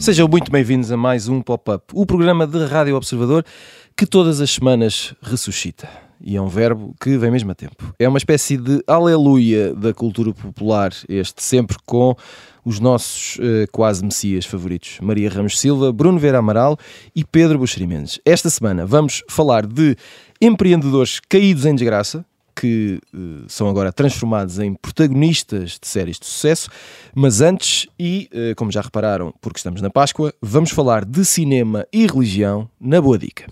Sejam 0.00 0.26
muito 0.26 0.50
bem-vindos 0.50 0.90
a 0.90 0.96
mais 0.96 1.28
um 1.28 1.42
Pop-Up, 1.42 1.84
o 1.92 2.06
programa 2.06 2.46
de 2.46 2.64
Rádio 2.64 2.96
Observador 2.96 3.44
que 3.94 4.06
todas 4.06 4.40
as 4.40 4.50
semanas 4.50 5.14
ressuscita. 5.20 5.86
E 6.24 6.36
é 6.36 6.40
um 6.40 6.48
verbo 6.48 6.94
que 6.98 7.18
vem 7.18 7.30
mesmo 7.30 7.50
a 7.50 7.54
tempo. 7.54 7.94
É 7.98 8.08
uma 8.08 8.16
espécie 8.16 8.56
de 8.56 8.82
aleluia 8.86 9.74
da 9.74 9.92
cultura 9.92 10.32
popular, 10.32 10.90
este 11.06 11.42
sempre 11.42 11.76
com 11.84 12.16
os 12.64 12.80
nossos 12.80 13.36
uh, 13.36 13.70
quase 13.70 14.02
messias 14.02 14.46
favoritos, 14.46 14.98
Maria 15.02 15.28
Ramos 15.28 15.60
Silva, 15.60 15.92
Bruno 15.92 16.18
Vera 16.18 16.38
Amaral 16.38 16.78
e 17.14 17.22
Pedro 17.22 17.58
Buxeri 17.58 17.86
Mendes. 17.86 18.18
Esta 18.24 18.48
semana 18.48 18.86
vamos 18.86 19.22
falar 19.28 19.66
de 19.66 19.94
empreendedores 20.40 21.20
caídos 21.20 21.66
em 21.66 21.74
desgraça, 21.74 22.24
que 22.56 23.00
uh, 23.12 23.44
são 23.48 23.68
agora 23.68 23.92
transformados 23.92 24.58
em 24.58 24.72
protagonistas 24.72 25.78
de 25.78 25.86
séries 25.86 26.18
de 26.18 26.24
sucesso. 26.24 26.70
Mas 27.14 27.42
antes, 27.42 27.86
e 27.98 28.30
uh, 28.32 28.54
como 28.56 28.72
já 28.72 28.80
repararam, 28.80 29.34
porque 29.42 29.58
estamos 29.58 29.82
na 29.82 29.90
Páscoa, 29.90 30.32
vamos 30.40 30.70
falar 30.70 31.04
de 31.04 31.22
cinema 31.24 31.86
e 31.92 32.06
religião 32.06 32.66
na 32.80 32.98
Boa 32.98 33.18
Dica. 33.18 33.46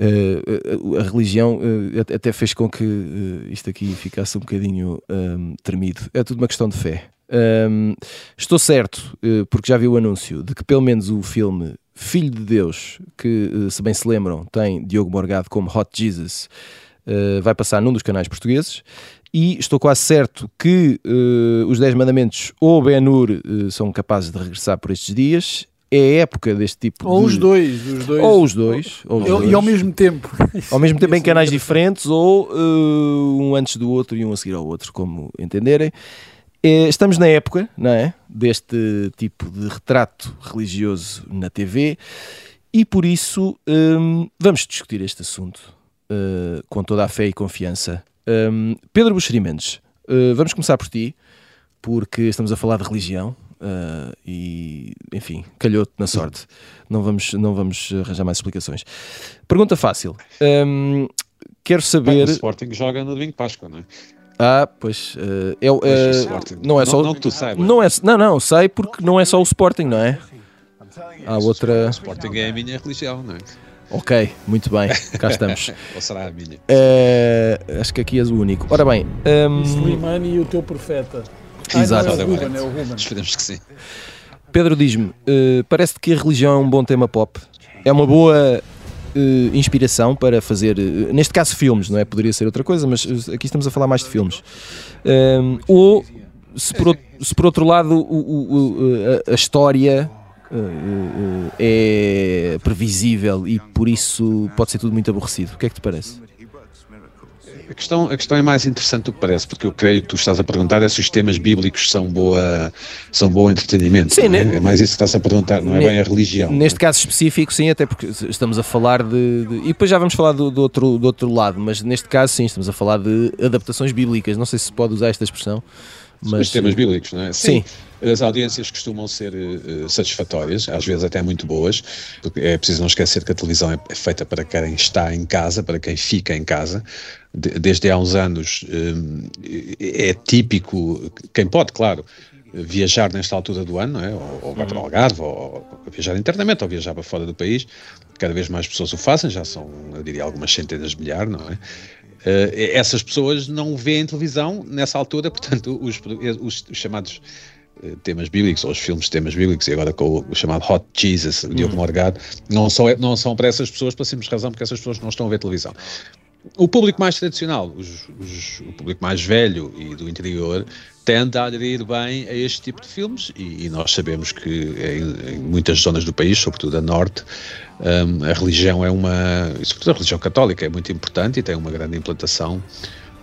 Uh, 0.00 0.96
a 0.96 1.02
religião 1.02 1.56
uh, 1.56 2.00
até 2.00 2.32
fez 2.32 2.54
com 2.54 2.70
que 2.70 2.82
uh, 2.82 3.46
isto 3.50 3.68
aqui 3.68 3.86
ficasse 3.94 4.38
um 4.38 4.40
bocadinho 4.40 4.98
um, 5.10 5.54
tremido. 5.62 6.00
É 6.14 6.24
tudo 6.24 6.38
uma 6.38 6.48
questão 6.48 6.70
de 6.70 6.76
fé. 6.78 7.10
Um, 7.68 7.94
estou 8.36 8.58
certo, 8.58 9.16
porque 9.50 9.70
já 9.70 9.76
vi 9.76 9.86
o 9.86 9.96
anúncio, 9.96 10.42
de 10.42 10.52
que 10.52 10.64
pelo 10.64 10.80
menos 10.80 11.10
o 11.10 11.22
filme 11.22 11.74
Filho 11.94 12.30
de 12.30 12.42
Deus, 12.42 12.98
que 13.16 13.68
se 13.70 13.80
bem 13.82 13.94
se 13.94 14.08
lembram, 14.08 14.44
tem 14.46 14.84
Diogo 14.84 15.10
Morgado 15.10 15.48
como 15.48 15.70
Hot 15.72 15.90
Jesus, 15.94 16.48
vai 17.40 17.54
passar 17.54 17.80
num 17.80 17.92
dos 17.92 18.02
canais 18.02 18.26
portugueses. 18.26 18.82
E 19.32 19.56
estou 19.58 19.78
quase 19.78 20.00
certo 20.00 20.50
que 20.58 20.98
os 21.68 21.78
Dez 21.78 21.94
Mandamentos 21.94 22.52
ou 22.60 22.82
Ben-Hur 22.82 23.28
são 23.70 23.92
capazes 23.92 24.32
de 24.32 24.38
regressar 24.38 24.76
por 24.78 24.90
estes 24.90 25.14
dias 25.14 25.68
é 25.90 25.98
a 25.98 26.22
época 26.22 26.54
deste 26.54 26.78
tipo 26.78 27.08
ou 27.08 27.20
de... 27.20 27.26
os 27.26 27.38
dois, 27.38 27.86
os 27.86 28.06
dois. 28.06 28.22
Ou 28.22 28.42
os 28.44 28.54
dois. 28.54 29.00
Ou 29.06 29.22
os 29.22 29.28
eu, 29.28 29.38
dois. 29.38 29.50
E 29.50 29.54
ao 29.54 29.62
mesmo 29.62 29.92
tempo. 29.92 30.30
Ao 30.70 30.78
mesmo 30.78 30.98
tempo 30.98 31.14
em 31.14 31.22
canais 31.22 31.50
diferentes 31.50 32.06
ou 32.06 32.48
uh, 32.48 33.42
um 33.42 33.56
antes 33.56 33.76
do 33.76 33.90
outro 33.90 34.16
e 34.16 34.24
um 34.24 34.32
a 34.32 34.36
seguir 34.36 34.54
ao 34.54 34.64
outro, 34.64 34.92
como 34.92 35.30
entenderem. 35.38 35.90
É, 36.62 36.88
estamos 36.88 37.18
na 37.18 37.26
época, 37.26 37.68
não 37.76 37.90
é? 37.90 38.14
Deste 38.28 39.10
tipo 39.16 39.50
de 39.50 39.66
retrato 39.66 40.36
religioso 40.40 41.24
na 41.28 41.48
TV 41.48 41.96
e 42.72 42.84
por 42.84 43.04
isso 43.04 43.58
um, 43.66 44.28
vamos 44.38 44.66
discutir 44.66 45.00
este 45.00 45.22
assunto 45.22 45.74
uh, 46.10 46.62
com 46.68 46.84
toda 46.84 47.04
a 47.04 47.08
fé 47.08 47.26
e 47.26 47.32
confiança. 47.32 48.04
Um, 48.28 48.76
Pedro 48.92 49.14
Buxeri 49.14 49.40
Mendes, 49.40 49.80
uh, 50.08 50.34
vamos 50.36 50.52
começar 50.52 50.78
por 50.78 50.88
ti, 50.88 51.16
porque 51.82 52.22
estamos 52.22 52.52
a 52.52 52.56
falar 52.56 52.76
de 52.76 52.84
religião 52.84 53.34
Uh, 53.60 54.16
e 54.26 54.94
enfim, 55.12 55.44
calhou-te 55.58 55.92
na 55.98 56.06
sorte. 56.06 56.46
Não 56.88 57.02
vamos, 57.02 57.34
não 57.34 57.54
vamos 57.54 57.92
arranjar 58.04 58.24
mais 58.24 58.38
explicações. 58.38 58.84
Pergunta 59.46 59.76
fácil. 59.76 60.16
Um, 60.40 61.06
quero 61.62 61.82
saber. 61.82 62.26
o 62.26 62.30
Sporting 62.30 62.72
joga 62.72 63.04
no 63.04 63.10
domingo 63.10 63.32
de 63.32 63.36
Páscoa, 63.36 63.68
não 63.68 63.78
é? 63.80 63.84
Ah, 64.38 64.66
pois. 64.66 65.14
Uh, 65.16 65.54
é, 65.60 65.70
uh, 65.70 65.78
não 66.64 66.80
é 66.80 66.86
só. 66.86 66.96
Não, 66.96 67.02
não 67.02 67.14
que 67.14 67.20
tu 67.20 67.30
saibas. 67.30 67.66
Não, 67.66 67.82
é, 67.82 67.88
não, 68.02 68.16
não, 68.16 68.40
sei 68.40 68.66
porque 68.70 69.04
não 69.04 69.20
é 69.20 69.26
só 69.26 69.38
o 69.38 69.42
Sporting, 69.42 69.84
não 69.84 69.98
é? 69.98 70.18
Há 71.26 71.36
outra. 71.36 71.86
O 71.86 71.90
Sporting 71.90 72.34
é 72.36 72.48
a 72.48 72.52
minha 72.54 72.78
religião, 72.78 73.22
não 73.22 73.34
é? 73.34 73.38
Ok, 73.90 74.32
muito 74.46 74.70
bem, 74.70 74.88
cá 75.18 75.28
estamos. 75.28 75.72
Ou 75.94 76.00
será 76.00 76.28
a 76.28 76.30
minha? 76.30 76.56
Uh, 76.56 77.80
acho 77.80 77.92
que 77.92 78.00
aqui 78.00 78.18
és 78.18 78.30
o 78.30 78.36
único. 78.36 78.66
Ora 78.70 78.84
bem. 78.84 79.04
Um... 79.26 79.62
Slimani 79.64 80.36
e 80.36 80.38
o 80.38 80.44
teu 80.44 80.62
profeta. 80.62 81.24
Exato. 81.74 82.12
Ah, 82.12 82.16
não, 82.16 82.22
é 82.22 82.24
o 82.24 82.30
Ruben, 82.30 82.56
é 82.56 82.60
o 82.60 82.66
Ruben. 82.66 82.94
Esperemos 82.96 83.36
que 83.36 83.42
sim. 83.42 83.58
Pedro, 84.52 84.76
diz-me, 84.76 85.06
uh, 85.06 85.14
parece 85.68 85.94
que 86.00 86.12
a 86.12 86.16
religião 86.16 86.54
é 86.54 86.58
um 86.58 86.68
bom 86.68 86.84
tema 86.84 87.08
pop? 87.08 87.40
É 87.84 87.92
uma 87.92 88.06
boa 88.06 88.60
uh, 89.14 89.56
inspiração 89.56 90.14
para 90.14 90.40
fazer, 90.40 90.78
uh, 90.78 91.12
neste 91.12 91.32
caso, 91.32 91.54
filmes, 91.54 91.88
não 91.88 91.98
é? 91.98 92.04
Poderia 92.04 92.32
ser 92.32 92.46
outra 92.46 92.64
coisa, 92.64 92.86
mas 92.86 93.28
aqui 93.28 93.46
estamos 93.46 93.66
a 93.66 93.70
falar 93.70 93.86
mais 93.86 94.02
de 94.02 94.08
filmes. 94.08 94.42
ou, 95.68 96.04
se 96.56 96.74
por, 96.74 96.96
se 97.20 97.34
por 97.34 97.46
outro 97.46 97.64
lado, 97.64 97.94
o, 97.94 98.52
o, 98.52 98.78
a, 99.28 99.32
a, 99.32 99.34
história 99.34 100.10
é 101.58 102.58
previsível 102.62 103.46
e 103.46 103.60
por 103.60 103.88
isso 103.88 104.50
pode 104.56 104.72
ser 104.72 104.78
tudo 104.78 104.92
muito 104.92 105.10
aborrecido. 105.10 105.54
O 105.54 105.58
que 105.58 105.66
é 105.66 105.68
que 105.68 105.76
te 105.76 105.80
parece? 105.80 106.20
A 107.70 107.74
questão, 107.74 108.06
a 108.06 108.16
questão 108.16 108.36
é 108.36 108.42
mais 108.42 108.66
interessante 108.66 109.04
do 109.04 109.12
que 109.12 109.20
parece, 109.20 109.46
porque 109.46 109.64
eu 109.64 109.70
creio 109.70 110.02
que 110.02 110.08
tu 110.08 110.16
estás 110.16 110.40
a 110.40 110.42
perguntar 110.42 110.82
é 110.82 110.88
se 110.88 110.98
os 110.98 111.08
temas 111.08 111.38
bíblicos 111.38 111.88
são 111.88 112.04
boa, 112.08 112.72
são 113.12 113.28
bom 113.28 113.48
entretenimento. 113.48 114.12
Sim, 114.12 114.22
é? 114.22 114.28
né? 114.28 114.56
é 114.56 114.60
mais 114.60 114.80
isso 114.80 114.96
que 114.96 115.04
estás 115.04 115.14
a 115.14 115.20
perguntar, 115.20 115.62
não 115.62 115.76
é 115.76 115.78
bem 115.78 116.00
a 116.00 116.02
religião. 116.02 116.50
Neste 116.50 116.80
caso 116.80 116.98
específico, 116.98 117.54
sim, 117.54 117.70
até 117.70 117.86
porque 117.86 118.06
estamos 118.28 118.58
a 118.58 118.64
falar 118.64 119.04
de. 119.04 119.46
de 119.46 119.54
e 119.58 119.68
depois 119.68 119.88
já 119.88 119.98
vamos 119.98 120.14
falar 120.14 120.32
do, 120.32 120.50
do, 120.50 120.62
outro, 120.62 120.98
do 120.98 121.04
outro 121.04 121.32
lado, 121.32 121.60
mas 121.60 121.80
neste 121.80 122.08
caso, 122.08 122.32
sim, 122.32 122.44
estamos 122.44 122.68
a 122.68 122.72
falar 122.72 122.98
de 122.98 123.32
adaptações 123.40 123.92
bíblicas. 123.92 124.36
Não 124.36 124.46
sei 124.46 124.58
se 124.58 124.72
pode 124.72 124.92
usar 124.92 125.08
esta 125.08 125.22
expressão. 125.22 125.62
Mas, 126.22 126.48
os 126.48 126.50
temas 126.50 126.74
bíblicos, 126.74 127.12
não 127.12 127.22
é? 127.22 127.32
Sim. 127.32 127.62
sim. 127.62 128.10
As 128.10 128.22
audiências 128.22 128.70
costumam 128.70 129.06
ser 129.06 129.34
uh, 129.34 129.88
satisfatórias, 129.88 130.68
às 130.68 130.84
vezes 130.86 131.04
até 131.04 131.20
muito 131.20 131.46
boas, 131.46 131.82
porque 132.22 132.40
é 132.40 132.56
preciso 132.56 132.80
não 132.80 132.86
esquecer 132.86 133.22
que 133.24 133.32
a 133.32 133.34
televisão 133.34 133.70
é, 133.70 133.78
é 133.90 133.94
feita 133.94 134.24
para 134.24 134.42
quem 134.42 134.74
está 134.74 135.14
em 135.14 135.24
casa, 135.26 135.62
para 135.62 135.78
quem 135.78 135.96
fica 135.96 136.34
em 136.34 136.42
casa. 136.42 136.82
De, 137.32 137.50
desde 137.60 137.88
há 137.90 137.96
uns 137.96 138.14
anos 138.16 138.64
um, 138.68 139.28
é 139.78 140.14
típico, 140.14 141.12
quem 141.32 141.46
pode, 141.46 141.72
claro, 141.72 142.04
viajar 142.52 143.12
nesta 143.12 143.36
altura 143.36 143.64
do 143.64 143.78
ano, 143.78 144.04
é? 144.04 144.10
ou, 144.10 144.40
ou 144.42 144.54
vai 144.54 144.66
para 144.66 144.78
o 144.78 144.80
Algarve, 144.80 145.20
ou, 145.20 145.28
ou 145.28 145.92
viajar 145.92 146.16
internamente, 146.16 146.64
ou 146.64 146.68
viajar 146.68 146.94
para 146.94 147.02
fora 147.02 147.24
do 147.24 147.34
país. 147.34 147.66
Cada 148.18 148.34
vez 148.34 148.48
mais 148.48 148.66
pessoas 148.66 148.92
o 148.92 148.96
fazem, 148.96 149.30
já 149.30 149.44
são, 149.44 149.70
eu 149.94 150.02
diria, 150.02 150.24
algumas 150.24 150.52
centenas 150.52 150.90
de 150.90 151.00
milhares, 151.00 151.30
não 151.32 151.40
é? 151.48 151.52
Uh, 151.52 152.52
essas 152.74 153.02
pessoas 153.02 153.48
não 153.48 153.76
veem 153.76 154.04
televisão 154.04 154.62
nessa 154.66 154.98
altura, 154.98 155.30
portanto, 155.30 155.78
os, 155.80 155.98
os, 156.40 156.64
os 156.68 156.76
chamados 156.76 157.22
uh, 157.82 157.96
temas 157.98 158.28
bíblicos, 158.28 158.62
ou 158.64 158.72
os 158.72 158.78
filmes 158.78 159.06
de 159.06 159.12
temas 159.12 159.34
bíblicos, 159.34 159.66
e 159.68 159.72
agora 159.72 159.92
com 159.92 160.26
o, 160.28 160.34
chamado 160.34 160.62
Hot 160.70 160.84
Jesus, 160.94 161.44
o 161.44 161.54
Diogo 161.54 161.76
Morgado, 161.76 162.20
não 162.50 162.68
são, 162.68 162.94
não 162.98 163.16
são 163.16 163.34
para 163.34 163.48
essas 163.48 163.70
pessoas, 163.70 163.94
pela 163.94 164.04
simples 164.04 164.28
razão, 164.28 164.50
porque 164.50 164.64
essas 164.64 164.80
pessoas 164.80 164.98
não 164.98 165.08
estão 165.08 165.26
a 165.26 165.30
ver 165.30 165.38
televisão. 165.38 165.72
O 166.56 166.66
público 166.66 167.00
mais 167.00 167.18
tradicional, 167.18 167.72
os, 167.76 168.08
os, 168.18 168.60
o 168.60 168.72
público 168.72 169.02
mais 169.02 169.20
velho 169.22 169.72
e 169.76 169.94
do 169.94 170.08
interior, 170.08 170.64
tende 171.04 171.36
a 171.36 171.44
aderir 171.44 171.84
bem 171.84 172.26
a 172.28 172.34
este 172.34 172.62
tipo 172.62 172.80
de 172.80 172.88
filmes 172.88 173.32
e, 173.36 173.66
e 173.66 173.68
nós 173.68 173.92
sabemos 173.92 174.32
que 174.32 174.48
em, 174.48 175.34
em, 175.34 175.38
muitas 175.38 175.80
zonas 175.80 176.04
do 176.04 176.12
país, 176.12 176.38
sobretudo 176.38 176.78
a 176.78 176.80
norte, 176.80 177.24
um, 177.80 178.24
a 178.24 178.32
religião 178.32 178.84
é 178.84 178.90
uma, 178.90 179.52
sobretudo 179.62 179.90
a 179.90 179.94
religião 179.94 180.18
católica 180.18 180.64
é 180.64 180.68
muito 180.68 180.90
importante 180.92 181.40
e 181.40 181.42
tem 181.42 181.54
uma 181.54 181.70
grande 181.70 181.96
implantação 181.96 182.62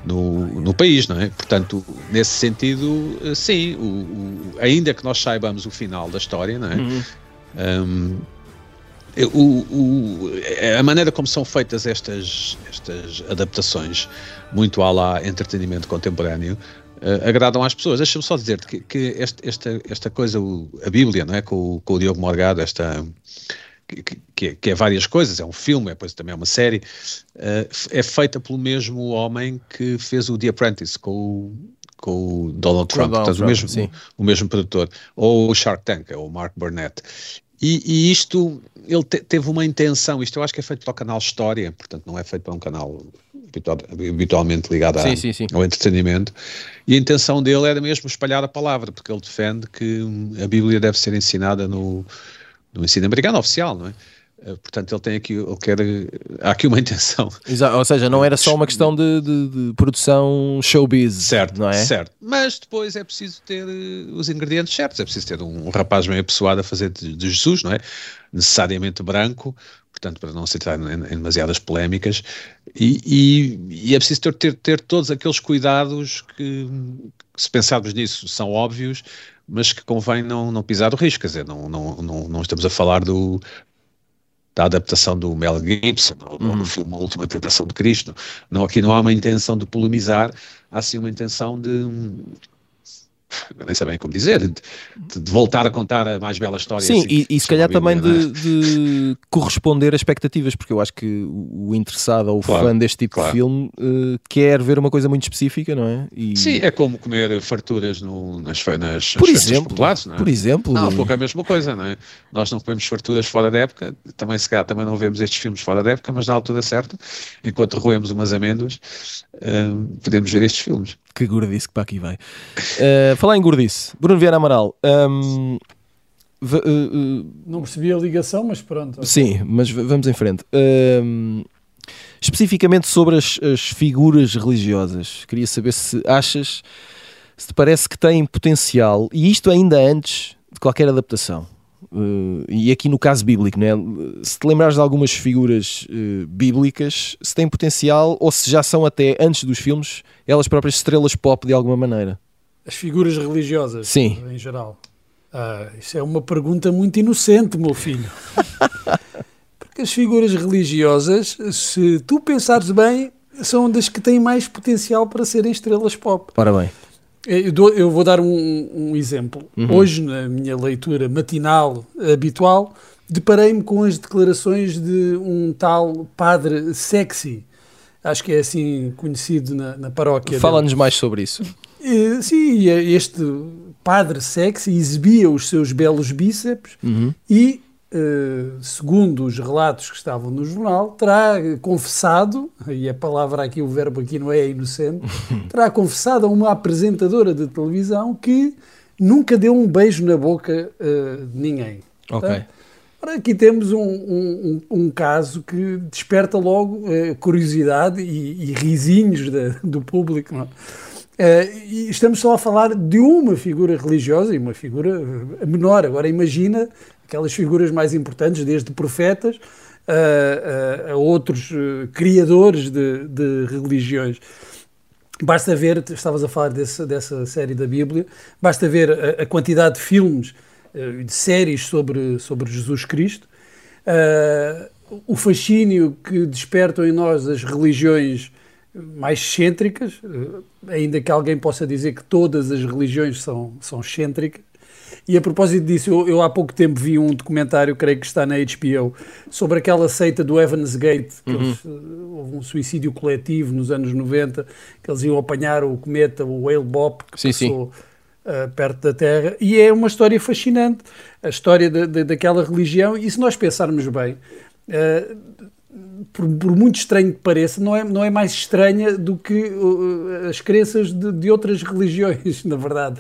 no, 0.06 0.48
no 0.62 0.74
país, 0.74 1.08
não 1.08 1.20
é? 1.20 1.30
Portanto, 1.30 1.84
nesse 2.12 2.32
sentido, 2.32 3.20
sim, 3.36 3.76
o, 3.76 3.84
o, 3.84 4.56
ainda 4.60 4.94
que 4.94 5.04
nós 5.04 5.22
saibamos 5.22 5.66
o 5.66 5.72
final 5.72 6.10
da 6.10 6.18
história, 6.18 6.58
não 6.58 6.72
é? 6.72 6.76
Uhum. 6.76 7.04
Um, 7.58 8.18
o, 9.26 9.62
o, 9.72 10.32
a 10.78 10.84
maneira 10.84 11.12
como 11.12 11.28
são 11.28 11.44
feitas 11.44 11.86
estas, 11.86 12.58
estas 12.70 13.24
adaptações, 13.30 14.08
muito 14.52 14.82
à 14.82 14.92
lá 14.92 15.26
entretenimento 15.26 15.88
contemporâneo, 15.88 16.58
uh, 16.98 17.28
agradam 17.28 17.64
às 17.64 17.74
pessoas. 17.74 18.00
Deixa-me 18.00 18.24
só 18.24 18.36
dizer 18.36 18.64
que, 18.66 18.80
que 18.82 19.16
este, 19.18 19.48
esta, 19.48 19.82
esta 19.90 20.10
coisa, 20.10 20.40
o, 20.40 20.70
a 20.86 20.90
Bíblia, 20.90 21.26
não 21.26 21.34
é? 21.34 21.42
com, 21.42 21.82
com 21.84 21.94
o 21.94 22.00
Diogo 22.00 22.20
Morgado, 22.20 22.62
esta. 22.62 23.06
Que, 23.88 24.04
que, 24.36 24.56
que, 24.56 24.70
é 24.72 24.76
várias 24.76 25.08
coisas, 25.08 25.40
é 25.40 25.46
um 25.46 25.54
filme, 25.54 25.88
é 25.88 25.90
depois 25.92 26.14
também 26.14 26.34
é 26.34 26.36
uma 26.36 26.46
série, 26.46 26.82
uh, 27.38 27.70
é 27.90 28.04
feita 28.04 28.38
pelo 28.38 28.60
mesmo 28.60 29.12
homem 29.12 29.62
que 29.70 29.98
fez 29.98 30.30
o 30.30 30.38
The 30.38 30.50
Apprentice 30.50 31.00
com 31.00 31.12
o, 31.12 31.56
com 31.96 32.12
o 32.12 32.52
Donald 32.52 32.90
Trump, 32.90 33.12
Donald 33.12 33.30
portanto, 33.30 33.38
Trump, 33.38 33.46
o, 33.46 33.50
mesmo, 33.50 33.70
sim. 33.70 33.90
o 34.18 34.24
mesmo 34.26 34.50
produtor, 34.50 34.90
ou 35.16 35.50
o 35.50 35.56
Shark 35.56 35.86
Tank, 35.86 36.12
é 36.12 36.18
o 36.18 36.30
Mark 36.30 36.52
Burnett. 36.58 37.02
E, 37.62 37.82
e 37.86 38.12
isto, 38.12 38.62
ele 38.88 39.04
te, 39.04 39.20
teve 39.20 39.50
uma 39.50 39.66
intenção, 39.66 40.22
isto 40.22 40.38
eu 40.38 40.44
acho 40.44 40.54
que 40.54 40.60
é 40.60 40.64
feito 40.64 40.84
para 40.84 40.92
o 40.92 40.94
canal 40.94 41.18
História, 41.18 41.72
portanto 41.72 42.04
não 42.06 42.18
é 42.18 42.24
feito 42.24 42.44
para 42.44 42.54
um 42.54 42.60
canal 42.60 43.04
habitual, 43.50 43.78
habitualmente 43.92 44.72
ligado 44.72 45.02
sim, 45.02 45.16
sim, 45.16 45.34
sim. 45.34 45.48
ao 45.52 45.66
entretenimento, 45.66 46.34
e 46.88 46.94
a 46.94 46.98
intenção 46.98 47.42
dele 47.42 47.68
era 47.68 47.82
mesmo 47.82 48.08
espalhar 48.08 48.44
a 48.44 48.48
palavra, 48.48 48.92
porque 48.92 49.12
ele 49.12 49.22
defende 49.22 49.68
que 49.68 50.02
a 50.44 50.48
Bíblia 50.48 50.80
deve 50.80 50.98
ser 51.00 51.14
ensinada 51.14 51.68
no, 51.68 52.06
no 52.74 52.86
ensino 52.86 53.08
americano 53.08 53.40
oficial, 53.40 53.76
não 53.76 53.88
é? 53.88 53.94
Uh, 54.48 54.58
portanto, 54.60 54.94
ele 54.94 55.02
tem 55.02 55.16
aqui, 55.18 55.34
ele 55.34 55.58
quer, 55.62 55.78
há 56.42 56.52
aqui 56.52 56.68
uma 56.68 56.80
intenção. 56.80 57.28
Exato, 57.46 57.76
ou 57.76 57.84
seja, 57.84 58.10
não 58.10 58.24
era 58.24 58.38
só 58.38 58.56
uma 58.56 58.66
questão 58.66 58.96
de, 58.96 59.20
de, 59.20 59.48
de, 59.50 59.74
produção 59.74 60.62
showbiz, 60.64 61.16
certo, 61.16 61.60
não 61.60 61.70
é? 61.70 61.74
Certo, 61.74 62.14
mas 62.22 62.58
depois 62.58 62.96
é 62.96 63.04
preciso 63.04 63.42
ter 63.42 63.66
uh, 63.66 64.16
os 64.16 64.30
ingredientes 64.30 64.74
certos, 64.74 65.02
é 65.02 65.04
preciso 65.04 65.28
ter 65.28 65.42
um, 65.42 65.70
rapaz 65.70 66.08
bem 66.08 66.20
apessoado 66.20 66.62
a 66.62 66.64
fazer 66.64 66.90
de, 66.92 67.14
de, 67.14 67.30
Jesus, 67.30 67.62
não 67.62 67.74
é? 67.74 67.80
Necessariamente 68.32 69.04
branco, 69.04 69.54
portanto, 69.92 70.22
para 70.22 70.32
não 70.32 70.48
se 70.48 70.56
entrar 70.56 70.80
em, 70.80 70.94
em 70.94 71.18
demasiadas 71.18 71.60
polémicas, 71.60 72.24
e, 72.74 73.02
e, 73.06 73.90
e, 73.90 73.96
é 73.96 73.98
preciso 74.00 74.22
ter, 74.22 74.34
ter, 74.34 74.54
ter 74.54 74.80
todos 74.80 75.12
aqueles 75.12 75.42
cuidados 75.42 76.22
que, 76.38 76.70
que, 77.36 77.42
se 77.42 77.50
pensarmos 77.50 77.94
nisso, 77.94 78.30
são 78.30 78.50
óbvios, 78.52 79.04
mas 79.48 79.74
que 79.74 79.84
convém 79.84 80.24
não, 80.24 80.52
não 80.52 80.62
pisar 80.62 80.94
o 80.94 80.98
risco, 80.98 81.22
quer 81.22 81.28
dizer, 81.28 81.46
não, 81.46 81.68
não, 81.68 81.96
não, 82.02 82.28
não 82.28 82.42
estamos 82.42 82.66
a 82.66 82.70
falar 82.70 83.04
do, 83.04 83.40
da 84.58 84.66
adaptação 84.66 85.18
do 85.18 85.36
Mel 85.36 85.60
Gibson, 85.64 86.16
uhum. 86.42 86.56
no 86.56 86.66
filme 86.66 86.92
A 86.92 86.98
Última 86.98 87.28
Tentação 87.28 87.68
de 87.68 87.76
Cristo. 87.76 88.16
Não, 88.50 88.64
aqui 88.64 88.82
não 88.82 88.92
há 88.92 89.02
uma 89.02 89.14
intenção 89.14 89.56
de 89.56 89.68
polemizar, 89.68 90.34
há 90.72 90.82
sim 90.82 90.98
uma 90.98 91.12
intenção 91.12 91.62
de 91.62 91.86
nem 93.66 93.76
sei 93.76 93.88
bem 93.88 93.98
como 93.98 94.14
dizer, 94.14 94.40
de, 94.40 94.54
de, 95.20 95.32
voltar 95.32 95.66
a 95.66 95.70
contar 95.70 96.08
a 96.08 96.20
mais 96.20 96.40
bela 96.40 96.58
história. 96.58 96.86
Sim, 96.86 97.00
assim, 97.00 97.26
e, 97.30 97.36
e 97.36 97.40
se 97.40 97.48
calhar 97.48 97.70
também 97.70 98.00
de, 98.00 98.32
de, 98.32 99.18
corresponder 99.30 99.94
a 99.94 99.96
expectativas, 99.96 100.56
porque 100.56 100.72
eu 100.72 100.80
acho 100.80 100.94
que 100.94 101.26
o 101.30 101.76
interessado 101.76 102.30
ou 102.30 102.40
o 102.40 102.42
claro, 102.42 102.68
fã 102.68 102.78
deste 102.78 102.98
tipo 102.98 103.16
claro. 103.16 103.32
de 103.32 103.38
filme 103.38 103.70
uh, 103.80 104.20
quer 104.30 104.62
ver 104.62 104.80
uma 104.80 104.90
coisa 104.90 105.10
muito 105.10 105.24
específica, 105.24 105.76
não 105.76 105.86
é? 105.86 106.08
E... 106.16 106.38
Sim, 106.38 106.60
é 106.62 106.72
como 106.72 106.98
comer 106.98 107.42
farturas 107.42 108.02
no, 108.02 108.40
nas, 108.40 108.64
nas, 108.66 109.16
por 109.16 109.30
exemplo, 109.30 109.70
populares, 109.70 110.06
não 110.06 110.16
é? 110.16 110.18
Por 110.18 110.28
exemplo. 110.28 110.74
Não, 110.74 110.92
pouco 110.94 111.12
é 111.12 111.16
a 111.16 111.18
mesma 111.18 111.44
coisa, 111.44 111.76
não 111.76 111.86
é? 111.86 111.98
Nós 112.32 112.52
não 112.52 112.60
comemos 112.60 112.86
farturas 112.86 113.26
fora 113.26 113.52
da 113.52 113.60
época, 113.60 113.96
também 114.16 114.38
se 114.38 114.50
calhar 114.50 114.66
também 114.66 114.86
não 114.86 114.96
vemos 114.96 115.20
estes 115.20 115.40
filmes 115.42 115.62
fora 115.62 115.84
da 115.84 115.92
época, 115.92 116.12
mas 116.12 116.28
na 116.28 116.34
altura 116.34 116.62
certa, 116.62 116.98
enquanto 117.44 117.78
roemos 117.78 118.12
umas 118.12 118.32
amêndoas, 118.32 118.80
uh, 119.36 119.98
podemos 120.02 120.32
ver 120.32 120.44
estes 120.44 120.62
filmes. 120.64 120.98
Que 121.14 121.26
gordice 121.26 121.68
que 121.68 121.74
para 121.74 121.84
aqui 121.84 121.98
vai. 121.98 122.14
Uh, 122.14 123.17
falar 123.18 123.38
em 123.38 123.42
gordice, 123.42 123.96
Bruno 124.00 124.20
Vieira 124.20 124.38
Amaral. 124.38 124.76
Um, 124.84 125.58
uh, 126.42 126.56
uh, 126.56 127.34
não 127.46 127.62
percebi 127.62 127.92
a 127.92 127.98
ligação, 127.98 128.44
mas 128.44 128.62
pronto. 128.62 129.06
Sim, 129.06 129.42
mas 129.46 129.70
vamos 129.70 130.08
em 130.08 130.14
frente. 130.14 130.44
Um, 130.54 131.44
especificamente 132.22 132.88
sobre 132.88 133.18
as, 133.18 133.40
as, 133.42 133.62
figuras 133.62 134.36
religiosas, 134.36 135.26
queria 135.26 135.48
saber 135.48 135.74
se 135.74 136.02
achas, 136.06 136.64
se 137.36 137.48
te 137.48 137.54
parece 137.54 137.88
que 137.88 137.98
têm 137.98 138.26
potencial, 138.26 139.10
e 139.12 139.30
isto 139.30 139.50
ainda 139.50 139.78
antes 139.78 140.36
de 140.52 140.60
qualquer 140.60 140.88
adaptação. 140.88 141.48
Uh, 141.92 142.44
e 142.50 142.72
aqui 142.72 142.90
no 142.90 142.98
caso 142.98 143.24
bíblico, 143.24 143.60
né? 143.60 143.70
se 144.24 144.40
te 144.40 144.48
lembrares 144.48 144.76
de 144.76 144.82
algumas 144.82 145.12
figuras 145.12 145.88
uh, 145.90 146.28
bíblicas, 146.28 147.16
se 147.22 147.36
têm 147.36 147.48
potencial 147.48 148.18
ou 148.20 148.32
se 148.32 148.50
já 148.50 148.64
são 148.64 148.86
até 148.86 149.16
antes 149.20 149.44
dos 149.44 149.60
filmes 149.60 150.04
elas 150.26 150.48
próprias 150.48 150.76
estrelas 150.76 151.16
pop 151.16 151.46
de 151.46 151.54
alguma 151.54 151.78
maneira. 151.78 152.20
As 152.68 152.76
figuras 152.76 153.18
religiosas, 153.18 153.88
Sim. 153.88 154.22
em 154.30 154.38
geral. 154.38 154.78
Ah, 155.34 155.70
isso 155.80 155.98
é 155.98 156.04
uma 156.04 156.22
pergunta 156.22 156.72
muito 156.72 157.00
inocente, 157.00 157.58
meu 157.58 157.74
filho. 157.74 158.10
Porque 159.58 159.84
as 159.84 159.94
figuras 159.94 160.34
religiosas, 160.34 161.38
se 161.52 162.00
tu 162.00 162.20
pensares 162.20 162.72
bem, 162.72 163.12
são 163.42 163.70
das 163.70 163.88
que 163.88 164.02
têm 164.02 164.20
mais 164.20 164.48
potencial 164.48 165.08
para 165.08 165.24
serem 165.24 165.52
estrelas 165.52 165.96
pop. 165.96 166.34
Ora 166.36 166.52
bem. 166.52 166.70
Eu, 167.26 167.52
dou, 167.52 167.70
eu 167.70 167.92
vou 167.92 168.04
dar 168.04 168.20
um, 168.20 168.70
um 168.74 168.96
exemplo. 168.96 169.44
Uhum. 169.56 169.76
Hoje, 169.76 170.02
na 170.02 170.28
minha 170.28 170.56
leitura 170.56 171.08
matinal 171.08 171.86
habitual, 172.12 172.74
deparei-me 173.10 173.62
com 173.62 173.84
as 173.84 173.98
declarações 173.98 174.80
de 174.80 175.18
um 175.22 175.54
tal 175.54 176.08
padre 176.18 176.74
sexy. 176.74 177.46
Acho 178.04 178.24
que 178.24 178.34
é 178.34 178.40
assim 178.40 178.94
conhecido 178.96 179.54
na, 179.54 179.78
na 179.78 179.92
paróquia. 179.92 180.40
Fala-nos 180.40 180.74
mais 180.74 180.96
sobre 180.96 181.22
isso. 181.22 181.44
Sim, 182.22 182.66
este 182.66 183.22
padre 183.84 184.22
sexy 184.22 184.72
exibia 184.76 185.30
os 185.30 185.48
seus 185.48 185.72
belos 185.72 186.12
bíceps 186.12 186.78
uhum. 186.84 187.14
e 187.30 187.62
Uh, 187.90 188.62
segundo 188.62 189.24
os 189.24 189.40
relatos 189.40 189.90
que 189.90 189.96
estavam 189.96 190.30
no 190.30 190.44
jornal, 190.44 190.92
terá 191.00 191.36
confessado, 191.62 192.52
e 192.68 192.90
a 192.90 192.94
palavra 192.94 193.46
aqui, 193.46 193.62
o 193.62 193.68
verbo 193.70 194.02
aqui 194.02 194.20
não 194.20 194.30
é 194.30 194.50
inocente, 194.50 195.08
terá 195.48 195.70
confessado 195.70 196.26
a 196.26 196.30
uma 196.30 196.52
apresentadora 196.52 197.34
de 197.34 197.48
televisão 197.48 198.14
que 198.14 198.54
nunca 199.00 199.38
deu 199.38 199.56
um 199.56 199.66
beijo 199.66 200.06
na 200.06 200.18
boca 200.18 200.70
uh, 200.82 201.26
de 201.28 201.40
ninguém. 201.40 201.80
Ok. 202.12 202.28
Tá? 202.28 202.46
Ora, 203.02 203.16
aqui 203.16 203.34
temos 203.34 203.72
um, 203.72 203.80
um, 203.80 204.62
um, 204.70 204.90
caso 204.90 205.42
que 205.42 205.78
desperta 205.90 206.38
logo 206.38 206.90
uh, 206.90 207.16
curiosidade 207.22 208.02
e, 208.02 208.50
e 208.50 208.54
risinhos 208.54 209.30
de, 209.30 209.52
do 209.64 209.82
público. 209.82 210.36
Não? 210.36 210.50
E 211.20 211.90
estamos 211.90 212.20
só 212.20 212.34
a 212.34 212.38
falar 212.38 212.76
de 212.76 213.00
uma 213.00 213.36
figura 213.36 213.76
religiosa 213.76 214.36
e 214.36 214.38
uma 214.38 214.54
figura 214.54 215.00
menor. 215.46 215.86
Agora 215.86 216.08
imagina 216.08 216.70
aquelas 217.08 217.34
figuras 217.34 217.72
mais 217.72 217.94
importantes, 217.94 218.44
desde 218.44 218.72
profetas 218.72 219.40
a, 219.88 220.90
a, 220.90 220.92
a 220.92 220.96
outros 220.96 221.50
uh, 221.52 221.88
criadores 221.94 222.70
de, 222.70 223.08
de, 223.08 223.46
religiões. 223.50 224.20
Basta 225.22 225.56
ver, 225.56 225.84
estavas 225.90 226.24
a 226.24 226.28
falar 226.28 226.50
desse, 226.50 226.86
dessa 226.86 227.26
série 227.26 227.56
da 227.56 227.66
Bíblia, 227.66 228.06
basta 228.42 228.68
ver 228.68 228.92
a, 228.92 229.24
a 229.24 229.26
quantidade 229.26 229.76
de 229.76 229.82
filmes, 229.82 230.36
uh, 230.76 231.04
de 231.04 231.14
séries 231.14 231.66
sobre, 231.66 232.20
sobre 232.20 232.52
Jesus 232.52 232.84
Cristo, 232.84 233.28
uh, 233.88 235.02
o 235.08 235.16
fascínio 235.16 235.98
que 236.04 236.26
despertam 236.26 236.86
em 236.86 236.92
nós 236.92 237.28
as 237.28 237.44
religiões 237.44 238.32
mais 238.78 239.20
excêntricas, 239.20 240.02
ainda 240.68 241.02
que 241.02 241.12
alguém 241.12 241.38
possa 241.38 241.66
dizer 241.66 241.94
que 241.94 242.04
todas 242.04 242.52
as 242.52 242.64
religiões 242.64 243.22
são, 243.22 243.54
são 243.60 243.80
excêntricas, 243.80 244.42
e 245.08 245.18
a 245.18 245.22
propósito 245.22 245.66
disso, 245.66 245.90
eu, 245.90 246.08
eu, 246.08 246.22
há 246.22 246.30
pouco 246.30 246.54
tempo 246.54 246.80
vi 246.80 247.00
um 247.00 247.14
documentário, 247.14 247.76
creio 247.76 248.00
que 248.00 248.06
está 248.06 248.26
na 248.26 248.36
HBO, 248.36 248.94
sobre 249.30 249.60
aquela 249.60 249.88
seita 249.88 250.24
do 250.24 250.40
Evans 250.40 250.76
Gate, 250.76 251.14
que 251.26 251.32
uhum. 251.32 251.44
eles, 251.44 251.66
uh, 251.66 252.18
houve 252.18 252.38
um 252.38 252.42
suicídio 252.42 252.92
coletivo 252.92 253.54
nos 253.54 253.72
anos 253.72 253.94
90, 253.94 254.46
que 254.84 254.92
eles 254.92 255.04
iam 255.04 255.18
apanhar 255.18 255.64
o 255.64 255.78
cometa, 255.78 256.26
o 256.26 256.44
Whale 256.44 256.64
Bop, 256.64 257.06
que 257.12 257.20
sim, 257.20 257.30
passou 257.30 257.72
sim. 257.74 257.82
Uh, 258.26 258.52
perto 258.52 258.82
da 258.82 258.94
Terra, 258.94 259.38
e 259.40 259.58
é 259.58 259.72
uma 259.72 259.88
história 259.88 260.20
fascinante, 260.20 260.80
a 261.24 261.30
história 261.30 261.70
de, 261.70 261.88
de, 261.88 262.04
daquela 262.04 262.44
religião, 262.44 262.98
e 262.98 263.10
se 263.10 263.18
nós 263.20 263.38
pensarmos 263.38 263.88
bem, 263.88 264.18
uh, 264.68 265.48
por, 266.14 266.28
por, 266.28 266.56
muito 266.56 266.76
estranho 266.76 267.14
que 267.14 267.20
pareça, 267.20 267.62
não 267.62 267.76
é, 267.76 267.84
não 267.84 268.04
é 268.04 268.10
mais 268.10 268.32
estranha 268.32 268.98
do 268.98 269.18
que 269.18 269.44
uh, 269.44 270.28
as 270.30 270.42
crenças 270.42 270.92
de, 270.92 271.12
de 271.12 271.32
outras 271.32 271.62
religiões, 271.64 272.44
na 272.44 272.56
verdade. 272.56 273.00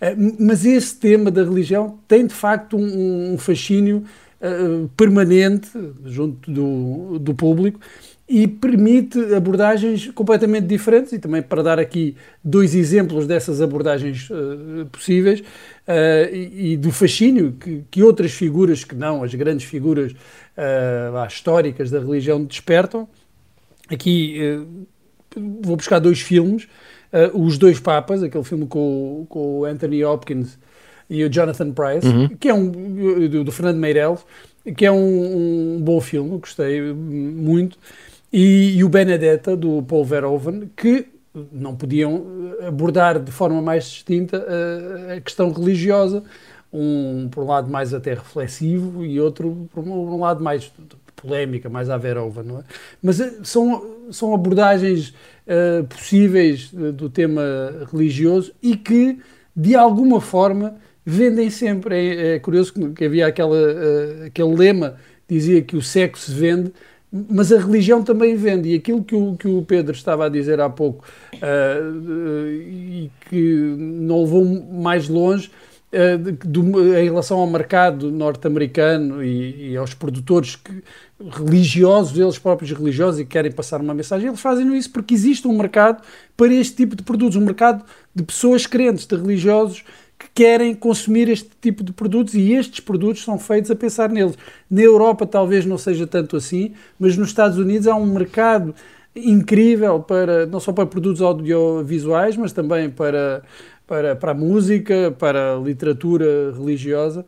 Eh, 0.00 0.14
mas 0.38 0.64
esse 0.64 0.94
tema 0.96 1.30
da 1.30 1.42
religião 1.42 1.98
tem 2.06 2.26
de 2.26 2.34
facto 2.34 2.76
um, 2.76 3.34
um 3.34 3.38
fascínio 3.38 4.04
uh, 4.40 4.88
permanente 4.96 5.70
junto 6.04 6.50
do, 6.50 7.18
do 7.18 7.34
público 7.34 7.80
e 8.28 8.48
permite 8.48 9.18
abordagens 9.34 10.10
completamente 10.10 10.66
diferentes 10.66 11.12
e 11.12 11.18
também 11.18 11.40
para 11.40 11.62
dar 11.62 11.78
aqui 11.78 12.16
dois 12.42 12.74
exemplos 12.74 13.26
dessas 13.26 13.60
abordagens 13.60 14.28
uh, 14.30 14.84
possíveis 14.90 15.40
uh, 15.40 16.34
e, 16.34 16.72
e, 16.72 16.76
do 16.76 16.90
fascínio 16.90 17.52
que, 17.52 17.84
que, 17.88 18.02
outras 18.02 18.32
figuras 18.32 18.82
que 18.82 18.96
não 18.96 19.22
as 19.22 19.32
grandes 19.32 19.64
figuras 19.64 20.10
uh, 20.12 21.26
históricas 21.28 21.88
da 21.90 22.00
religião 22.00 22.44
despertam 22.44 23.08
aqui 23.88 24.66
vou 25.62 25.76
buscar 25.76 26.00
dois 26.00 26.20
filmes 26.20 26.66
Os 27.32 27.56
Dois 27.56 27.78
Papas, 27.78 28.20
aquele 28.22 28.42
filme 28.42 28.66
com, 28.66 29.24
com 29.28 29.60
o 29.60 29.64
Anthony 29.64 30.04
Hopkins 30.04 30.58
e 31.08 31.22
o 31.22 31.30
Jonathan 31.30 31.70
Price, 31.70 32.06
uhum. 32.06 32.28
que 32.28 32.48
é 32.48 32.54
um 32.54 32.68
do, 32.68 33.44
do, 33.44 33.52
Fernando 33.52 33.76
Meirelles, 33.76 34.26
que 34.76 34.84
é 34.84 34.90
um, 34.90 35.76
um 35.76 35.80
bom 35.80 36.00
filme, 36.00 36.38
gostei 36.38 36.80
muito, 36.92 37.78
e, 38.32 38.76
e, 38.76 38.84
o 38.84 38.88
Benedetta 38.88 39.56
do 39.56 39.82
Paul 39.82 40.04
Verhoeven, 40.04 40.70
que 40.76 41.06
não 41.52 41.76
podiam 41.76 42.24
abordar 42.66 43.20
de 43.20 43.30
forma 43.30 43.60
mais 43.60 43.84
distinta 43.84 44.44
a, 44.46 45.14
a 45.14 45.20
questão 45.20 45.50
religiosa, 45.52 46.22
um 46.72 47.28
por 47.30 47.44
um 47.44 47.46
lado 47.46 47.70
mais 47.70 47.94
até 47.94 48.14
reflexivo 48.14 49.04
e 49.04 49.20
outro 49.20 49.68
por 49.72 49.84
um 49.84 50.20
lado 50.20 50.42
mais 50.42 50.72
polémica, 51.16 51.68
mais 51.68 51.88
à 51.88 51.96
Verhoeven, 51.96 52.44
não 52.44 52.58
é? 52.60 52.64
Mas 53.02 53.20
eh, 53.20 53.32
são, 53.42 54.06
são 54.10 54.34
abordagens 54.34 55.14
uh, 55.46 55.84
possíveis 55.84 56.70
do 56.70 57.08
tema 57.08 57.42
religioso 57.90 58.52
e 58.62 58.76
que, 58.76 59.18
de 59.54 59.74
alguma 59.74 60.20
forma, 60.20 60.76
vendem 61.04 61.48
sempre. 61.48 61.94
É, 61.94 62.34
é 62.34 62.38
curioso 62.38 62.74
que, 62.94 63.04
havia 63.04 63.26
aquela, 63.26 63.56
uh, 63.56 64.26
aquele 64.26 64.54
lema 64.54 64.96
dizia 65.28 65.62
que 65.62 65.76
o 65.76 65.82
sexo 65.82 66.30
se 66.30 66.38
vende, 66.38 66.72
mas 67.12 67.52
a 67.52 67.58
religião 67.58 68.02
também 68.02 68.36
vende. 68.36 68.70
E 68.70 68.74
aquilo 68.74 69.02
que 69.02 69.14
o, 69.14 69.36
que 69.36 69.48
o 69.48 69.62
Pedro 69.62 69.94
estava 69.94 70.26
a 70.26 70.28
dizer 70.28 70.60
há 70.60 70.68
pouco 70.68 71.04
uh, 71.34 72.50
e 72.50 73.10
que 73.28 73.76
não 73.78 74.22
levou 74.22 74.44
mais 74.44 75.08
longe 75.08 75.50
em 75.92 77.04
relação 77.04 77.38
ao 77.38 77.46
mercado 77.46 78.10
norte-americano 78.10 79.24
e, 79.24 79.70
e, 79.70 79.76
aos 79.76 79.94
produtores 79.94 80.56
que, 80.56 80.82
religiosos, 81.18 82.18
eles 82.18 82.38
próprios 82.38 82.76
religiosos, 82.76 83.20
e 83.20 83.24
querem 83.24 83.50
passar 83.50 83.80
uma 83.80 83.94
mensagem, 83.94 84.28
eles 84.28 84.40
fazem 84.40 84.76
isso 84.76 84.90
porque 84.90 85.14
existe 85.14 85.46
um 85.48 85.56
mercado 85.56 86.02
para 86.36 86.52
este 86.52 86.76
tipo 86.76 86.96
de 86.96 87.02
produtos, 87.02 87.36
um 87.36 87.40
mercado 87.40 87.84
de 88.14 88.22
pessoas 88.22 88.66
crentes, 88.66 89.06
de 89.06 89.16
religiosos 89.16 89.84
que 90.18 90.28
querem 90.34 90.74
consumir 90.74 91.28
este 91.28 91.50
tipo 91.60 91.84
de 91.84 91.92
produtos 91.92 92.34
e 92.34 92.52
estes 92.52 92.80
produtos 92.80 93.22
são 93.22 93.38
feitos 93.38 93.70
a 93.70 93.76
pensar 93.76 94.08
neles. 94.08 94.36
Na 94.70 94.82
Europa 94.82 95.26
talvez 95.26 95.66
não 95.66 95.76
seja 95.76 96.06
tanto 96.06 96.36
assim, 96.36 96.72
mas 96.98 97.16
nos 97.16 97.28
Estados 97.28 97.58
Unidos 97.58 97.86
há 97.86 97.94
um 97.94 98.06
mercado 98.06 98.74
incrível 99.14 100.00
para 100.00 100.46
não 100.46 100.60
só 100.60 100.72
para 100.72 100.86
produtos 100.86 101.22
audiovisuais, 101.22 102.36
mas 102.36 102.52
também 102.52 102.90
para, 102.90 103.42
para, 103.86 104.16
para 104.16 104.32
a 104.32 104.34
música, 104.34 105.14
para 105.18 105.54
a 105.54 105.58
literatura 105.58 106.52
religiosa. 106.52 107.24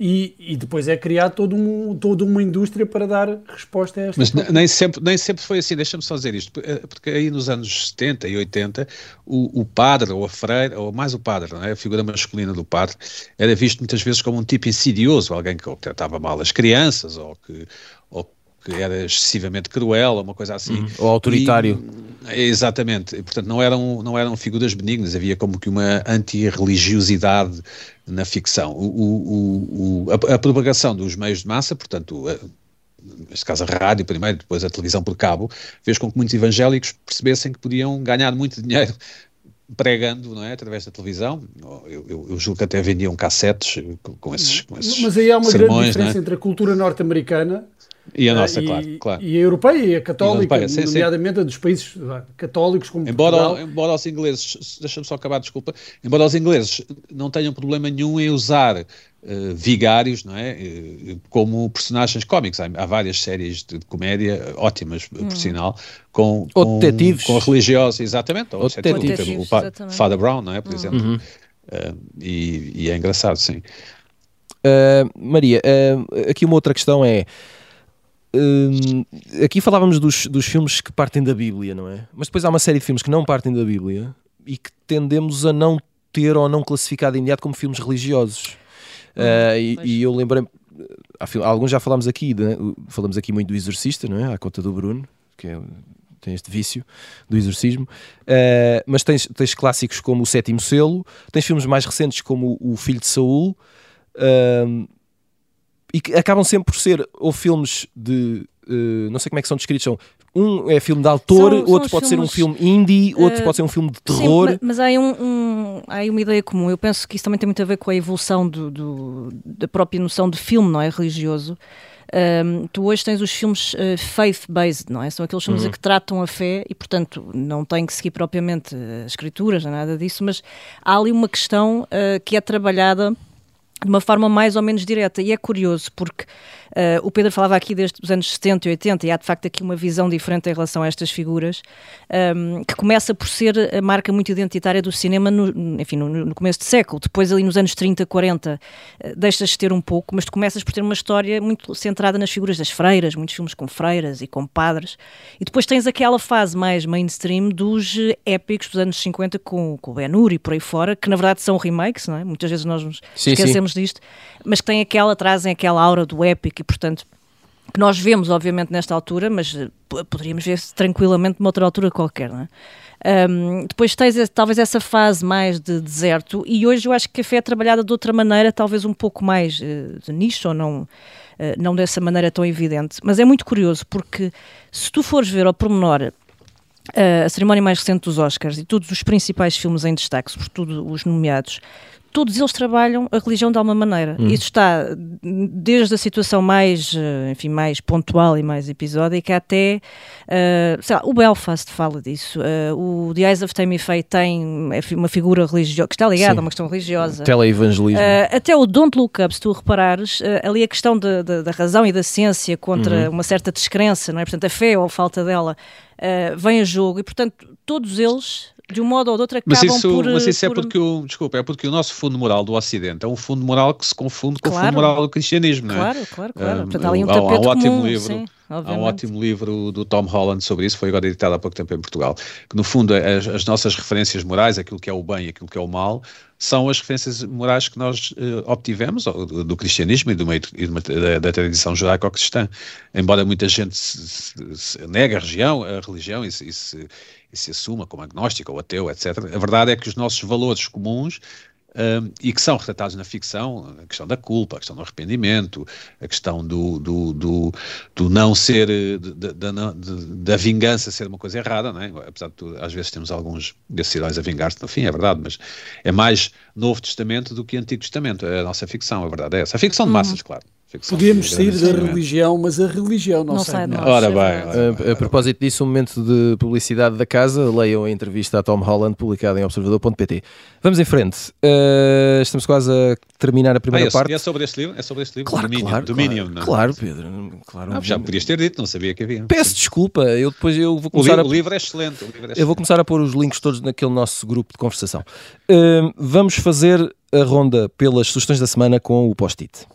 E, 0.00 0.36
e, 0.38 0.56
depois 0.56 0.86
é 0.86 0.96
criado 0.96 1.34
todo 1.34 1.56
um, 1.56 1.96
toda 1.96 2.24
uma 2.24 2.40
indústria 2.40 2.86
para 2.86 3.04
dar 3.04 3.40
resposta 3.48 4.00
a 4.00 4.04
esta 4.04 4.20
Mas 4.20 4.32
nem 4.32 4.68
sempre, 4.68 5.02
nem 5.02 5.18
sempre 5.18 5.42
foi 5.42 5.58
assim, 5.58 5.74
deixa-me 5.74 6.04
só 6.04 6.14
dizer 6.14 6.36
isto, 6.36 6.60
eh, 6.64 6.86
porque 6.86 7.10
aí 7.10 7.30
nos 7.32 7.48
anos 7.48 7.88
70 7.88 8.28
e 8.28 8.36
80 8.36 8.86
o, 9.26 9.60
o 9.60 9.64
padre 9.64 10.12
ou 10.12 10.24
a 10.24 10.28
freira, 10.28 10.78
ou 10.78 10.92
mais 10.92 11.14
o 11.14 11.18
padre, 11.18 11.52
não 11.52 11.64
é? 11.64 11.72
a 11.72 11.76
figura 11.76 12.04
masculina 12.04 12.52
do 12.52 12.64
padre, 12.64 12.94
era 13.36 13.52
visto 13.56 13.80
muitas 13.80 14.00
vezes 14.00 14.22
como 14.22 14.38
um 14.38 14.44
tipo 14.44 14.68
insidioso, 14.68 15.34
alguém 15.34 15.56
que 15.56 15.76
tratava 15.76 16.20
mal 16.20 16.40
as 16.40 16.52
crianças 16.52 17.16
ou 17.16 17.34
que, 17.34 17.66
ou 18.08 18.32
que 18.64 18.72
era 18.74 19.04
excessivamente 19.04 19.68
cruel, 19.68 20.14
ou 20.14 20.22
uma 20.22 20.34
coisa 20.34 20.54
assim. 20.54 20.80
Uhum. 20.80 20.88
Ou 20.98 21.08
autoritário. 21.08 21.82
E, 22.28 22.42
exatamente. 22.42 23.16
E, 23.16 23.22
portanto, 23.22 23.46
não 23.46 23.62
eram, 23.62 24.02
não 24.02 24.18
eram 24.18 24.36
figuras 24.36 24.74
benignas, 24.74 25.14
havia 25.14 25.36
como 25.36 25.58
que 25.58 25.68
uma 25.68 26.02
anti-religiosidade 26.06 27.62
na 28.06 28.24
ficção. 28.24 28.72
O, 28.72 28.84
o, 28.84 30.06
o, 30.06 30.06
a, 30.10 30.34
a, 30.34 30.38
propagação 30.38 30.94
dos 30.94 31.16
meios 31.16 31.40
de 31.40 31.48
massa, 31.48 31.74
portanto, 31.74 32.28
a, 32.28 32.36
neste 33.30 33.44
caso 33.44 33.64
a 33.64 33.66
rádio 33.66 34.04
primeiro, 34.04 34.38
depois 34.38 34.64
a 34.64 34.70
televisão 34.70 35.02
por 35.02 35.16
cabo, 35.16 35.50
fez 35.82 35.98
com 35.98 36.10
que 36.10 36.16
muitos 36.16 36.34
evangélicos 36.34 36.94
percebessem 37.06 37.52
que 37.52 37.58
podiam 37.58 38.02
ganhar 38.02 38.34
muito 38.34 38.60
dinheiro 38.60 38.94
pregando, 39.76 40.34
não 40.34 40.42
é, 40.42 40.52
através 40.52 40.84
da 40.86 40.90
televisão. 40.90 41.42
Eu, 41.86 42.06
eu, 42.08 42.26
eu 42.30 42.38
julgo 42.38 42.58
que 42.58 42.64
até 42.64 42.80
vendiam 42.80 43.14
cassetes 43.14 43.84
com, 44.02 44.14
com, 44.14 44.34
esses, 44.34 44.62
com 44.62 44.78
esses 44.78 44.98
Mas 45.00 45.16
aí 45.16 45.30
há 45.30 45.36
uma 45.36 45.50
sermões, 45.50 45.68
grande 45.68 45.84
é? 45.84 45.88
diferença 45.88 46.18
é? 46.18 46.20
entre 46.20 46.34
a 46.34 46.38
cultura 46.38 46.74
norte-americana 46.74 47.66
e 48.14 48.28
a 48.28 48.34
nossa, 48.34 48.60
e, 48.60 48.66
claro, 48.66 48.98
claro. 48.98 49.22
E 49.22 49.36
a 49.36 49.40
europeia 49.40 49.84
e 49.84 49.96
a 49.96 50.00
católica, 50.00 50.56
e 50.56 50.58
a 50.58 50.62
europeia, 50.62 50.86
nomeadamente 50.86 51.34
sim. 51.34 51.40
a 51.40 51.44
dos 51.44 51.58
países 51.58 51.94
católicos 52.36 52.90
como 52.90 53.08
embora, 53.08 53.36
Portugal. 53.36 53.68
Embora 53.68 53.92
os 53.94 54.06
ingleses, 54.06 54.78
deixa-me 54.80 55.06
só 55.06 55.14
acabar, 55.14 55.38
desculpa, 55.38 55.74
embora 56.02 56.24
os 56.24 56.34
ingleses 56.34 56.82
não 57.12 57.30
tenham 57.30 57.52
problema 57.52 57.90
nenhum 57.90 58.18
em 58.18 58.30
usar 58.30 58.76
uh, 58.78 58.84
vigários, 59.54 60.24
não 60.24 60.36
é, 60.36 60.52
uh, 60.52 61.20
como 61.28 61.68
personagens 61.70 62.24
cómicos. 62.24 62.60
Há, 62.60 62.68
há, 62.74 62.86
várias 62.86 63.20
séries 63.20 63.62
de, 63.62 63.78
de 63.78 63.86
comédia 63.86 64.54
ótimas, 64.56 65.08
hum. 65.12 65.28
por 65.28 65.36
sinal, 65.36 65.76
com, 66.12 66.46
com, 66.52 66.78
detetives. 66.78 67.24
com 67.24 67.38
religiosos, 67.38 68.00
exatamente, 68.00 68.54
ou, 68.54 68.62
ou 68.62 68.68
detetives, 68.68 69.28
o, 69.28 69.40
o 69.40 69.90
Father 69.90 70.18
Brown, 70.18 70.42
não 70.42 70.54
é, 70.54 70.60
por 70.60 70.72
hum. 70.72 70.76
exemplo. 70.76 71.00
Uhum. 71.00 71.14
Uh, 71.14 71.98
e, 72.20 72.72
e, 72.74 72.90
é 72.90 72.96
engraçado, 72.96 73.36
sim. 73.36 73.62
Maria, 75.16 75.62
aqui 76.28 76.44
uma 76.44 76.54
outra 76.54 76.74
questão 76.74 77.02
é 77.02 77.24
Hum, 78.34 79.04
aqui 79.42 79.60
falávamos 79.60 79.98
dos, 79.98 80.26
dos 80.26 80.46
filmes 80.46 80.80
que 80.80 80.92
partem 80.92 81.22
da 81.22 81.34
Bíblia, 81.34 81.74
não 81.74 81.88
é? 81.88 82.06
Mas 82.12 82.28
depois 82.28 82.44
há 82.44 82.48
uma 82.50 82.58
série 82.58 82.78
de 82.78 82.84
filmes 82.84 83.02
que 83.02 83.10
não 83.10 83.24
partem 83.24 83.52
da 83.52 83.64
Bíblia 83.64 84.14
e 84.46 84.58
que 84.58 84.70
tendemos 84.86 85.46
a 85.46 85.52
não 85.52 85.78
ter 86.12 86.36
ou 86.36 86.48
não 86.48 86.62
classificar 86.62 87.10
de 87.10 87.18
imediato 87.18 87.42
como 87.42 87.54
filmes 87.54 87.78
religiosos. 87.78 88.56
uh, 89.16 89.58
e, 89.58 89.78
e, 89.82 90.02
eu 90.02 90.14
lembrei, 90.14 90.46
alguns 91.42 91.70
já 91.70 91.80
falámos 91.80 92.06
aqui, 92.06 92.34
de, 92.34 92.56
falamos 92.88 93.16
aqui 93.16 93.32
muito 93.32 93.48
do 93.48 93.54
Exorcista, 93.54 94.06
não 94.08 94.18
é? 94.18 94.32
À 94.32 94.38
conta 94.38 94.60
do 94.60 94.72
Bruno, 94.72 95.08
que 95.36 95.48
é, 95.48 95.58
tem 96.20 96.34
este 96.34 96.50
vício 96.50 96.84
do 97.28 97.36
exorcismo, 97.36 97.84
uh, 97.84 98.84
mas 98.86 99.02
tens, 99.02 99.26
tens 99.34 99.54
clássicos 99.54 100.00
como 100.00 100.22
O 100.22 100.26
Sétimo 100.26 100.60
Selo, 100.60 101.04
tens 101.32 101.46
filmes 101.46 101.64
mais 101.64 101.84
recentes 101.84 102.20
como 102.20 102.58
O 102.60 102.76
Filho 102.76 103.00
de 103.00 103.06
Saul. 103.06 103.56
Uh, 104.14 104.88
e 105.92 106.00
que 106.00 106.14
acabam 106.14 106.44
sempre 106.44 106.72
por 106.72 106.78
ser 106.78 107.08
ou 107.14 107.32
filmes 107.32 107.86
de 107.96 108.46
uh, 108.68 109.10
não 109.10 109.18
sei 109.18 109.30
como 109.30 109.38
é 109.38 109.42
que 109.42 109.48
são 109.48 109.56
descritos, 109.56 109.84
são 109.84 109.98
um 110.34 110.70
é 110.70 110.78
filme 110.78 111.02
de 111.02 111.08
autor, 111.08 111.52
são, 111.52 111.60
outro 111.60 111.88
são 111.88 112.00
pode 112.00 112.08
filmes, 112.08 112.30
ser 112.30 112.42
um 112.42 112.54
filme 112.54 112.56
indie, 112.60 113.14
outro 113.16 113.40
uh, 113.40 113.44
pode 113.44 113.56
ser 113.56 113.62
um 113.62 113.68
filme 113.68 113.90
de 113.90 114.00
terror. 114.02 114.50
Sim, 114.50 114.58
mas 114.60 114.78
há 114.78 114.84
aí, 114.84 114.98
um, 114.98 115.10
um, 115.20 115.82
há 115.88 116.02
uma 116.10 116.20
ideia 116.20 116.42
comum. 116.42 116.70
Eu 116.70 116.78
penso 116.78 117.08
que 117.08 117.16
isso 117.16 117.24
também 117.24 117.38
tem 117.38 117.46
muito 117.46 117.62
a 117.62 117.64
ver 117.64 117.76
com 117.76 117.90
a 117.90 117.94
evolução 117.94 118.48
do, 118.48 118.70
do 118.70 119.28
da 119.44 119.66
própria 119.66 120.00
noção 120.00 120.28
de 120.28 120.38
filme, 120.38 120.70
não 120.70 120.80
é? 120.80 120.90
Religioso. 120.90 121.56
Um, 122.10 122.66
tu 122.68 122.84
hoje 122.84 123.04
tens 123.04 123.20
os 123.20 123.30
filmes 123.30 123.74
uh, 123.74 123.98
faith-based, 123.98 124.90
não 124.90 125.02
é? 125.02 125.10
São 125.10 125.24
aqueles 125.24 125.44
filmes 125.44 125.64
uhum. 125.64 125.70
que 125.70 125.78
tratam 125.78 126.22
a 126.22 126.26
fé 126.26 126.64
e, 126.68 126.74
portanto, 126.74 127.30
não 127.34 127.64
tem 127.64 127.84
que 127.84 127.92
seguir 127.92 128.10
propriamente 128.10 128.74
as 129.04 129.12
escrituras, 129.12 129.64
nada 129.64 129.96
disso, 129.96 130.24
mas 130.24 130.42
há 130.82 130.96
ali 130.96 131.12
uma 131.12 131.28
questão 131.28 131.82
uh, 131.82 132.20
que 132.24 132.36
é 132.36 132.40
trabalhada 132.40 133.14
de 133.82 133.88
uma 133.88 134.00
forma 134.00 134.28
mais 134.28 134.56
ou 134.56 134.62
menos 134.62 134.84
direta. 134.84 135.22
E 135.22 135.32
é 135.32 135.36
curioso 135.36 135.90
porque 135.94 136.24
Uh, 136.68 137.00
o 137.02 137.10
Pedro 137.10 137.32
falava 137.32 137.56
aqui 137.56 137.74
desde 137.74 137.98
os 138.02 138.10
anos 138.10 138.30
70 138.30 138.68
e 138.68 138.70
80 138.70 139.06
e 139.06 139.10
há 139.10 139.16
de 139.16 139.24
facto 139.24 139.46
aqui 139.46 139.62
uma 139.62 139.74
visão 139.74 140.08
diferente 140.08 140.48
em 140.50 140.52
relação 140.52 140.82
a 140.82 140.86
estas 140.86 141.10
figuras, 141.10 141.62
um, 142.36 142.62
que 142.62 142.74
começa 142.76 143.14
por 143.14 143.26
ser 143.26 143.74
a 143.74 143.80
marca 143.80 144.12
muito 144.12 144.30
identitária 144.30 144.82
do 144.82 144.92
cinema 144.92 145.30
no, 145.30 145.80
enfim, 145.80 145.96
no, 145.96 146.08
no 146.08 146.34
começo 146.34 146.58
do 146.58 146.64
século. 146.64 147.00
Depois, 147.00 147.32
ali 147.32 147.42
nos 147.42 147.56
anos 147.56 147.74
30, 147.74 148.04
40, 148.04 148.60
uh, 149.02 149.16
deixas 149.16 149.50
de 149.50 149.58
ter 149.58 149.72
um 149.72 149.80
pouco, 149.80 150.14
mas 150.14 150.24
tu 150.24 150.32
começas 150.32 150.62
por 150.62 150.72
ter 150.72 150.82
uma 150.82 150.92
história 150.92 151.40
muito 151.40 151.74
centrada 151.74 152.18
nas 152.18 152.30
figuras 152.30 152.58
das 152.58 152.70
freiras, 152.70 153.14
muitos 153.14 153.34
filmes 153.34 153.54
com 153.54 153.66
freiras 153.66 154.20
e 154.20 154.26
com 154.26 154.46
padres. 154.46 154.98
E 155.40 155.44
depois 155.44 155.64
tens 155.64 155.86
aquela 155.86 156.18
fase 156.18 156.56
mais 156.56 156.84
mainstream 156.84 157.48
dos 157.48 157.96
épicos 158.26 158.68
dos 158.68 158.80
anos 158.80 159.00
50 159.00 159.38
com, 159.38 159.78
com 159.80 159.90
o 159.90 159.94
Ben-Hur 159.94 160.32
e 160.32 160.38
por 160.38 160.52
aí 160.52 160.60
fora, 160.60 160.94
que 160.94 161.08
na 161.08 161.16
verdade 161.16 161.40
são 161.40 161.56
remakes, 161.56 162.06
não 162.08 162.16
é? 162.16 162.24
Muitas 162.24 162.50
vezes 162.50 162.64
nós 162.64 162.84
nos 162.84 163.00
sim, 163.14 163.32
esquecemos 163.32 163.67
sim. 163.67 163.67
Disto, 163.72 164.00
mas 164.44 164.60
que 164.60 164.66
têm 164.66 164.80
aquela, 164.80 165.14
trazem 165.16 165.52
aquela 165.52 165.82
aura 165.82 166.04
do 166.04 166.24
épico 166.24 166.60
e, 166.60 166.64
portanto, 166.64 167.04
que 167.72 167.78
nós 167.78 167.98
vemos, 167.98 168.30
obviamente, 168.30 168.72
nesta 168.72 168.94
altura, 168.94 169.28
mas 169.28 169.54
eh, 169.54 169.68
poderíamos 170.08 170.44
ver 170.44 170.58
tranquilamente 170.74 171.38
numa 171.38 171.48
outra 171.48 171.64
altura 171.64 171.90
qualquer, 171.90 172.30
não 172.30 172.40
é? 172.40 172.48
Um, 173.30 173.64
depois 173.66 173.94
tens 173.94 174.28
talvez 174.30 174.58
essa 174.58 174.80
fase 174.80 175.24
mais 175.24 175.60
de 175.60 175.80
deserto 175.80 176.42
e 176.44 176.66
hoje 176.66 176.88
eu 176.88 176.92
acho 176.92 177.08
que 177.08 177.20
a 177.20 177.24
fé 177.24 177.36
é 177.36 177.40
trabalhada 177.40 177.84
de 177.84 177.92
outra 177.92 178.12
maneira, 178.12 178.52
talvez 178.52 178.84
um 178.84 178.92
pouco 178.92 179.24
mais 179.24 179.60
uh, 179.60 180.00
de 180.04 180.12
nicho 180.12 180.48
ou 180.48 180.54
não, 180.54 180.82
uh, 180.82 180.88
não 181.56 181.76
dessa 181.76 182.00
maneira 182.00 182.28
tão 182.28 182.44
evidente. 182.44 182.98
Mas 183.04 183.20
é 183.20 183.24
muito 183.24 183.44
curioso 183.44 183.86
porque 183.86 184.32
se 184.72 184.90
tu 184.90 185.00
fores 185.04 185.28
ver 185.28 185.46
ao 185.46 185.54
pormenor 185.54 186.12
uh, 186.88 187.24
a 187.24 187.28
cerimónia 187.28 187.62
mais 187.62 187.78
recente 187.78 188.02
dos 188.02 188.18
Oscars 188.18 188.58
e 188.58 188.64
todos 188.64 188.90
os 188.90 189.04
principais 189.04 189.56
filmes 189.56 189.84
em 189.84 189.94
destaque, 189.94 190.32
sobretudo 190.32 190.84
os 190.90 191.04
nomeados, 191.04 191.60
todos 192.12 192.36
eles 192.38 192.52
trabalham 192.52 193.08
a 193.12 193.18
religião 193.18 193.50
de 193.50 193.58
alguma 193.58 193.74
maneira. 193.74 194.16
Hum. 194.18 194.28
Isso 194.28 194.44
está 194.44 194.84
desde 195.22 195.94
a 195.94 195.98
situação 195.98 196.40
mais, 196.40 196.94
eh, 196.96 197.30
enfim, 197.32 197.48
mais 197.48 197.80
pontual 197.80 198.36
e 198.38 198.42
mais 198.42 198.68
episódica 198.68 199.36
até, 199.36 199.80
uh, 200.24 200.82
sei 200.82 200.96
lá, 200.96 201.02
o 201.04 201.12
Belfast 201.12 201.70
fala 201.70 202.00
disso, 202.00 202.40
uh, 202.40 203.08
o 203.08 203.14
The 203.14 203.22
Eyes 203.22 203.42
of 203.42 203.54
Tammy 203.54 203.78
Faye 203.78 204.02
tem 204.02 204.44
uma 204.92 205.08
figura 205.08 205.46
religiosa, 205.46 205.88
que 205.88 205.94
está 205.94 206.08
ligada 206.08 206.34
Sim. 206.34 206.38
a 206.38 206.40
uma 206.40 206.50
questão 206.50 206.66
religiosa. 206.66 207.24
Teleevangelismo. 207.24 208.00
Uh, 208.00 208.36
até 208.36 208.56
o 208.56 208.66
Don't 208.66 208.98
Look 208.98 209.22
Up, 209.22 209.34
se 209.34 209.40
tu 209.40 209.52
reparares, 209.52 210.20
ali 210.42 210.62
a 210.62 210.68
questão 210.68 210.98
de, 210.98 211.22
de, 211.22 211.42
da 211.42 211.50
razão 211.50 211.86
e 211.86 211.92
da 211.92 212.02
ciência 212.02 212.56
contra 212.56 213.04
uhum. 213.04 213.10
uma 213.10 213.22
certa 213.22 213.52
descrença, 213.52 214.12
não 214.12 214.20
é? 214.20 214.24
Portanto, 214.24 214.44
a 214.44 214.50
fé 214.50 214.78
ou 214.78 214.84
a 214.84 214.88
falta 214.88 215.24
dela 215.24 215.56
vem 216.36 216.60
a 216.60 216.64
jogo 216.64 217.00
e, 217.00 217.02
portanto, 217.02 217.56
todos 217.66 217.98
eles 217.98 218.52
de 218.70 218.82
um 218.82 218.84
modo 218.84 219.10
ou 219.10 219.16
de 219.16 219.22
outro 219.22 219.38
acabam 219.38 219.58
mas 219.60 219.62
isso, 219.62 219.88
por... 219.88 220.04
Mas 220.04 220.26
isso 220.26 220.44
é 220.44 220.48
por... 220.48 220.58
é 220.58 220.62
porque 220.62 220.78
o, 220.78 221.04
desculpa, 221.06 221.38
é 221.38 221.42
porque 221.42 221.66
o 221.66 221.70
nosso 221.70 221.94
fundo 221.94 222.18
moral 222.18 222.44
do 222.44 222.52
Ocidente 222.52 223.04
é 223.04 223.08
um 223.08 223.16
fundo 223.16 223.44
moral 223.44 223.72
que 223.72 223.86
se 223.86 223.94
confunde 223.94 224.40
com 224.40 224.50
claro. 224.50 224.66
o 224.66 224.68
fundo 224.68 224.74
moral 224.74 225.02
do 225.02 225.08
cristianismo, 225.08 225.68
não 225.68 225.74
é? 225.74 225.78
Claro, 225.78 226.06
claro, 226.14 226.32
claro. 226.34 226.60
Um, 226.60 226.62
Portanto, 226.64 226.84
há 226.84 226.90
um 226.90 227.10
há, 227.10 227.22
um 227.22 227.46
ótimo 227.46 227.70
comum, 227.70 227.86
livro, 227.86 228.06
sim, 228.06 228.26
há 228.50 228.72
um 228.72 228.82
ótimo 228.82 229.20
livro 229.20 229.72
do 229.72 229.86
Tom 229.86 230.02
Holland 230.02 230.44
sobre 230.44 230.66
isso, 230.66 230.76
foi 230.76 230.90
agora 230.90 231.06
editado 231.06 231.34
há 231.34 231.38
pouco 231.38 231.56
tempo 231.56 231.72
em 231.72 231.80
Portugal, 231.80 232.14
que 232.48 232.56
no 232.56 232.62
fundo 232.62 232.92
as, 232.94 233.26
as 233.26 233.44
nossas 233.46 233.74
referências 233.74 234.22
morais, 234.22 234.58
aquilo 234.58 234.78
que 234.78 234.90
é 234.90 234.92
o 234.92 235.02
bem 235.02 235.26
e 235.26 235.28
aquilo 235.30 235.48
que 235.48 235.56
é 235.56 235.60
o 235.60 235.66
mal, 235.66 236.02
são 236.38 236.68
as 236.68 236.78
referências 236.78 237.24
morais 237.24 237.68
que 237.68 237.78
nós 237.78 238.12
uh, 238.12 238.44
obtivemos 238.46 239.04
do, 239.04 239.44
do, 239.44 239.56
cristianismo 239.56 240.12
e, 240.12 240.14
do 240.14 240.24
meio, 240.24 240.40
e 240.54 240.66
da, 240.66 241.18
da, 241.18 241.32
tradição 241.32 241.74
judaico-cristã. 241.74 242.48
Embora 242.94 243.24
muita 243.24 243.48
gente 243.48 243.76
se, 243.76 244.08
se, 244.08 244.56
se 244.56 244.86
negue 244.86 245.16
a 245.16 245.18
religião, 245.18 245.64
a 245.64 245.80
religião 245.80 246.24
e 246.24 246.30
se, 246.30 246.48
e 246.48 246.52
se, 246.52 246.88
e 247.32 247.36
se 247.36 247.50
assuma 247.50 247.86
como 247.86 248.02
agnóstico 248.02 248.52
ou 248.52 248.58
ateu, 248.58 248.90
etc. 248.90 249.18
A 249.18 249.38
verdade 249.38 249.72
é 249.72 249.76
que 249.76 249.88
os 249.88 249.94
nossos 249.94 250.22
valores 250.22 250.66
comuns 250.66 251.20
um, 251.78 252.10
e 252.22 252.32
que 252.32 252.40
são 252.40 252.56
retratados 252.56 252.96
na 252.96 253.04
ficção, 253.04 253.76
a 253.80 253.86
questão 253.86 254.06
da 254.06 254.16
culpa, 254.16 254.56
a 254.56 254.58
questão 254.58 254.74
do 254.74 254.82
arrependimento, 254.82 255.66
a 256.00 256.08
questão 256.08 256.44
do, 256.44 256.78
do, 256.78 257.12
do, 257.12 257.52
do 257.94 258.10
não 258.10 258.34
ser, 258.34 258.68
da 258.98 260.36
vingança 260.36 260.90
ser 260.90 261.06
uma 261.06 261.18
coisa 261.18 261.38
errada, 261.38 261.72
não 261.72 261.80
é? 261.80 261.92
apesar 262.06 262.28
de 262.28 262.34
tudo, 262.34 262.62
às 262.62 262.72
vezes 262.72 262.90
temos 262.90 263.10
alguns 263.10 263.54
desses 263.68 263.94
heróis 263.94 264.18
a 264.18 264.22
vingar-se, 264.22 264.60
no 264.60 264.68
fim, 264.68 264.86
é 264.86 264.90
verdade, 264.90 265.20
mas 265.22 265.38
é 265.84 265.92
mais 265.92 266.30
Novo 266.56 266.80
Testamento 266.80 267.34
do 267.34 267.44
que 267.44 267.56
Antigo 267.56 267.80
Testamento, 267.80 268.26
é 268.26 268.40
a 268.40 268.44
nossa 268.44 268.66
ficção, 268.66 269.04
a 269.04 269.08
verdade 269.08 269.36
é 269.36 269.40
essa. 269.42 269.56
A 269.56 269.60
ficção 269.60 269.86
de 269.86 269.90
uhum. 269.90 269.98
massas, 269.98 270.18
uhum. 270.18 270.24
claro. 270.24 270.44
Podíamos 270.86 271.32
sair 271.32 271.50
da 271.50 271.72
religião, 271.72 272.36
mas 272.36 272.60
a 272.60 272.66
religião 272.66 273.24
não, 273.24 273.36
não 273.36 273.44
sai 273.44 273.66
de 273.66 273.74
nós. 273.74 273.86
Ora 273.86 274.10
bem, 274.10 274.88
a, 274.88 274.92
a 274.92 274.96
propósito 274.96 275.40
disso, 275.40 275.64
um 275.64 275.66
momento 275.66 276.02
de 276.02 276.36
publicidade 276.38 276.96
da 276.96 277.06
casa, 277.06 277.50
leiam 277.50 277.84
a 277.84 277.90
entrevista 277.90 278.38
a 278.38 278.42
Tom 278.42 278.58
Holland 278.58 278.94
publicada 278.94 279.40
em 279.40 279.44
observador.pt. 279.44 280.22
Vamos 280.62 280.78
em 280.78 280.84
frente. 280.84 281.30
Uh, 281.42 282.20
estamos 282.20 282.44
quase 282.44 282.70
a 282.70 282.96
terminar 283.18 283.56
a 283.56 283.60
primeira 283.60 283.86
ah, 283.86 283.88
é, 283.88 283.90
parte. 283.90 284.12
É 284.12 284.18
sobre 284.18 284.44
este 284.44 284.60
livro? 284.60 284.78
É 284.78 284.82
sobre 284.82 285.04
este 285.04 285.16
livro? 285.16 285.30
Claro, 285.30 285.48
Dominion, 285.48 285.68
claro, 285.70 285.86
Dominion, 285.86 286.26
claro, 286.26 286.34
não? 286.34 286.42
É? 286.42 286.44
claro, 286.44 286.74
Pedro. 286.74 287.40
Claro, 287.46 287.72
ah, 287.72 287.80
já 287.80 287.98
podias 287.98 288.26
ter 288.26 288.36
dito, 288.36 288.58
não 288.58 288.66
sabia 288.66 288.92
que 288.92 289.04
havia. 289.04 289.24
Peço 289.26 289.54
desculpa, 289.54 290.02
eu 290.02 290.30
depois 290.30 290.54
eu 290.58 290.78
vou 290.78 290.90
começar 290.90 291.14
o, 291.14 291.22
li 291.22 291.22
a... 291.22 291.24
o 291.24 291.32
livro 291.32 291.54
é 291.54 291.56
excelente. 291.56 292.04
Livro 292.04 292.16
é 292.16 292.18
excelente. 292.18 292.40
Eu 292.40 292.46
vou 292.46 292.54
começar 292.54 292.78
a 292.78 292.84
pôr 292.84 293.00
os 293.00 293.14
links 293.14 293.40
todos 293.40 293.62
naquele 293.62 293.90
nosso 293.90 294.26
grupo 294.26 294.52
de 294.52 294.58
conversação. 294.58 295.00
Uh, 295.50 295.90
vamos 295.96 296.34
fazer 296.34 296.94
a 297.10 297.22
ronda 297.22 297.70
pelas 297.70 298.08
sugestões 298.08 298.38
da 298.38 298.46
semana 298.46 298.78
com 298.78 299.08
o 299.08 299.14
post-it. 299.14 299.66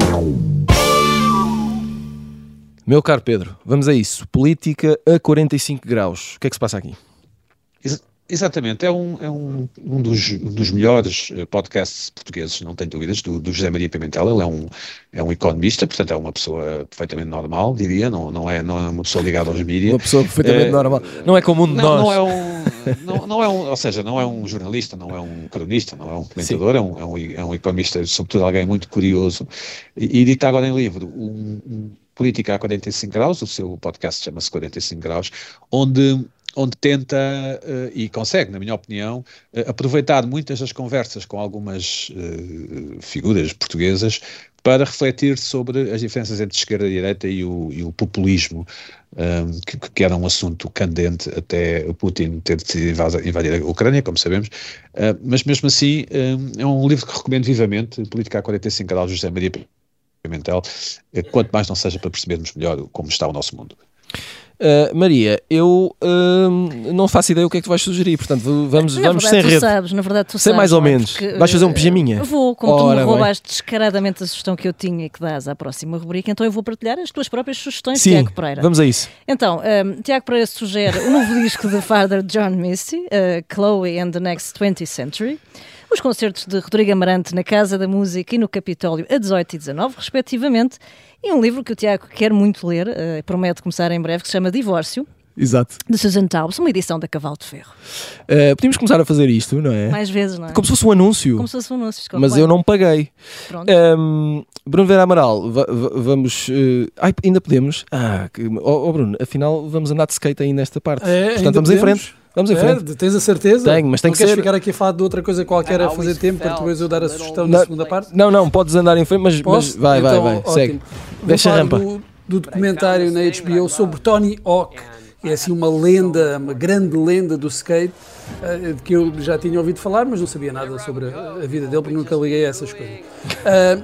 Meu 2.86 3.02
caro 3.02 3.22
Pedro, 3.22 3.58
vamos 3.66 3.88
a 3.88 3.94
isso. 3.94 4.28
Política 4.28 5.00
a 5.06 5.18
45 5.18 5.88
graus. 5.88 6.36
O 6.36 6.40
que 6.42 6.48
é 6.48 6.50
que 6.50 6.56
se 6.56 6.60
passa 6.60 6.78
aqui? 6.78 6.96
Exatamente, 8.30 8.86
é 8.86 8.92
um, 8.92 9.18
é 9.22 9.30
um, 9.30 9.68
um, 9.86 10.02
dos, 10.02 10.32
um 10.32 10.54
dos 10.54 10.72
melhores 10.72 11.30
eh, 11.36 11.46
podcasts 11.46 12.10
portugueses, 12.10 12.62
não 12.62 12.74
tenho 12.74 12.90
dúvidas, 12.90 13.22
do, 13.22 13.38
do, 13.38 13.52
José 13.52 13.70
Maria 13.70 13.90
Pimentel. 13.90 14.30
Ele 14.30 14.42
é 14.42 14.46
um, 14.46 14.68
é 15.12 15.22
um 15.22 15.30
economista, 15.30 15.86
portanto 15.86 16.12
é 16.12 16.16
uma 16.16 16.32
pessoa 16.32 16.88
perfeitamente 16.90 17.28
normal, 17.28 17.76
diria, 17.76 18.10
não, 18.10 18.32
não, 18.32 18.50
é, 18.50 18.64
não 18.64 18.78
é 18.78 18.90
uma 18.90 19.04
pessoa 19.04 19.24
ligada 19.24 19.50
aos 19.50 19.62
mídias. 19.62 19.92
Uma 19.92 20.00
pessoa 20.00 20.24
perfeitamente 20.24 20.68
é, 20.68 20.72
normal, 20.72 21.04
não 21.26 21.36
é 21.36 21.42
como 21.42 21.64
um 21.64 21.68
de 21.68 21.74
não, 21.74 21.84
nós. 21.84 22.02
Não 22.02 22.14
é 22.14 22.22
um, 22.22 22.64
não, 23.04 23.28
não, 23.28 23.44
é 23.44 23.48
um, 23.50 23.70
ou 23.70 23.76
seja, 23.76 24.02
não 24.02 24.20
é 24.20 24.26
um 24.26 24.48
jornalista, 24.48 24.96
não 24.96 25.14
é 25.14 25.20
um 25.20 25.50
cronista, 25.50 25.98
não 25.98 26.10
é 26.10 26.18
um 26.18 26.24
comentador, 26.24 26.76
é 26.78 26.82
um, 26.82 27.00
é 27.00 27.06
um, 27.06 27.18
é, 27.18 27.46
um, 27.46 27.54
economista, 27.54 28.06
sobretudo 28.06 28.46
alguém 28.46 28.66
muito 28.66 28.88
curioso, 28.88 29.46
e, 29.98 30.22
e 30.22 30.26
dita 30.26 30.48
agora 30.48 30.66
em 30.66 30.74
livro 30.74 31.08
um, 31.08 31.62
um 31.68 31.92
Política 32.16 32.54
a 32.54 32.60
45 32.60 33.12
graus, 33.12 33.42
o 33.42 33.48
seu 33.48 33.76
podcast 33.78 34.24
chama-se 34.24 34.50
45 34.52 35.02
graus, 35.02 35.32
onde 35.72 36.24
onde 36.56 36.78
tenta 36.78 37.18
uh, 37.18 37.92
e 37.94 38.10
consegue, 38.10 38.52
na 38.52 38.60
minha 38.60 38.74
opinião, 38.74 39.24
uh, 39.54 39.70
aproveitar 39.70 40.26
muitas 40.26 40.60
das 40.60 40.72
conversas 40.72 41.26
com 41.26 41.40
algumas 41.40 42.10
uh, 42.10 43.02
figuras 43.02 43.54
portuguesas 43.54 44.22
para 44.62 44.86
refletir 44.86 45.38
sobre 45.38 45.92
as 45.92 46.00
diferenças 46.00 46.40
entre 46.40 46.58
esquerda 46.58 46.88
e 46.88 46.92
direita 46.92 47.28
e 47.28 47.44
o, 47.44 47.70
e 47.74 47.84
o 47.84 47.92
populismo, 47.92 48.66
um, 49.12 49.60
que, 49.60 49.78
que, 49.78 50.04
era 50.04 50.16
um 50.16 50.26
assunto 50.26 50.70
candente 50.70 51.30
até 51.38 51.82
Putin 51.96 52.40
ter 52.40 52.56
decidido 52.56 53.02
invadir 53.28 53.62
a 53.62 53.66
Ucrânia, 53.66 54.02
como 54.02 54.18
sabemos, 54.18 54.48
mas 55.22 55.44
mesmo 55.44 55.68
assim 55.68 56.06
um, 56.58 56.62
é 56.62 56.66
um 56.66 56.88
livro 56.88 57.06
que 57.06 57.14
recomendo 57.14 57.44
vivamente, 57.44 58.06
Política 58.06 58.40
a 58.40 58.42
45 58.42 58.88
graus, 58.88 59.12
José 59.12 59.30
Maria 59.30 59.52
Pimentel, 60.24 60.62
quanto 61.30 61.52
mais 61.52 61.68
não 61.68 61.76
seja 61.76 62.00
para 62.00 62.10
percebermos 62.10 62.54
melhor 62.54 62.88
como 62.94 63.10
está 63.10 63.28
o 63.28 63.34
nosso 63.34 63.58
mundo. 63.58 63.76
Uh, 64.60 64.96
Maria, 64.96 65.42
eu 65.50 65.96
uh, 66.02 66.94
não 66.94 67.08
faço 67.08 67.32
ideia 67.32 67.46
o 67.46 67.50
que 67.50 67.58
é 67.58 67.62
que 67.62 67.66
tu 67.66 67.70
vais 67.70 67.82
sugerir, 67.82 68.18
portanto 68.18 68.42
vamos, 68.70 68.96
na 68.96 69.08
vamos 69.08 69.24
verdade, 69.24 69.42
sem 69.44 69.52
rede. 69.52 69.60
Sabes, 69.60 69.92
na 69.92 70.02
verdade, 70.02 70.30
tu 70.30 70.40
sem 70.40 70.52
sabes, 70.52 70.58
mais 70.58 70.72
ou 70.72 70.82
menos. 70.82 71.18
Vais 71.38 71.52
fazer 71.52 71.66
um 71.66 71.74
pijaminha? 71.74 72.24
Vou, 72.24 72.56
como 72.56 72.74
Ora, 72.74 72.96
tu 72.96 72.98
me 73.00 73.04
roubaste 73.04 73.44
bem. 73.44 73.50
descaradamente 73.50 74.24
a 74.24 74.28
sugestão 74.28 74.56
que 74.56 74.68
eu 74.68 74.74
tinha 74.74 75.06
e 75.06 75.10
que 75.10 75.20
dás 75.20 75.48
à 75.48 75.56
próxima 75.56 75.98
rubrica, 75.98 76.32
então 76.32 76.46
eu 76.46 76.52
vou 76.52 76.64
partilhar 76.64 76.98
as 77.00 77.12
tuas 77.12 77.28
próprias 77.28 77.58
sugestões, 77.58 78.00
Sim, 78.00 78.12
Tiago 78.12 78.32
Pereira. 78.32 78.62
Vamos 78.62 78.80
a 78.80 78.86
isso. 78.86 79.10
Então, 79.28 79.60
um, 79.60 80.02
Tiago 80.02 80.26
Pereira 80.26 80.48
sugere 80.48 81.00
o 81.00 81.10
novo 81.10 81.34
disco 81.42 81.68
de 81.68 81.82
Father 81.82 82.22
John 82.22 82.52
Misty, 82.52 82.98
uh, 82.98 83.44
Chloe 83.54 84.00
and 84.00 84.12
the 84.12 84.20
Next 84.20 84.58
20th 84.58 84.88
Century 84.88 85.40
os 85.94 86.02
concertos 86.02 86.48
de 86.48 86.58
Rodrigo 86.58 86.92
Amarante 86.92 87.36
na 87.36 87.44
Casa 87.44 87.78
da 87.78 87.88
Música 87.88 88.34
e 88.34 88.38
no 88.40 88.50
Capitólio 88.50 89.06
a 89.10 89.18
18 89.18 89.56
e 89.56 89.58
19, 89.60 89.96
respectivamente, 89.98 90.80
e 91.24 91.32
um 91.32 91.40
livro 91.40 91.64
que 91.64 91.72
o 91.72 91.76
Tiago 91.76 92.08
quer 92.08 92.34
muito 92.34 92.66
ler, 92.66 92.88
uh, 92.88 93.24
promete 93.26 93.62
começar 93.62 93.92
em 93.92 94.02
breve, 94.02 94.24
que 94.24 94.28
se 94.28 94.32
chama 94.32 94.50
Divórcio. 94.50 95.08
Exato. 95.38 95.78
De 95.88 95.98
Susan 95.98 96.28
Taubes, 96.28 96.58
uma 96.60 96.70
edição 96.70 97.00
da 97.00 97.08
Cavalo 97.08 97.36
de 97.40 97.46
Ferro. 97.46 97.72
Uh, 98.24 98.56
podíamos 98.56 98.78
começar 98.78 99.00
a 99.00 99.06
fazer 99.06 99.30
isto, 99.30 99.62
não 99.62 99.72
é? 99.72 99.90
Mais 99.90 100.10
vezes, 100.10 100.38
não 100.38 100.48
é? 100.48 100.52
Como 100.52 100.66
se 100.66 100.72
fosse 100.72 100.86
um 100.86 100.92
anúncio. 100.92 101.36
Como 101.38 101.48
se 101.48 101.54
fosse 101.54 101.74
um 101.74 101.76
anúncio. 101.76 102.04
Mas 102.14 102.38
eu 102.38 102.48
não 102.48 102.62
paguei. 102.64 103.10
Pronto. 103.48 103.72
Um, 103.72 104.44
Bruno 104.66 104.88
Vera 104.88 105.04
Amaral, 105.04 105.52
vamos. 105.52 106.48
Uh, 106.50 106.88
ai, 107.00 107.14
ainda 107.24 107.42
podemos. 107.42 107.86
Ah, 107.92 108.30
que, 108.32 108.46
oh, 108.48 108.90
oh, 108.90 108.94
Bruno, 108.94 109.18
afinal 109.20 109.68
vamos 109.70 109.92
andar 109.92 110.06
de 110.06 110.14
skate 110.14 110.42
aí 110.42 110.54
nesta 110.54 110.80
parte. 110.80 111.08
É, 111.08 111.34
Portanto, 111.34 111.56
vamos 111.56 111.70
podemos. 111.70 111.72
em 111.72 111.80
frente. 111.80 112.23
Vamos 112.36 112.50
em 112.50 112.56
frente. 112.56 112.92
É, 112.92 112.96
tens 112.96 113.14
a 113.14 113.20
certeza? 113.20 113.72
Tenho, 113.72 113.88
mas 113.88 114.02
tem 114.02 114.10
não 114.10 114.18
que 114.18 114.26
ser... 114.26 114.36
ficar 114.36 114.56
aqui 114.56 114.72
a 114.72 114.74
falar 114.74 114.94
de 114.94 115.04
outra 115.04 115.22
coisa 115.22 115.46
qualquer 115.46 115.82
a 115.82 115.90
fazer 115.90 116.16
tempo 116.16 116.40
para 116.40 116.56
depois 116.56 116.82
eu 116.82 116.88
dar 116.88 117.04
a 117.04 117.10
sugestão 117.10 117.48
na 117.48 117.60
segunda 117.60 117.86
parte? 117.86 118.16
Não, 118.16 118.32
não, 118.32 118.50
podes 118.50 118.74
andar 118.76 118.98
em 118.98 119.06
frente, 119.06 119.22
mas, 119.22 119.42
mas 119.42 119.76
vai, 119.76 120.00
então, 120.00 120.24
vai, 120.24 120.42
vai, 120.42 120.54
segue. 120.54 120.82
Deixa 121.22 121.52
a 121.52 121.58
rampa. 121.58 121.78
Do, 121.78 122.02
do 122.28 122.40
documentário 122.40 123.12
na 123.12 123.20
HBO 123.22 123.70
sobre 123.70 124.00
Tony 124.00 124.40
Hawk, 124.44 124.78
que 125.22 125.30
é 125.30 125.34
assim 125.34 125.52
uma 125.52 125.70
lenda, 125.70 126.40
uma 126.40 126.54
grande 126.54 126.98
lenda 126.98 127.38
do 127.38 127.48
skate, 127.48 127.94
uh, 128.42 128.82
que 128.84 128.94
eu 128.94 129.14
já 129.20 129.38
tinha 129.38 129.60
ouvido 129.60 129.78
falar, 129.78 130.04
mas 130.04 130.20
não 130.20 130.28
sabia 130.28 130.52
nada 130.52 130.80
sobre 130.80 131.14
a, 131.14 131.34
a 131.34 131.48
vida 131.48 131.68
dele, 131.68 131.84
porque 131.84 131.96
nunca 131.96 132.16
liguei 132.16 132.46
a 132.46 132.50
essas 132.50 132.74
coisas. 132.74 133.00
Uh, 133.00 133.84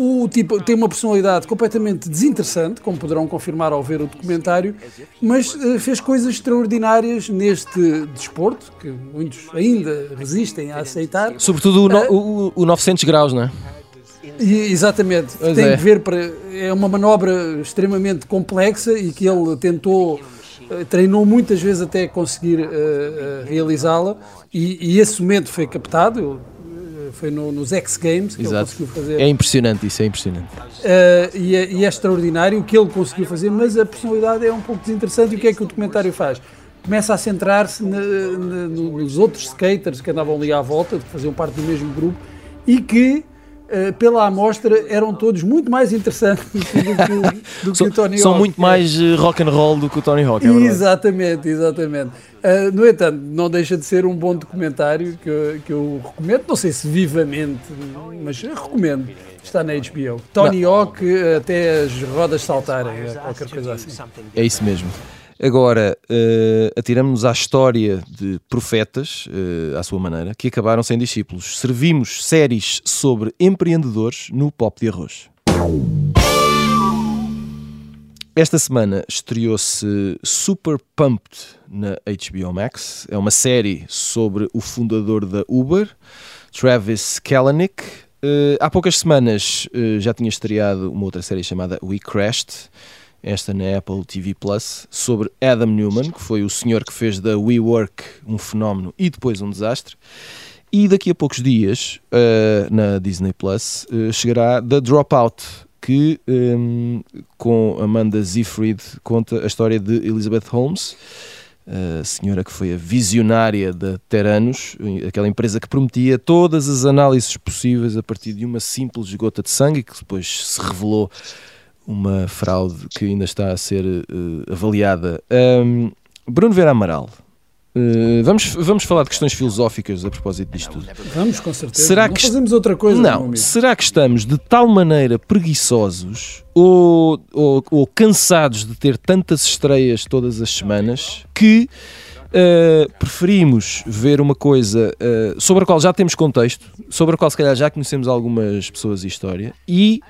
o 0.00 0.26
tipo 0.26 0.62
tem 0.62 0.74
uma 0.74 0.88
personalidade 0.88 1.46
completamente 1.46 2.08
desinteressante, 2.08 2.80
como 2.80 2.96
poderão 2.96 3.26
confirmar 3.26 3.70
ao 3.70 3.82
ver 3.82 4.00
o 4.00 4.06
documentário, 4.06 4.74
mas 5.20 5.54
uh, 5.54 5.78
fez 5.78 6.00
coisas 6.00 6.34
extraordinárias 6.34 7.28
neste 7.28 8.06
desporto, 8.06 8.72
que 8.80 8.88
muitos 8.88 9.48
ainda 9.52 10.12
resistem 10.16 10.72
a 10.72 10.78
aceitar. 10.78 11.34
Sobretudo 11.36 11.84
o, 11.84 11.88
no, 11.88 11.98
uh, 11.98 12.52
o, 12.56 12.62
o 12.62 12.64
900 12.64 13.04
graus, 13.04 13.32
não 13.34 13.42
é? 13.42 13.50
Exatamente, 14.38 15.34
pois 15.38 15.54
tem 15.54 15.66
é. 15.66 15.76
que 15.76 15.82
ver 15.82 16.00
para. 16.00 16.32
É 16.50 16.72
uma 16.72 16.88
manobra 16.88 17.60
extremamente 17.60 18.26
complexa 18.26 18.92
e 18.98 19.12
que 19.12 19.28
ele 19.28 19.54
tentou, 19.58 20.14
uh, 20.14 20.84
treinou 20.88 21.26
muitas 21.26 21.60
vezes 21.60 21.82
até 21.82 22.08
conseguir 22.08 22.66
realizá-la, 23.46 24.16
e, 24.52 24.94
e, 24.94 24.98
esse 24.98 25.20
momento 25.20 25.50
foi 25.50 25.66
captado 25.66 26.40
foi 27.12 27.30
no, 27.30 27.52
nos 27.52 27.72
X 27.72 27.96
Games 27.96 28.36
que 28.36 28.42
Exato. 28.42 28.54
ele 28.56 28.64
conseguiu 28.64 28.86
fazer. 28.88 29.20
É 29.20 29.28
impressionante, 29.28 29.86
isso 29.86 30.02
é 30.02 30.06
impressionante. 30.06 30.48
Uh, 30.54 31.36
e, 31.36 31.56
é, 31.56 31.72
e, 31.72 31.84
é, 31.84 31.88
extraordinário 31.88 32.58
o 32.58 32.64
que 32.64 32.76
ele 32.76 32.88
conseguiu 32.88 33.26
fazer, 33.26 33.50
mas 33.50 33.76
a 33.76 33.86
personalidade 33.86 34.46
é 34.46 34.52
um 34.52 34.60
pouco 34.60 34.82
desinteressante. 34.82 35.34
E 35.34 35.36
o 35.36 35.40
que 35.40 35.48
é 35.48 35.52
que 35.52 35.62
o 35.62 35.66
documentário 35.66 36.12
faz? 36.12 36.40
Começa 36.82 37.12
a 37.12 37.18
centrar-se 37.18 37.82
nos 37.82 39.18
outros 39.18 39.44
skaters 39.44 40.00
que 40.00 40.10
andavam 40.10 40.36
ali 40.36 40.52
à 40.52 40.62
volta, 40.62 40.98
que 40.98 41.08
faziam 41.08 41.32
parte 41.32 41.54
do 41.54 41.62
mesmo 41.62 41.92
grupo, 41.92 42.16
e 42.66 42.80
que 42.80 43.24
pela 43.98 44.26
amostra 44.26 44.84
eram 44.88 45.14
todos 45.14 45.42
muito 45.42 45.70
mais 45.70 45.92
interessantes 45.92 46.44
do 46.52 46.60
que, 46.62 47.64
do 47.64 47.72
que 47.72 47.82
o 47.84 47.90
Tony 47.90 48.14
Hawk. 48.14 48.22
São 48.22 48.38
muito 48.38 48.60
mais 48.60 49.00
uh, 49.00 49.16
rock 49.16 49.42
and 49.42 49.50
roll 49.50 49.76
do 49.76 49.88
que 49.88 49.98
o 49.98 50.02
Tony 50.02 50.24
Hawk, 50.24 50.46
é 50.46 50.50
Exatamente, 50.50 51.48
exatamente. 51.48 52.10
Uh, 52.42 52.72
no 52.72 52.86
entanto, 52.86 53.18
não 53.22 53.50
deixa 53.50 53.76
de 53.76 53.84
ser 53.84 54.04
um 54.04 54.14
bom 54.14 54.34
documentário 54.34 55.18
que 55.22 55.28
eu, 55.28 55.60
que 55.64 55.72
eu 55.72 56.00
recomendo, 56.04 56.44
não 56.48 56.56
sei 56.56 56.72
se 56.72 56.88
vivamente, 56.88 57.60
mas 58.22 58.40
recomendo. 58.42 59.08
Está 59.42 59.64
na 59.64 59.72
HBO. 59.72 60.20
Tony. 60.32 60.64
Hawk 60.64 61.04
até 61.36 61.82
as 61.82 62.02
rodas 62.02 62.42
saltarem, 62.42 62.92
qualquer 63.14 63.48
coisa 63.48 63.72
assim. 63.72 63.90
É 64.36 64.44
isso 64.44 64.62
mesmo. 64.62 64.88
Agora, 65.42 65.96
uh, 66.10 66.78
atiramos-nos 66.78 67.24
à 67.24 67.32
história 67.32 68.02
de 68.10 68.38
profetas, 68.46 69.26
uh, 69.28 69.78
à 69.78 69.82
sua 69.82 69.98
maneira, 69.98 70.34
que 70.34 70.48
acabaram 70.48 70.82
sem 70.82 70.98
discípulos. 70.98 71.58
Servimos 71.58 72.26
séries 72.26 72.82
sobre 72.84 73.34
empreendedores 73.40 74.28
no 74.34 74.52
Pop 74.52 74.78
de 74.78 74.88
Arroz. 74.90 75.30
Esta 78.36 78.58
semana 78.58 79.02
estreou-se 79.08 79.86
Super 80.22 80.76
Pumped 80.94 81.38
na 81.66 81.96
HBO 82.04 82.52
Max. 82.52 83.06
É 83.10 83.16
uma 83.16 83.30
série 83.30 83.86
sobre 83.88 84.46
o 84.52 84.60
fundador 84.60 85.24
da 85.24 85.42
Uber, 85.48 85.88
Travis 86.52 87.18
Kalanick. 87.18 87.82
Uh, 88.22 88.60
há 88.60 88.68
poucas 88.68 88.98
semanas 88.98 89.66
já 90.00 90.12
tinha 90.12 90.28
estreado 90.28 90.92
uma 90.92 91.04
outra 91.04 91.22
série 91.22 91.42
chamada 91.42 91.78
We 91.82 91.98
Crashed 91.98 92.68
esta 93.22 93.52
na 93.52 93.78
Apple 93.78 94.04
TV 94.04 94.34
Plus, 94.34 94.86
sobre 94.90 95.30
Adam 95.40 95.68
Newman, 95.68 96.10
que 96.10 96.20
foi 96.20 96.42
o 96.42 96.50
senhor 96.50 96.84
que 96.84 96.92
fez 96.92 97.20
da 97.20 97.38
WeWork 97.38 98.02
um 98.26 98.38
fenómeno 98.38 98.94
e 98.98 99.10
depois 99.10 99.40
um 99.40 99.50
desastre. 99.50 99.96
E 100.72 100.86
daqui 100.86 101.10
a 101.10 101.14
poucos 101.14 101.42
dias, 101.42 102.00
uh, 102.12 102.72
na 102.72 102.98
Disney 102.98 103.32
Plus, 103.32 103.86
uh, 103.90 104.12
chegará 104.12 104.62
The 104.62 104.80
Dropout, 104.80 105.44
que 105.80 106.20
um, 106.28 107.02
com 107.36 107.78
Amanda 107.80 108.22
Seyfried 108.22 108.82
conta 109.02 109.42
a 109.42 109.46
história 109.46 109.80
de 109.80 109.96
Elizabeth 109.96 110.44
Holmes, 110.50 110.96
a 111.66 112.04
senhora 112.04 112.42
que 112.42 112.52
foi 112.52 112.74
a 112.74 112.76
visionária 112.76 113.72
da 113.72 113.98
Teranos, 114.08 114.76
aquela 115.06 115.28
empresa 115.28 115.60
que 115.60 115.68
prometia 115.68 116.18
todas 116.18 116.68
as 116.68 116.84
análises 116.84 117.36
possíveis 117.36 117.96
a 117.96 118.02
partir 118.02 118.32
de 118.32 118.44
uma 118.44 118.60
simples 118.60 119.14
gota 119.14 119.42
de 119.42 119.50
sangue, 119.50 119.82
que 119.82 119.98
depois 119.98 120.46
se 120.46 120.60
revelou 120.60 121.10
uma 121.86 122.28
fraude 122.28 122.88
que 122.90 123.04
ainda 123.06 123.24
está 123.24 123.52
a 123.52 123.56
ser 123.56 123.84
uh, 123.84 124.52
avaliada. 124.52 125.22
Um, 125.30 125.90
Bruno 126.26 126.54
Vera 126.54 126.70
Amaral, 126.70 127.08
Uh, 127.72 128.24
vamos, 128.24 128.46
vamos 128.58 128.82
falar 128.82 129.04
de 129.04 129.10
questões 129.10 129.32
filosóficas 129.32 130.04
a 130.04 130.10
propósito 130.10 130.50
disto 130.50 130.72
tudo. 130.72 130.86
Vamos, 131.14 131.38
com 131.38 131.54
certeza. 131.54 131.86
Será 131.86 132.08
não 132.08 132.14
que 132.14 132.22
fazemos 132.22 132.50
outra 132.50 132.74
coisa? 132.74 133.00
Não. 133.00 133.36
Será 133.36 133.76
que 133.76 133.84
estamos 133.84 134.26
de 134.26 134.36
tal 134.36 134.66
maneira 134.66 135.20
preguiçosos 135.20 136.42
ou, 136.52 137.22
ou, 137.32 137.64
ou 137.70 137.86
cansados 137.86 138.66
de 138.66 138.74
ter 138.74 138.98
tantas 138.98 139.44
estreias 139.44 140.04
todas 140.04 140.42
as 140.42 140.50
semanas 140.50 141.24
que 141.32 141.68
uh, 142.26 142.92
preferimos 142.98 143.84
ver 143.86 144.20
uma 144.20 144.34
coisa 144.34 144.92
uh, 145.00 145.40
sobre 145.40 145.62
a 145.62 145.66
qual 145.66 145.78
já 145.78 145.92
temos 145.92 146.16
contexto, 146.16 146.66
sobre 146.88 147.14
a 147.14 147.18
qual 147.18 147.30
se 147.30 147.36
calhar 147.36 147.54
já 147.54 147.70
conhecemos 147.70 148.08
algumas 148.08 148.68
pessoas 148.68 149.04
e 149.04 149.06
história 149.06 149.54
e 149.68 150.00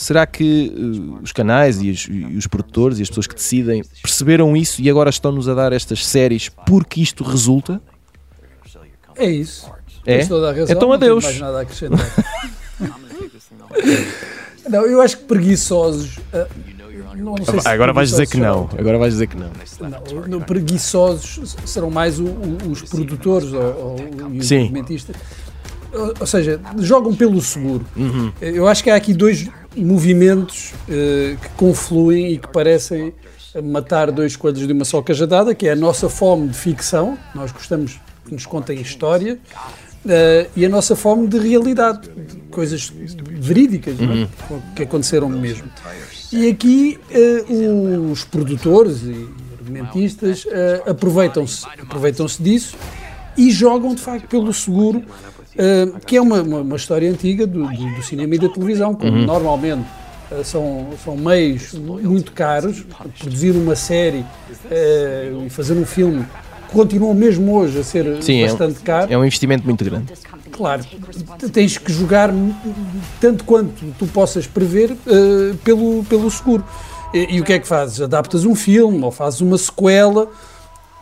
Será 0.00 0.28
que 0.28 0.72
uh, 0.76 1.18
os 1.24 1.32
canais 1.32 1.82
e 1.82 1.90
os, 1.90 2.06
e 2.08 2.36
os, 2.36 2.46
produtores 2.46 3.00
e 3.00 3.02
as 3.02 3.08
pessoas 3.08 3.26
que 3.26 3.34
decidem 3.34 3.82
perceberam 4.00 4.56
isso 4.56 4.80
e 4.80 4.88
agora 4.88 5.10
estão-nos 5.10 5.48
a 5.48 5.54
dar 5.54 5.72
estas 5.72 6.06
séries 6.06 6.48
porque 6.64 7.00
isto 7.00 7.24
resulta? 7.24 7.82
É 9.16 9.28
isso. 9.28 9.68
É? 10.06 10.20
Então 10.68 10.92
adeus. 10.92 11.24
Não 11.24 11.30
mais 11.30 11.40
nada 11.40 11.58
a 11.58 11.62
acrescentar. 11.62 11.98
não, 14.70 14.86
eu 14.86 15.00
acho 15.00 15.18
que 15.18 15.24
preguiçosos. 15.24 16.18
Uh, 16.18 16.46
não, 17.16 17.34
não 17.34 17.60
se 17.60 17.68
agora 17.68 17.92
vais 17.92 18.10
dizer 18.10 18.28
que 18.28 18.36
não. 18.36 18.70
Agora 18.78 18.98
vais 18.98 19.14
dizer 19.14 19.26
que 19.26 19.36
não. 19.36 19.50
não 20.28 20.40
preguiçosos 20.40 21.56
serão 21.66 21.90
mais 21.90 22.20
o, 22.20 22.24
o, 22.24 22.70
os 22.70 22.82
produtores 22.82 23.52
ou, 23.52 23.62
ou 23.62 23.96
os 24.38 24.46
Sim. 24.46 24.72
Ou 26.20 26.26
seja, 26.26 26.60
jogam 26.78 27.16
pelo 27.16 27.40
seguro. 27.40 27.84
Uhum. 27.96 28.30
Eu 28.40 28.68
acho 28.68 28.84
que 28.84 28.90
há 28.90 28.94
aqui 28.94 29.12
dois, 29.12 29.48
movimentos 29.84 30.72
uh, 30.72 31.36
que 31.36 31.48
confluem 31.56 32.32
e 32.32 32.38
que 32.38 32.48
parecem 32.48 33.12
matar 33.62 34.12
dois 34.12 34.36
coelhos 34.36 34.66
de 34.66 34.72
uma 34.72 34.84
só 34.84 35.00
cajadada, 35.02 35.54
que 35.54 35.66
é 35.66 35.72
a 35.72 35.76
nossa 35.76 36.08
fome 36.08 36.48
de 36.48 36.56
ficção, 36.56 37.18
nós 37.34 37.50
gostamos 37.50 37.98
que 38.26 38.34
nos 38.34 38.46
contem 38.46 38.80
história, 38.80 39.38
uh, 40.04 40.50
e 40.54 40.64
a 40.64 40.68
nossa 40.68 40.94
fome 40.94 41.26
de 41.26 41.38
realidade, 41.38 42.08
de 42.08 42.36
coisas 42.50 42.92
verídicas 42.94 43.98
é? 44.00 44.04
uhum. 44.04 44.22
é? 44.22 44.74
que 44.76 44.82
aconteceram 44.82 45.28
mesmo. 45.28 45.64
E 46.32 46.48
aqui 46.48 46.98
uh, 47.10 48.10
os 48.10 48.24
produtores 48.24 49.02
e 49.02 49.28
argumentistas 49.58 50.46
aproveitam-se 50.86 51.66
aproveitam 51.82 52.24
disso 52.40 52.74
e 53.36 53.50
jogam 53.50 53.94
de 53.94 54.00
facto 54.00 54.26
pelo 54.26 54.52
seguro 54.54 55.04
uh, 55.58 55.98
que 56.06 56.16
é 56.16 56.20
uma, 56.20 56.40
uma, 56.40 56.60
uma, 56.60 56.76
história 56.76 57.10
antiga 57.10 57.46
do, 57.46 57.66
do, 57.66 57.94
do, 57.96 58.02
cinema 58.02 58.34
e 58.34 58.38
da 58.38 58.48
televisão, 58.48 58.94
como 58.94 59.12
uhum. 59.12 59.26
normalmente 59.26 59.86
uh, 60.30 60.44
são, 60.44 60.88
são 61.04 61.16
meios 61.16 61.74
muito 61.74 62.32
caros, 62.32 62.84
produzir 63.18 63.50
uma 63.50 63.74
série 63.74 64.18
uh, 64.18 65.46
e 65.46 65.50
fazer 65.50 65.74
um 65.74 65.84
filme 65.84 66.24
continua 66.72 67.14
mesmo 67.14 67.56
hoje 67.56 67.78
a 67.78 67.84
ser 67.84 68.22
Sim, 68.22 68.42
bastante 68.42 68.76
é 68.76 68.80
um, 68.80 68.84
caro. 68.84 69.12
É 69.14 69.18
um 69.18 69.24
investimento 69.24 69.64
muito 69.64 69.82
grande. 69.82 70.12
Claro, 70.52 70.84
tens 71.50 71.78
que 71.78 71.90
jogar 71.90 72.30
tanto 73.20 73.44
quanto 73.44 73.86
tu 73.98 74.06
possas 74.08 74.46
prever 74.46 74.94
pelo, 75.64 76.04
pelo 76.04 76.30
seguro. 76.30 76.62
E, 77.14 77.36
e, 77.36 77.40
o 77.40 77.44
que 77.44 77.54
é 77.54 77.58
que 77.58 77.66
fazes? 77.66 78.02
Adaptas 78.02 78.44
um 78.44 78.54
filme 78.54 79.02
ou 79.02 79.10
fazes 79.10 79.40
uma 79.40 79.56
sequela 79.56 80.28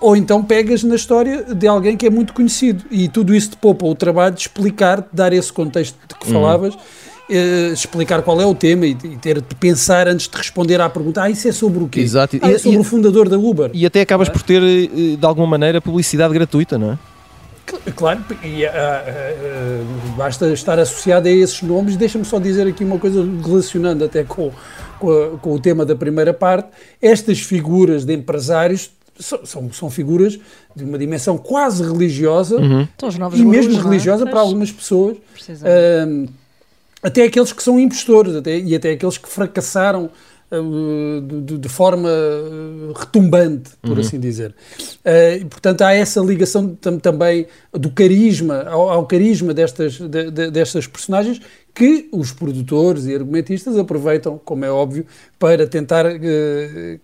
ou 0.00 0.16
então 0.16 0.42
pegas 0.42 0.82
na 0.82 0.94
história 0.94 1.42
de 1.54 1.66
alguém 1.66 1.96
que 1.96 2.06
é 2.06 2.10
muito 2.10 2.32
conhecido 2.32 2.84
e 2.90 3.08
tudo 3.08 3.34
isso 3.34 3.50
te 3.50 3.56
poupa 3.56 3.86
o 3.86 3.94
trabalho 3.94 4.34
de 4.34 4.42
explicar, 4.42 5.00
de 5.00 5.08
dar 5.12 5.32
esse 5.32 5.52
contexto 5.52 5.96
de 6.08 6.14
que 6.14 6.26
uhum. 6.26 6.32
falavas, 6.34 6.76
eh, 7.28 7.70
explicar 7.72 8.22
qual 8.22 8.40
é 8.40 8.46
o 8.46 8.54
tema 8.54 8.86
e, 8.86 8.90
e, 8.90 9.16
ter 9.16 9.40
de 9.40 9.54
pensar 9.56 10.06
antes 10.06 10.28
de 10.28 10.36
responder 10.36 10.80
à 10.80 10.88
pergunta: 10.88 11.22
ah, 11.22 11.30
isso 11.30 11.48
é 11.48 11.52
sobre 11.52 11.82
o 11.82 11.88
quê? 11.88 12.00
Exato. 12.00 12.38
Ah, 12.40 12.52
é 12.52 12.58
sobre 12.58 12.76
e, 12.76 12.80
o 12.80 12.84
fundador 12.84 13.28
da 13.28 13.36
Uber. 13.36 13.70
E 13.74 13.84
até 13.84 14.02
acabas 14.02 14.28
é? 14.28 14.30
por 14.30 14.42
ter, 14.42 14.62
eh, 14.62 15.16
de 15.16 15.26
alguma 15.26 15.46
maneira, 15.46 15.80
publicidade 15.80 16.32
gratuita, 16.32 16.78
não 16.78 16.92
é? 16.92 16.98
Claro, 17.96 18.24
e, 18.44 18.64
uh, 18.64 18.68
uh, 18.68 20.16
basta 20.16 20.52
estar 20.52 20.78
associado 20.78 21.26
a 21.26 21.30
esses 21.30 21.62
nomes. 21.62 21.96
Deixa-me 21.96 22.24
só 22.24 22.38
dizer 22.38 22.64
aqui 22.68 22.84
uma 22.84 22.96
coisa 22.96 23.28
relacionando 23.44 24.04
até 24.04 24.22
com, 24.22 24.52
com, 25.00 25.10
a, 25.10 25.38
com, 25.38 25.52
o 25.52 25.58
tema 25.58 25.84
da 25.84 25.96
primeira 25.96 26.32
parte. 26.32 26.68
Estas 27.02 27.40
figuras 27.40 28.04
de 28.04 28.14
empresários 28.14 28.88
são, 29.18 29.72
são, 29.72 29.90
figuras 29.90 30.38
de 30.74 30.84
uma 30.84 30.98
dimensão 30.98 31.38
quase 31.38 31.82
religiosa 31.82 32.56
uhum. 32.56 32.86
e 33.34 33.44
mesmo 33.44 33.78
é? 33.78 33.82
religiosa 33.82 34.24
é? 34.26 34.30
para 34.30 34.40
algumas 34.40 34.70
pessoas. 34.70 35.16
Uh, 35.16 36.28
até 37.02 37.24
aqueles 37.24 37.52
que 37.52 37.62
são 37.62 37.78
impostores 37.78 38.34
até, 38.34 38.58
e 38.58 38.74
até 38.74 38.90
aqueles 38.90 39.16
que 39.18 39.28
fracassaram 39.28 40.10
uh, 40.50 41.20
de, 41.42 41.58
de, 41.58 41.68
forma 41.68 42.08
retumbante, 42.94 43.70
por 43.82 43.92
uhum. 43.92 44.00
assim 44.00 44.18
dizer. 44.18 44.54
Uh, 45.04 45.40
e, 45.40 45.44
portanto, 45.44 45.82
há 45.82 45.92
essa 45.92 46.20
ligação 46.20 46.68
tam, 46.80 46.98
também 46.98 47.46
do 47.72 47.90
carisma, 47.90 48.64
ao, 48.64 48.90
ao 48.90 49.06
carisma 49.06 49.54
destas, 49.54 49.98
de, 49.98 50.30
de, 50.30 50.50
destas 50.50 50.86
personagens 50.86 51.40
que 51.76 52.08
os 52.10 52.32
produtores 52.32 53.04
e 53.04 53.14
argumentistas 53.14 53.76
aproveitam, 53.76 54.40
como 54.42 54.64
é 54.64 54.70
óbvio, 54.70 55.04
para 55.38 55.66
tentar 55.66 56.06
uh, 56.06 56.18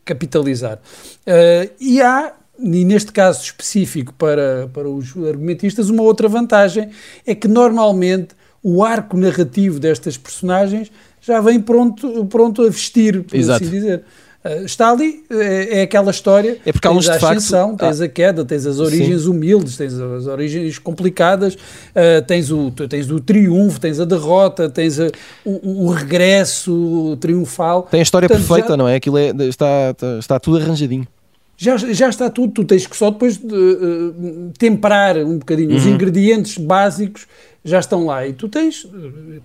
capitalizar. 0.02 0.78
Uh, 1.26 1.70
e 1.78 2.00
há, 2.00 2.32
e 2.58 2.82
neste 2.82 3.12
caso 3.12 3.42
específico 3.42 4.14
para, 4.14 4.70
para 4.72 4.88
os 4.88 5.14
argumentistas, 5.14 5.90
uma 5.90 6.02
outra 6.02 6.26
vantagem, 6.26 6.88
é 7.26 7.34
que 7.34 7.46
normalmente 7.46 8.34
o 8.62 8.82
arco 8.82 9.14
narrativo 9.18 9.78
destas 9.78 10.16
personagens 10.16 10.90
já 11.20 11.38
vem 11.42 11.60
pronto, 11.60 12.24
pronto 12.24 12.62
a 12.62 12.70
vestir, 12.70 13.24
por 13.24 13.36
Exato. 13.36 13.62
assim 13.62 13.70
dizer. 13.70 14.02
Uh, 14.44 14.64
está 14.64 14.90
ali, 14.90 15.24
é, 15.30 15.78
é, 15.78 15.82
aquela 15.82 16.10
história. 16.10 16.58
É 16.66 16.72
porque 16.72 16.88
tens 16.88 17.08
a 17.08 17.14
ascensão, 17.14 17.70
facto... 17.70 17.80
tens 17.80 18.00
ah. 18.00 18.04
a 18.04 18.08
queda, 18.08 18.44
tens 18.44 18.66
as 18.66 18.80
origens 18.80 19.22
Sim. 19.22 19.28
humildes, 19.28 19.76
tens 19.76 19.94
as 19.94 20.26
origens 20.26 20.78
complicadas, 20.78 21.54
uh, 21.54 22.22
tens, 22.26 22.50
o, 22.50 22.70
tens 22.70 23.08
o 23.10 23.20
triunfo, 23.20 23.80
tens 23.80 24.00
a 24.00 24.04
derrota, 24.04 24.68
tens 24.68 24.98
a, 24.98 25.06
o, 25.44 25.86
o, 25.86 25.90
regresso 25.90 27.16
triunfal. 27.20 27.84
Tem 27.84 28.00
a 28.00 28.02
história 28.02 28.28
Portanto, 28.28 28.46
perfeita, 28.48 28.70
já... 28.70 28.76
não 28.76 28.88
é? 28.88 28.96
Aquilo 28.96 29.16
é, 29.16 29.30
está, 29.48 29.90
está, 29.90 30.18
está 30.18 30.40
tudo 30.40 30.56
arranjadinho. 30.56 31.06
Já, 31.56 31.76
já 31.76 32.08
está 32.08 32.28
tudo, 32.28 32.52
tu 32.52 32.64
tens 32.64 32.84
que 32.84 32.96
só 32.96 33.12
depois 33.12 33.36
de, 33.36 33.54
uh, 33.54 34.52
temperar 34.58 35.18
um 35.18 35.38
bocadinho. 35.38 35.70
Uhum. 35.70 35.76
Os 35.76 35.86
ingredientes 35.86 36.58
básicos 36.58 37.28
já 37.64 37.78
estão 37.78 38.06
lá. 38.06 38.26
E 38.26 38.32
tu 38.32 38.48
tens, 38.48 38.88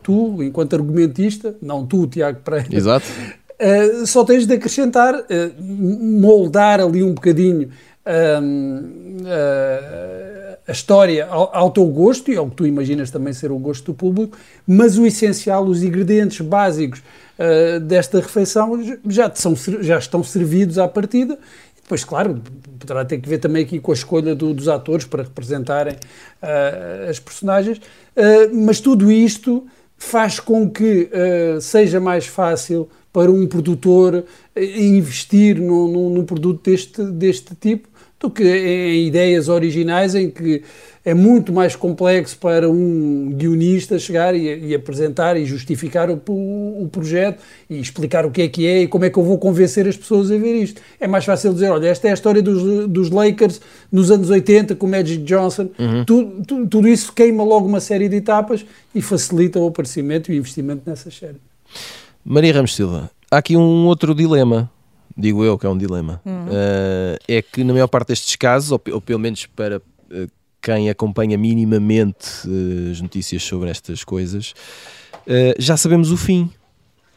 tu, 0.01 0.41
enquanto 0.41 0.73
argumentista, 0.73 1.55
não 1.61 1.85
tu, 1.85 2.07
Tiago 2.07 2.39
Pereira, 2.43 2.75
Exato. 2.75 3.05
Uh, 3.59 4.05
só 4.05 4.23
tens 4.23 4.45
de 4.45 4.53
acrescentar, 4.53 5.15
uh, 5.15 5.25
moldar 5.59 6.79
ali 6.79 7.01
um 7.03 7.11
bocadinho 7.11 7.71
uh, 8.05 9.27
a 10.67 10.71
história 10.71 11.25
ao, 11.25 11.49
ao, 11.55 11.71
teu 11.71 11.85
gosto 11.85 12.31
e 12.31 12.37
ao 12.37 12.47
que 12.51 12.55
tu 12.55 12.67
imaginas 12.67 13.09
também 13.09 13.33
ser 13.33 13.51
o 13.51 13.57
gosto 13.57 13.85
do 13.85 13.95
público, 13.95 14.37
mas 14.67 14.99
o 14.99 15.07
essencial, 15.07 15.65
os 15.65 15.81
ingredientes 15.81 16.41
básicos 16.41 17.01
desta 17.83 18.19
refeição 18.19 18.81
já, 19.07 19.31
são, 19.33 19.55
já 19.55 19.99
estão 19.99 20.23
servidos 20.23 20.79
à 20.79 20.87
partida. 20.87 21.37
Depois, 21.81 22.03
claro, 22.03 22.41
poderá 22.79 23.05
ter 23.05 23.19
que 23.19 23.29
ver 23.29 23.37
também 23.37 23.63
aqui 23.63 23.79
com 23.79 23.91
a 23.91 23.93
escolha 23.93 24.33
do, 24.35 24.55
dos 24.55 24.67
atores 24.67 25.05
para 25.05 25.21
representarem 25.23 25.95
as 27.07 27.19
personagens, 27.19 27.79
mas 28.51 28.81
tudo 28.81 29.11
isto 29.11 29.67
faz 29.97 30.39
com 30.39 30.67
que 30.69 31.09
seja 31.61 31.99
mais 31.99 32.25
fácil 32.25 32.89
para 33.17 33.31
um 33.31 33.47
produtor 33.47 34.25
eh, 34.55 34.79
investir 34.79 35.59
num, 35.59 35.87
num, 35.87 36.09
num 36.11 36.23
produto 36.23 36.69
deste, 36.69 37.01
deste 37.03 37.55
tipo 37.55 37.89
do 38.19 38.29
que 38.29 38.43
em 38.43 39.07
ideias 39.07 39.49
originais 39.49 40.13
em 40.13 40.29
que 40.29 40.61
é 41.03 41.15
muito 41.15 41.51
mais 41.51 41.75
complexo 41.75 42.37
para 42.37 42.69
um 42.69 43.31
guionista 43.33 43.97
chegar 43.97 44.35
e, 44.35 44.67
e 44.67 44.75
apresentar 44.75 45.35
e 45.35 45.45
justificar 45.45 46.11
o, 46.11 46.21
o, 46.27 46.83
o, 46.83 46.89
projeto 46.89 47.41
e 47.67 47.79
explicar 47.79 48.23
o 48.23 48.29
que 48.29 48.43
é 48.43 48.47
que 48.47 48.67
é 48.67 48.83
e 48.83 48.87
como 48.87 49.03
é 49.03 49.09
que 49.09 49.17
eu 49.17 49.23
vou 49.23 49.39
convencer 49.39 49.87
as 49.87 49.97
pessoas 49.97 50.29
a 50.29 50.37
ver 50.37 50.53
isto. 50.61 50.79
É 50.99 51.07
mais 51.07 51.25
fácil 51.25 51.51
dizer, 51.55 51.71
olha, 51.71 51.87
esta 51.87 52.07
é 52.09 52.11
a 52.11 52.13
história 52.13 52.43
dos, 52.43 52.87
dos 52.87 53.09
Lakers 53.09 53.59
nos 53.91 54.11
anos 54.11 54.29
80 54.29 54.75
com 54.75 54.85
Magic 54.85 55.23
Johnson. 55.23 55.71
Uhum. 55.79 56.05
Tudo, 56.05 56.45
tudo, 56.45 56.67
tudo 56.67 56.87
isso 56.87 57.11
queima 57.11 57.43
logo 57.43 57.65
uma 57.65 57.79
série 57.79 58.07
de 58.07 58.17
etapas 58.17 58.63
e 58.93 59.01
facilita 59.01 59.57
o 59.57 59.65
aparecimento 59.65 60.31
e 60.31 60.35
o 60.35 60.37
investimento 60.37 60.83
nessas 60.85 61.17
séries. 61.17 61.41
Maria 62.29 62.53
Ramos 62.53 62.75
Silva, 62.75 63.09
há 63.31 63.37
aqui 63.37 63.55
um 63.55 63.85
outro 63.85 64.13
dilema, 64.13 64.69
digo 65.17 65.45
eu 65.45 65.57
que 65.57 65.65
é 65.65 65.69
um 65.69 65.77
dilema. 65.77 66.21
Uh, 66.25 67.17
é 67.25 67.41
que 67.41 67.63
na 67.63 67.71
maior 67.71 67.87
parte 67.87 68.09
destes 68.09 68.35
casos, 68.35 68.69
ou, 68.69 68.81
ou 68.91 68.99
pelo 68.99 69.17
menos 69.17 69.45
para 69.45 69.77
uh, 69.77 70.29
quem 70.61 70.89
acompanha 70.89 71.37
minimamente 71.37 72.27
uh, 72.45 72.91
as 72.91 72.99
notícias 72.99 73.41
sobre 73.43 73.69
estas 73.69 74.03
coisas, 74.03 74.53
já 75.57 75.77
sabemos 75.77 76.11
o 76.11 76.17
fim. 76.17 76.49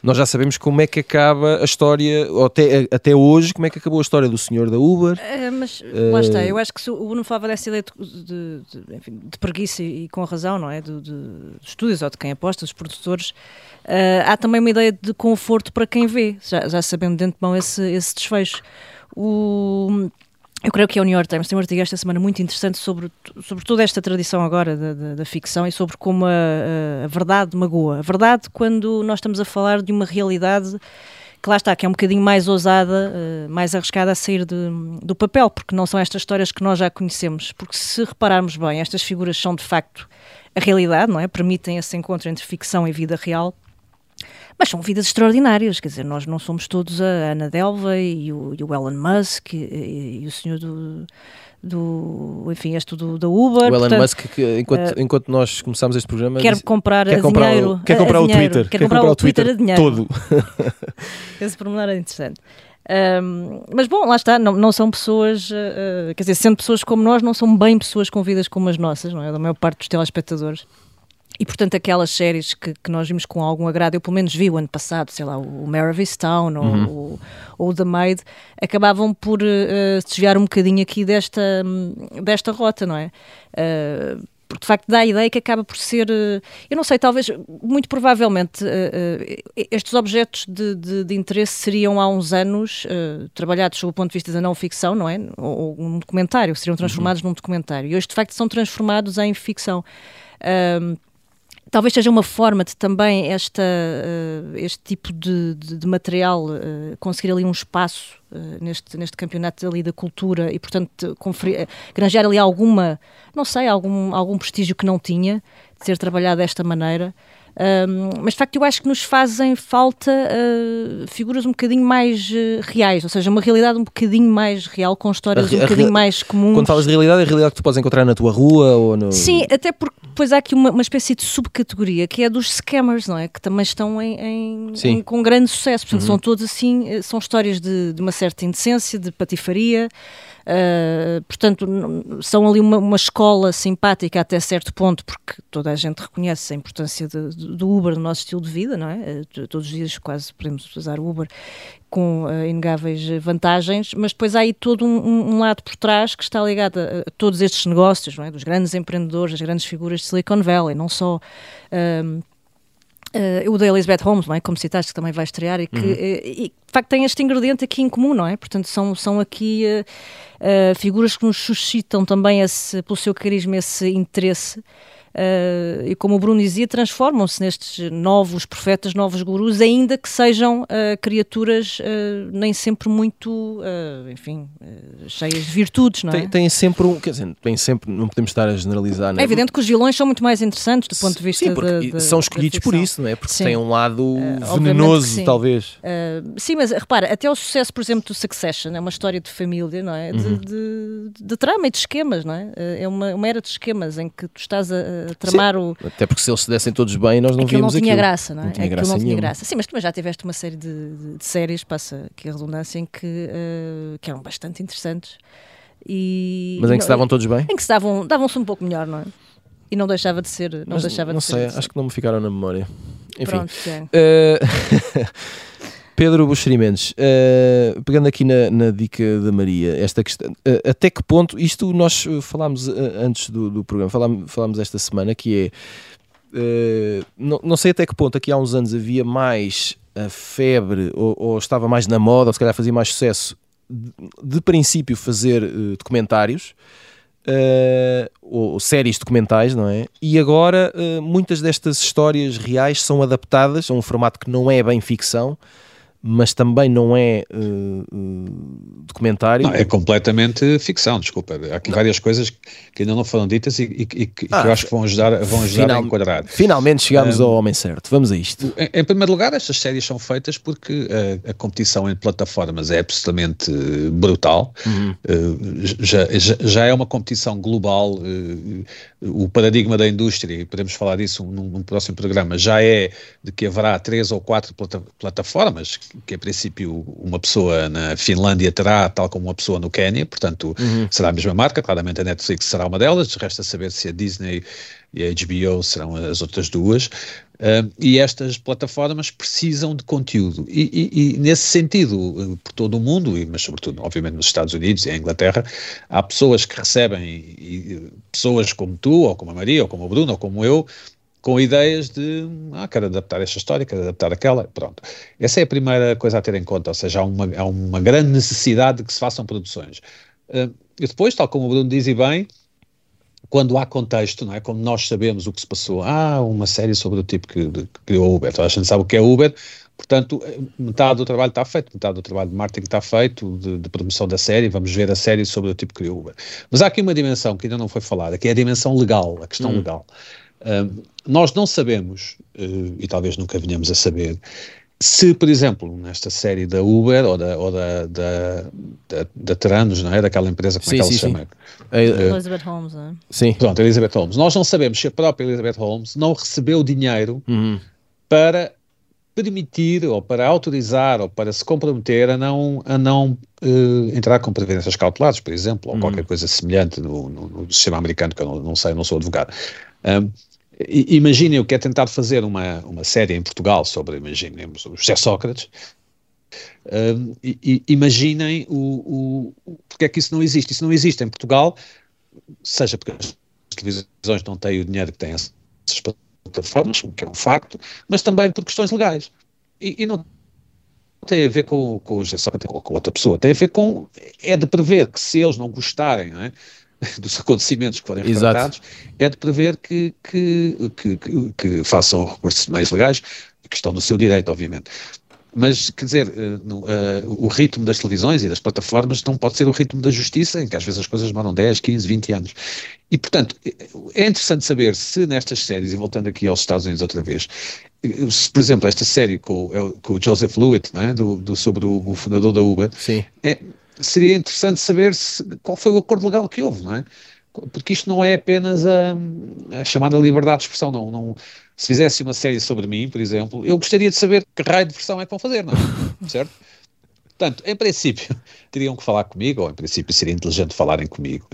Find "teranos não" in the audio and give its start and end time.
349.35-349.93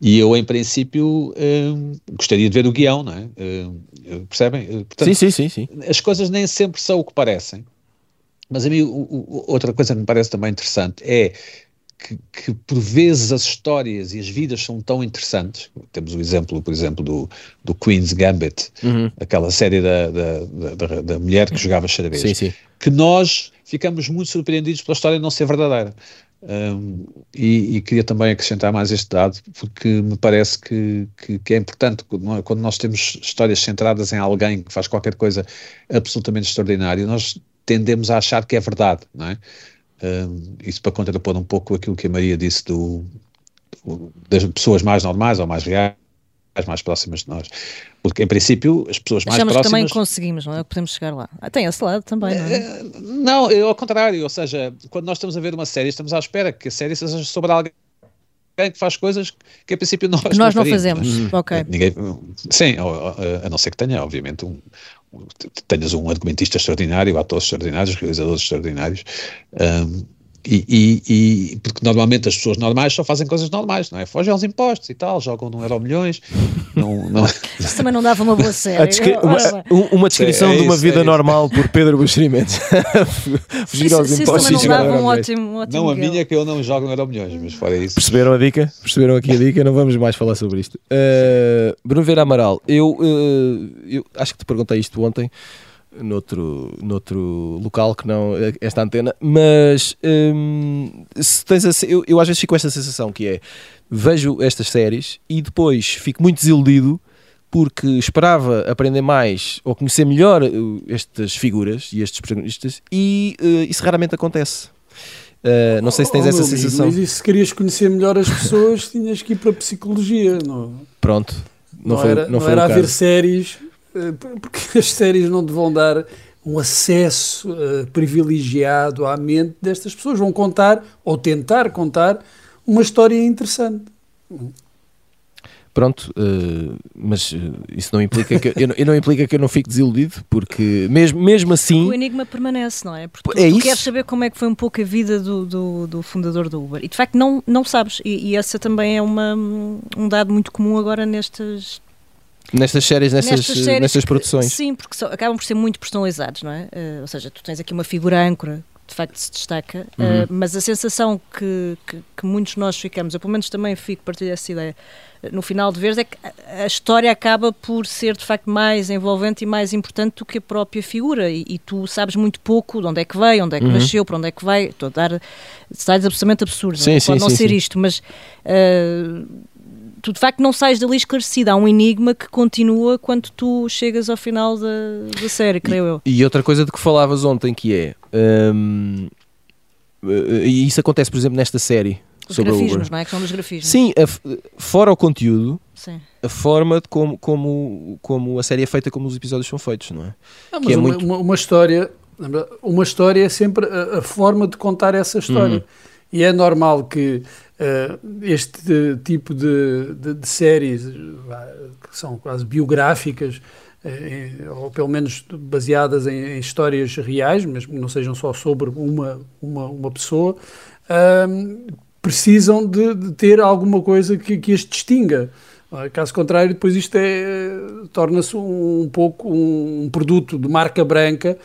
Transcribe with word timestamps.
E 0.00 0.18
eu, 0.18 0.34
em 0.34 0.42
princípio, 0.42 1.34
hum, 1.36 1.92
gostaria 2.12 2.48
de 2.48 2.54
ver 2.54 2.66
o 2.66 2.72
guião, 2.72 3.02
não 3.02 3.12
é? 3.12 3.28
Hum, 3.38 3.80
percebem? 4.28 4.66
Portanto, 4.84 5.14
sim, 5.14 5.14
sim, 5.14 5.30
sim, 5.30 5.48
sim. 5.48 5.68
As 5.86 6.00
coisas 6.00 6.30
nem 6.30 6.46
sempre 6.46 6.80
são 6.80 6.98
o 6.98 7.04
que 7.04 7.12
parecem. 7.12 7.66
Mas 8.48 8.64
a 8.64 8.70
mim, 8.70 8.82
o, 8.82 8.88
o, 8.88 9.44
outra 9.48 9.72
coisa 9.74 9.92
que 9.94 10.00
me 10.00 10.06
parece 10.06 10.30
também 10.30 10.50
interessante 10.50 11.04
é 11.04 11.34
que, 11.98 12.18
que, 12.32 12.54
por 12.54 12.78
vezes 12.78 13.32
as 13.32 13.42
histórias 13.42 14.14
e 14.14 14.20
as 14.20 14.28
vidas 14.28 14.62
são 14.62 14.80
tão 14.80 15.02
interessantes. 15.02 15.70
Temos 15.92 16.14
o 16.14 16.20
exemplo, 16.20 16.60
por 16.60 16.72
exemplo, 16.72 17.04
do, 17.04 17.28
do 17.64 17.74
Queen's 17.74 18.12
Gambit, 18.12 18.70
uhum. 18.82 19.10
aquela 19.18 19.50
série 19.50 19.80
da, 19.80 20.10
da, 20.10 20.44
da, 20.74 21.02
da, 21.02 21.18
mulher 21.18 21.50
que 21.50 21.56
jogava 21.56 21.88
xadrez, 21.88 22.20
sim, 22.20 22.34
sim. 22.34 22.52
que 22.78 22.90
nós 22.90 23.52
ficamos 23.64 24.08
muito 24.08 24.30
surpreendidos 24.30 24.82
pela 24.82 24.94
história 24.94 25.18
não 25.18 25.30
ser 25.30 25.46
verdadeira. 25.46 25.94
Um, 26.42 27.06
e, 27.34 27.76
e, 27.76 27.80
queria 27.80 28.04
também 28.04 28.30
acrescentar 28.30 28.72
mais 28.72 28.92
este 28.92 29.08
dado, 29.08 29.38
porque 29.58 29.88
me 29.88 30.16
parece 30.16 30.58
que, 30.58 31.08
que, 31.16 31.38
que 31.38 31.54
é 31.54 31.56
importante 31.56 32.04
quando 32.04 32.60
nós 32.60 32.76
temos 32.76 33.18
histórias 33.20 33.58
centradas 33.58 34.12
em 34.12 34.18
alguém 34.18 34.62
que 34.62 34.72
faz 34.72 34.86
qualquer 34.86 35.14
coisa 35.14 35.44
absolutamente 35.90 36.46
extraordinária, 36.46 37.06
nós 37.06 37.40
tendemos 37.64 38.10
a 38.10 38.18
achar 38.18 38.44
que 38.44 38.54
é 38.54 38.60
verdade, 38.60 39.02
não 39.14 39.30
é? 39.30 39.38
Um, 40.02 40.56
isso 40.62 40.82
para 40.82 40.92
contrapor 40.92 41.36
um 41.36 41.44
pouco 41.44 41.74
aquilo 41.74 41.96
que 41.96 42.06
a 42.06 42.10
Maria 42.10 42.36
disse 42.36 42.64
do, 42.64 43.04
do, 43.84 44.12
das 44.28 44.44
pessoas 44.44 44.82
mais 44.82 45.04
normais 45.04 45.38
ou 45.38 45.46
mais 45.46 45.64
reais, 45.64 45.94
mais 46.66 46.82
próximas 46.82 47.20
de 47.20 47.30
nós. 47.30 47.48
Porque, 48.02 48.22
em 48.22 48.26
princípio, 48.26 48.86
as 48.90 48.98
pessoas 48.98 49.24
mais 49.24 49.36
Achamos 49.36 49.54
próximas... 49.54 49.80
que 49.80 49.88
também 49.88 49.92
conseguimes, 49.92 50.46
não 50.46 50.54
é? 50.54 50.62
Podemos 50.62 50.92
chegar 50.92 51.14
lá. 51.14 51.28
Ah, 51.40 51.50
tem 51.50 51.64
esse 51.64 51.82
lado 51.82 52.02
também, 52.02 52.34
não 52.34 52.44
é? 52.44 52.54
Eh, 52.54 52.82
não, 53.00 53.68
ao 53.68 53.74
contrário. 53.74 54.22
Ou 54.22 54.28
seja, 54.28 54.72
quando 54.90 55.06
nós 55.06 55.16
estamos 55.18 55.36
a 55.36 55.40
ver 55.40 55.54
uma 55.54 55.66
série, 55.66 55.88
estamos 55.88 56.12
à 56.12 56.18
espera 56.18 56.52
que 56.52 56.68
a 56.68 56.70
série 56.70 56.94
seja 56.94 57.22
sobre 57.24 57.50
alguém 57.52 57.72
que 58.56 58.78
faz 58.78 58.96
coisas 58.96 59.32
que, 59.66 59.74
a 59.74 59.76
princípio, 59.76 60.08
nós, 60.08 60.22
nós 60.36 60.54
não, 60.54 60.64
não 60.64 60.70
fazemos. 60.70 61.06
Hum. 61.06 61.28
Ok. 61.32 61.64
Ninguém, 61.68 61.94
sim, 62.50 62.76
a 63.44 63.48
não 63.48 63.58
ser 63.58 63.70
que 63.70 63.76
tenha, 63.76 64.02
obviamente, 64.02 64.44
um, 64.44 64.58
tenhas 65.68 65.94
um 65.94 66.08
argumentista 66.08 66.56
extraordinário, 66.56 67.18
atores 67.18 67.44
extraordinários, 67.44 67.96
realizadores 67.96 68.42
extraordinários, 68.42 69.04
um, 69.52 70.04
e, 70.46 70.64
e, 70.68 71.02
e, 71.08 71.56
porque 71.56 71.80
normalmente 71.82 72.28
as 72.28 72.36
pessoas 72.36 72.56
normais 72.56 72.92
só 72.92 73.02
fazem 73.02 73.26
coisas 73.26 73.50
normais, 73.50 73.90
não 73.90 73.98
é? 73.98 74.06
Fogem 74.06 74.32
aos 74.32 74.42
impostos 74.42 74.88
e 74.90 74.94
tal, 74.94 75.20
jogam 75.20 75.50
no 75.50 75.62
Euro 75.62 75.80
Milhões. 75.80 76.20
Não, 76.74 77.10
não... 77.10 77.26
Isso 77.58 77.76
também 77.76 77.92
não 77.92 78.02
dava 78.02 78.22
uma 78.22 78.36
boa 78.36 78.52
série. 78.52 78.86
Descri 78.86 79.16
uma, 79.22 79.36
uma, 79.92 80.08
descrição 80.08 80.52
é, 80.52 80.56
de 80.56 80.62
uma 80.62 80.76
vida 80.76 81.00
é 81.00 81.04
normal 81.04 81.50
por 81.50 81.68
Pedro 81.68 81.98
Buxerimentos. 81.98 82.58
Fugir 83.66 83.92
aos 83.92 84.10
isso, 84.10 84.22
impostos 84.22 84.50
isso 84.50 84.60
e 84.60 84.62
jogar 84.62 84.84
um 84.84 85.04
ótimo, 85.04 85.42
um 85.42 85.56
ótimo 85.56 85.82
Não, 85.82 85.90
a 85.90 85.94
minha 85.94 86.20
é 86.20 86.24
que 86.24 86.34
eu 86.34 86.44
não 86.44 86.62
jogo 86.62 86.86
no 86.86 86.92
Euro 86.92 87.06
Milhões, 87.06 87.40
mas 87.42 87.54
fora 87.54 87.76
isso. 87.76 87.94
Perceberam 87.94 88.32
a 88.32 88.38
dica? 88.38 88.72
Perceberam 88.82 89.16
aqui 89.16 89.32
a 89.32 89.36
dica? 89.36 89.64
Não 89.64 89.72
vamos 89.72 89.96
mais 89.96 90.14
falar 90.14 90.34
sobre 90.34 90.60
isto. 90.60 90.76
Uh, 90.92 91.76
Bruno 91.84 92.04
Vera 92.04 92.22
Amaral, 92.22 92.62
eu, 92.68 92.90
uh, 92.90 93.70
eu 93.86 94.04
acho 94.16 94.32
que 94.32 94.38
te 94.38 94.44
perguntei 94.44 94.78
isto 94.78 95.02
ontem 95.02 95.30
noutro, 96.02 96.74
noutro 96.82 97.60
local 97.62 97.94
que 97.94 98.06
não 98.06 98.32
esta 98.60 98.82
antena, 98.82 99.14
mas 99.20 99.96
hum, 100.02 101.04
se 101.16 101.44
tens 101.44 101.64
a, 101.64 101.86
eu, 101.86 102.04
eu 102.06 102.20
às 102.20 102.28
vezes 102.28 102.40
fico 102.40 102.50
com 102.50 102.56
esta 102.56 102.70
sensação 102.70 103.12
que 103.12 103.26
é 103.26 103.40
vejo 103.90 104.42
estas 104.42 104.68
séries 104.68 105.18
e 105.28 105.40
depois 105.40 105.86
fico 105.94 106.22
muito 106.22 106.36
desiludido 106.36 107.00
porque 107.50 107.86
esperava 107.86 108.60
aprender 108.62 109.00
mais 109.00 109.60
ou 109.64 109.74
conhecer 109.74 110.04
melhor 110.04 110.42
uh, 110.42 110.82
estas 110.88 111.36
figuras 111.36 111.90
e 111.92 112.02
estes 112.02 112.20
protagonistas 112.20 112.82
e 112.90 113.36
uh, 113.40 113.70
isso 113.70 113.82
raramente 113.82 114.14
acontece. 114.14 114.68
Uh, 115.44 115.80
não 115.82 115.92
sei 115.92 116.04
se 116.04 116.12
tens 116.12 116.24
oh, 116.24 116.28
essa 116.28 116.42
sensação. 116.42 116.86
Amigo, 116.86 117.00
mas 117.00 117.10
se 117.12 117.22
querias 117.22 117.52
conhecer 117.52 117.88
melhor 117.88 118.18
as 118.18 118.28
pessoas, 118.28 118.88
tinhas 118.90 119.22
que 119.22 119.34
ir 119.34 119.36
para 119.36 119.50
a 119.50 119.54
psicologia. 119.54 120.38
Não? 120.44 120.74
Pronto. 121.00 121.36
Não, 121.72 121.94
não 121.94 122.02
foi, 122.02 122.10
era, 122.10 122.28
não, 122.28 122.40
não 122.40 122.48
era 122.48 122.64
haver 122.64 122.88
séries 122.88 123.58
porque 124.40 124.78
as 124.78 124.92
séries 124.92 125.28
não 125.28 125.44
te 125.44 125.52
vão 125.52 125.72
dar 125.72 126.06
um 126.44 126.58
acesso 126.58 127.50
uh, 127.50 127.86
privilegiado 127.92 129.04
à 129.04 129.16
mente 129.16 129.56
destas 129.60 129.94
pessoas. 129.94 130.18
Vão 130.18 130.32
contar, 130.32 130.84
ou 131.04 131.18
tentar 131.18 131.70
contar, 131.70 132.24
uma 132.64 132.82
história 132.82 133.20
interessante. 133.20 133.84
Pronto, 135.74 136.10
uh, 136.16 136.74
mas 136.94 137.34
isso 137.76 137.90
não 137.92 138.00
implica 138.00 138.38
que 138.38 138.48
eu, 138.48 138.68
eu, 138.76 138.86
não 138.86 138.96
implica 138.96 139.26
que 139.26 139.34
eu 139.34 139.38
não 139.38 139.48
fique 139.48 139.68
desiludido, 139.68 140.24
porque 140.30 140.86
mesmo, 140.88 141.20
mesmo 141.20 141.52
assim. 141.52 141.86
O 141.86 141.92
enigma 141.92 142.24
permanece, 142.24 142.82
não 142.82 142.94
é? 142.94 143.08
Porque 143.08 143.30
tu, 143.30 143.38
é 143.38 143.50
tu 143.50 143.58
queres 143.58 143.80
saber 143.80 144.04
como 144.04 144.24
é 144.24 144.30
que 144.30 144.38
foi 144.38 144.48
um 144.48 144.54
pouco 144.54 144.80
a 144.80 144.84
vida 144.84 145.20
do, 145.20 145.44
do, 145.44 145.86
do 145.86 146.00
fundador 146.00 146.48
do 146.48 146.62
Uber. 146.62 146.82
E 146.82 146.88
de 146.88 146.96
facto 146.96 147.18
não, 147.18 147.42
não 147.46 147.62
sabes. 147.62 148.00
E, 148.04 148.30
e 148.30 148.36
essa 148.36 148.58
também 148.58 148.96
é 148.96 149.02
uma, 149.02 149.34
um 149.34 150.08
dado 150.08 150.32
muito 150.32 150.50
comum 150.50 150.78
agora 150.78 151.04
nestas 151.04 151.82
Nestas 152.52 152.84
séries, 152.84 153.12
nessas, 153.12 153.30
nestas, 153.30 153.58
séries, 153.58 153.80
nestas 153.80 154.04
produções. 154.04 154.52
Sim, 154.52 154.74
porque 154.74 155.04
acabam 155.04 155.36
por 155.36 155.44
ser 155.44 155.54
muito 155.54 155.78
personalizados, 155.78 156.42
não 156.42 156.50
é? 156.50 156.68
Uh, 156.72 157.00
ou 157.00 157.06
seja, 157.06 157.30
tu 157.30 157.42
tens 157.42 157.58
aqui 157.58 157.72
uma 157.72 157.84
figura 157.84 158.20
âncora 158.20 158.62
de 158.86 158.94
facto 158.94 159.16
se 159.16 159.32
destaca, 159.32 159.86
uhum. 159.98 160.22
uh, 160.22 160.26
mas 160.28 160.54
a 160.54 160.60
sensação 160.60 161.20
que, 161.36 161.76
que, 161.86 161.98
que, 162.16 162.24
muitos 162.24 162.54
de 162.54 162.60
nós 162.60 162.78
ficamos, 162.78 163.14
eu 163.14 163.20
pelo 163.20 163.32
menos 163.32 163.50
também 163.50 163.74
fico, 163.74 164.02
partilho 164.04 164.30
essa 164.30 164.52
ideia, 164.52 164.76
no 165.32 165.42
final 165.42 165.72
de 165.72 165.80
ver 165.80 165.98
é 165.98 166.04
que 166.04 166.16
a 166.46 166.66
história 166.66 167.10
acaba 167.10 167.52
por 167.52 167.84
ser 167.84 168.16
de 168.16 168.24
facto 168.24 168.48
mais 168.48 168.88
envolvente 168.88 169.42
e 169.42 169.46
mais 169.46 169.72
importante 169.72 170.16
do 170.18 170.24
que 170.24 170.38
a 170.38 170.40
própria 170.40 170.82
figura 170.82 171.28
e, 171.28 171.44
e 171.48 171.58
tu 171.58 171.86
sabes 171.86 172.14
muito 172.14 172.38
pouco 172.38 172.80
de 172.80 172.86
onde 172.86 173.00
é 173.00 173.04
que 173.04 173.18
veio, 173.18 173.44
onde 173.44 173.56
é 173.56 173.58
que 173.58 173.66
uhum. 173.66 173.72
nasceu, 173.72 174.04
para 174.04 174.16
onde 174.18 174.28
é 174.28 174.30
que 174.30 174.44
vai, 174.44 174.66
estou 174.66 174.86
a 174.86 174.90
dar 174.90 175.20
detalhes 175.70 176.04
absolutamente 176.04 176.44
absurdos, 176.44 176.82
sim, 176.82 176.92
não, 176.92 177.00
sim, 177.00 177.06
pode 177.06 177.20
não 177.20 177.30
sim, 177.30 177.36
ser 177.36 177.50
isto, 177.50 177.78
mas 177.78 177.98
uh, 177.98 179.26
tu 180.06 180.12
de 180.12 180.20
facto 180.20 180.40
não 180.40 180.52
sais 180.52 180.78
dali 180.78 180.96
esclarecido. 180.96 181.50
Há 181.50 181.56
um 181.56 181.66
enigma 181.66 182.14
que 182.14 182.28
continua 182.28 182.96
quando 182.96 183.28
tu 183.30 183.68
chegas 183.68 184.08
ao 184.08 184.16
final 184.16 184.56
da, 184.56 184.68
da 185.20 185.28
série, 185.28 185.60
creio 185.60 185.84
e, 185.84 185.88
eu. 185.88 186.02
E 186.06 186.24
outra 186.24 186.44
coisa 186.44 186.64
de 186.64 186.70
que 186.70 186.78
falavas 186.78 187.24
ontem 187.24 187.52
que 187.52 187.74
é. 187.74 187.94
Um, 188.14 189.08
e 190.04 190.64
isso 190.64 190.78
acontece, 190.78 191.10
por 191.10 191.16
exemplo, 191.16 191.36
nesta 191.36 191.58
série. 191.58 192.00
Os 192.28 192.36
sobre 192.36 192.52
grafismos, 192.52 192.88
não 192.88 192.98
é? 192.98 193.04
Que 193.04 193.10
são 193.10 193.20
dos 193.20 193.32
grafismos. 193.32 193.68
Sim, 193.68 193.92
a, 193.96 194.06
fora 194.56 194.92
o 194.92 194.96
conteúdo, 194.96 195.60
Sim. 195.74 196.00
a 196.22 196.28
forma 196.28 196.80
de 196.80 196.88
como, 196.88 197.18
como, 197.18 197.98
como 198.00 198.38
a 198.38 198.44
série 198.44 198.62
é 198.62 198.66
feita, 198.66 198.90
como 198.90 199.08
os 199.08 199.16
episódios 199.16 199.48
são 199.48 199.58
feitos, 199.58 199.90
não 199.90 200.04
é? 200.04 200.14
Não, 200.52 200.60
mas 200.60 200.72
é 200.72 200.76
uma, 200.76 200.88
muito... 200.88 201.04
uma, 201.04 201.18
uma, 201.18 201.34
história, 201.34 201.90
uma 202.62 202.82
história 202.84 203.24
é 203.24 203.28
sempre 203.28 203.66
a, 203.66 203.98
a 203.98 204.02
forma 204.02 204.46
de 204.46 204.56
contar 204.56 204.94
essa 204.94 205.18
história. 205.18 205.56
Uhum. 205.56 205.62
E 206.12 206.22
é 206.22 206.32
normal 206.32 206.84
que 206.84 207.22
Uh, 207.56 207.98
este 208.20 209.00
tipo 209.02 209.32
de, 209.32 209.94
de, 209.94 210.12
de, 210.12 210.28
séries 210.28 210.84
que 210.84 211.96
são 211.96 212.18
quase 212.18 212.44
biográficas, 212.44 213.40
uh, 213.82 214.60
ou 214.60 214.70
pelo 214.70 214.88
menos 214.88 215.24
baseadas 215.32 216.06
em, 216.06 216.34
em, 216.34 216.38
histórias 216.38 216.94
reais, 216.96 217.46
mas 217.46 217.66
não 217.66 217.88
sejam 217.88 218.14
só 218.14 218.34
sobre 218.34 218.68
uma, 218.68 219.22
uma, 219.40 219.64
uma 219.70 219.90
pessoa, 219.90 220.36
uh, 220.90 221.72
precisam 222.02 222.66
de, 222.66 222.94
de, 222.94 223.12
ter 223.12 223.40
alguma 223.40 223.80
coisa 223.80 224.18
que, 224.18 224.36
que 224.36 224.52
as 224.52 224.60
distinga. 224.60 225.30
Caso 225.92 226.12
contrário, 226.14 226.54
depois 226.54 226.76
isto 226.76 226.94
é, 226.94 227.50
torna-se 227.92 228.36
um, 228.36 228.82
um 228.82 228.88
pouco 228.88 229.28
um, 229.28 229.84
um 229.84 229.90
produto 229.90 230.38
de 230.38 230.48
marca 230.48 230.84
branca 230.84 231.36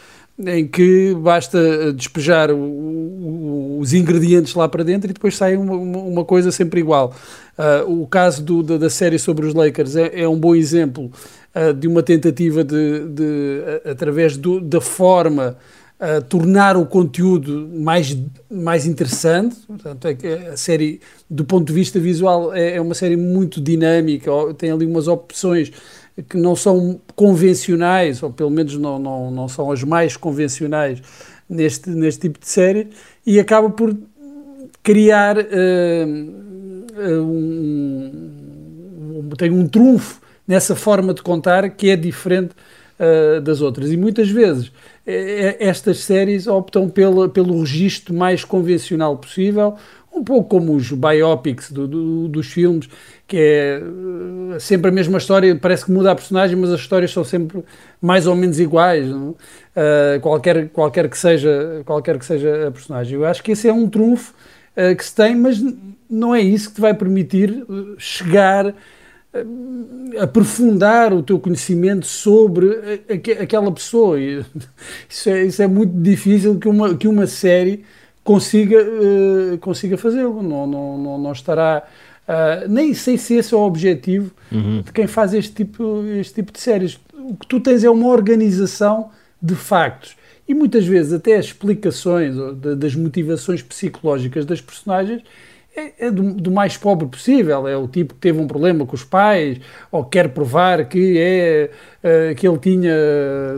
em 0.48 0.68
que 0.68 1.14
basta 1.16 1.94
despejar 1.94 2.52
o, 2.52 2.58
o, 2.58 3.80
os 3.80 3.94
ingredientes 3.94 4.54
lá 4.56 4.68
para 4.68 4.84
dentro 4.84 5.10
e 5.10 5.14
depois 5.14 5.36
sai 5.36 5.56
uma, 5.56 5.76
uma 5.76 6.26
coisa 6.26 6.52
sempre 6.52 6.80
igual. 6.80 7.14
Uh, 7.58 8.02
o 8.02 8.08
caso 8.08 8.44
do, 8.44 8.64
da, 8.64 8.78
da, 8.78 8.90
série 8.90 9.20
sobre 9.20 9.46
os 9.46 9.54
Lakers 9.54 9.96
é, 9.96 10.22
é 10.22 10.28
um 10.28 10.40
bom 10.40 10.56
exemplo 10.56 11.12
uh, 11.56 11.74
de 11.74 11.88
uma 11.88 12.02
tentativa 12.02 12.64
de, 12.64 13.08
de 13.08 13.62
através 13.86 14.38
do, 14.38 14.60
da 14.60 14.82
forma, 14.82 15.58
uh, 16.00 16.24
tornar 16.24 16.76
o 16.78 16.86
conteúdo 16.86 17.70
mais, 17.74 18.18
mais 18.50 18.86
interessante. 18.86 19.58
Portanto, 19.68 20.08
é 20.08 20.50
a 20.50 20.58
série, 20.58 21.02
do 21.30 21.46
ponto 21.46 21.68
de 21.68 21.74
vista 21.74 22.00
visual, 22.00 22.54
é, 22.54 22.78
é 22.78 22.82
uma 22.82 22.96
série 22.96 23.18
muito 23.18 23.62
dinâmica, 23.62 24.32
tem 24.58 24.72
ali 24.72 24.86
umas 24.86 25.08
opções 25.08 25.72
que 26.28 26.38
não 26.38 26.56
são 26.56 27.00
convencionais, 27.16 28.22
ou 28.22 28.32
pelo 28.32 28.50
menos 28.50 28.78
não, 28.78 29.00
não, 29.00 29.32
não 29.32 29.48
são 29.48 29.72
as 29.72 29.84
mais 29.84 30.16
convencionais 30.18 31.02
neste, 31.50 31.90
neste 31.90 32.22
tipo 32.22 32.40
de 32.40 32.48
série, 32.48 32.88
e 33.26 33.40
acaba 33.40 33.70
por 33.70 33.96
criar 34.84 35.38
uh, 35.38 35.42
um, 36.98 38.12
um, 39.20 39.30
tem 39.38 39.52
um 39.52 39.68
trunfo 39.68 40.22
nessa 40.48 40.76
forma 40.76 41.14
de 41.14 41.22
contar 41.22 41.70
que 41.70 41.90
é 41.90 41.96
diferente 41.96 42.52
uh, 43.00 43.42
das 43.42 43.62
outras. 43.62 43.92
E 43.92 43.98
muitas 43.98 44.30
vezes 44.30 44.72
estas 45.60 46.00
séries 46.00 46.46
optam 46.46 46.88
pela, 46.88 47.28
pelo 47.28 47.60
registro 47.60 48.14
mais 48.14 48.46
convencional 48.46 49.18
possível, 49.18 49.76
um 50.22 50.24
pouco 50.24 50.48
como 50.48 50.76
os 50.76 50.92
biopics 50.92 51.72
do, 51.72 51.88
do, 51.88 52.28
dos 52.28 52.48
filmes, 52.48 52.88
que 53.28 53.38
é 53.38 53.82
eh, 54.56 54.60
sempre 54.60 54.90
a 54.90 54.94
mesma 54.94 55.18
história, 55.18 55.56
parece 55.56 55.86
que 55.86 55.92
muda 55.92 56.12
a 56.12 56.16
personagem, 56.16 56.56
mas 56.56 56.70
as 56.70 56.80
histórias 56.80 57.12
são 57.12 57.24
sempre 57.24 57.64
mais 58.00 58.28
ou 58.28 58.36
menos 58.36 58.60
iguais, 58.60 59.10
uh, 59.10 59.36
qualquer, 60.22 60.70
qualquer, 60.70 61.10
que 61.10 61.18
seja, 61.18 61.82
qualquer 61.86 62.20
que 62.20 62.26
seja 62.26 62.68
a 62.68 62.72
personagem. 62.72 63.16
Eu 63.16 63.26
acho 63.26 63.42
que 63.42 63.52
esse 63.54 63.68
é 63.68 63.74
um 63.74 63.90
trunfo 63.90 64.34
uh, 64.78 64.96
que 64.96 65.04
se 65.04 65.16
tem, 65.16 65.36
mas 65.36 65.60
não 66.08 66.36
é 66.36 66.42
isso 66.42 66.70
que 66.70 66.76
te 66.76 66.82
vai 66.82 66.94
permitir 66.94 67.66
chegar, 67.98 68.76
aprofundar 70.20 71.14
o 71.14 71.24
teu 71.24 71.40
conhecimento 71.40 72.06
sobre 72.06 73.02
aquela 73.42 73.72
pessoa. 73.72 74.20
Isso 75.10 75.30
é, 75.30 75.44
isso 75.46 75.62
é 75.62 75.68
muito 75.68 75.94
difícil 76.02 76.60
que 76.60 76.68
uma, 76.68 76.96
que 76.96 77.08
uma 77.08 77.26
série 77.26 77.86
consiga, 78.24 78.78
uh, 78.84 79.58
consiga 79.60 79.98
fazê-lo. 79.98 80.42
Não, 80.42 80.68
não, 80.68 80.98
não, 80.98 81.18
não 81.18 81.32
estará. 81.32 81.84
Uh, 82.28 82.70
nem 82.70 82.94
sei 82.94 83.18
se 83.18 83.36
esse 83.36 83.54
é 83.54 83.58
o 83.58 83.62
objetivo 83.62 84.32
uhum. 84.52 84.82
de 84.82 84.92
quem 84.92 85.08
faz 85.08 85.34
este 85.34 85.54
tipo, 85.54 86.06
este 86.20 86.36
tipo 86.36 86.52
de 86.52 86.60
séries. 86.60 87.00
O 87.14 87.36
que 87.36 87.48
tu 87.48 87.60
tens 87.60 87.84
é 87.84 87.90
uma 87.90 88.08
organização 88.08 89.10
de 89.42 89.56
factos 89.56 90.16
e 90.48 90.54
muitas 90.54 90.86
vezes 90.86 91.14
até 91.14 91.38
as 91.38 91.46
explicações 91.46 92.36
das 92.78 92.96
motivações 92.96 93.62
psicológicas 93.62 94.46
das 94.46 94.60
personagens 94.60 95.24
é, 95.76 96.08
é 96.08 96.12
do, 96.12 96.34
do, 96.34 96.52
mais 96.52 96.76
pobre 96.76 97.08
possível. 97.08 97.68
É 97.68 97.78
o 97.78 97.88
tipo 97.88 98.14
que 98.14 98.20
teve 98.20 98.40
um 98.40 98.48
problema 98.48 98.86
com 98.86 98.96
os 98.96 99.04
pais 99.04 99.60
ou 99.92 100.04
quer 100.04 100.30
provar 100.30 100.86
que 100.88 101.18
é 101.18 101.70
uh, 102.04 102.36
que 102.36 102.48
ele 102.48 102.58
tinha, 102.58 102.94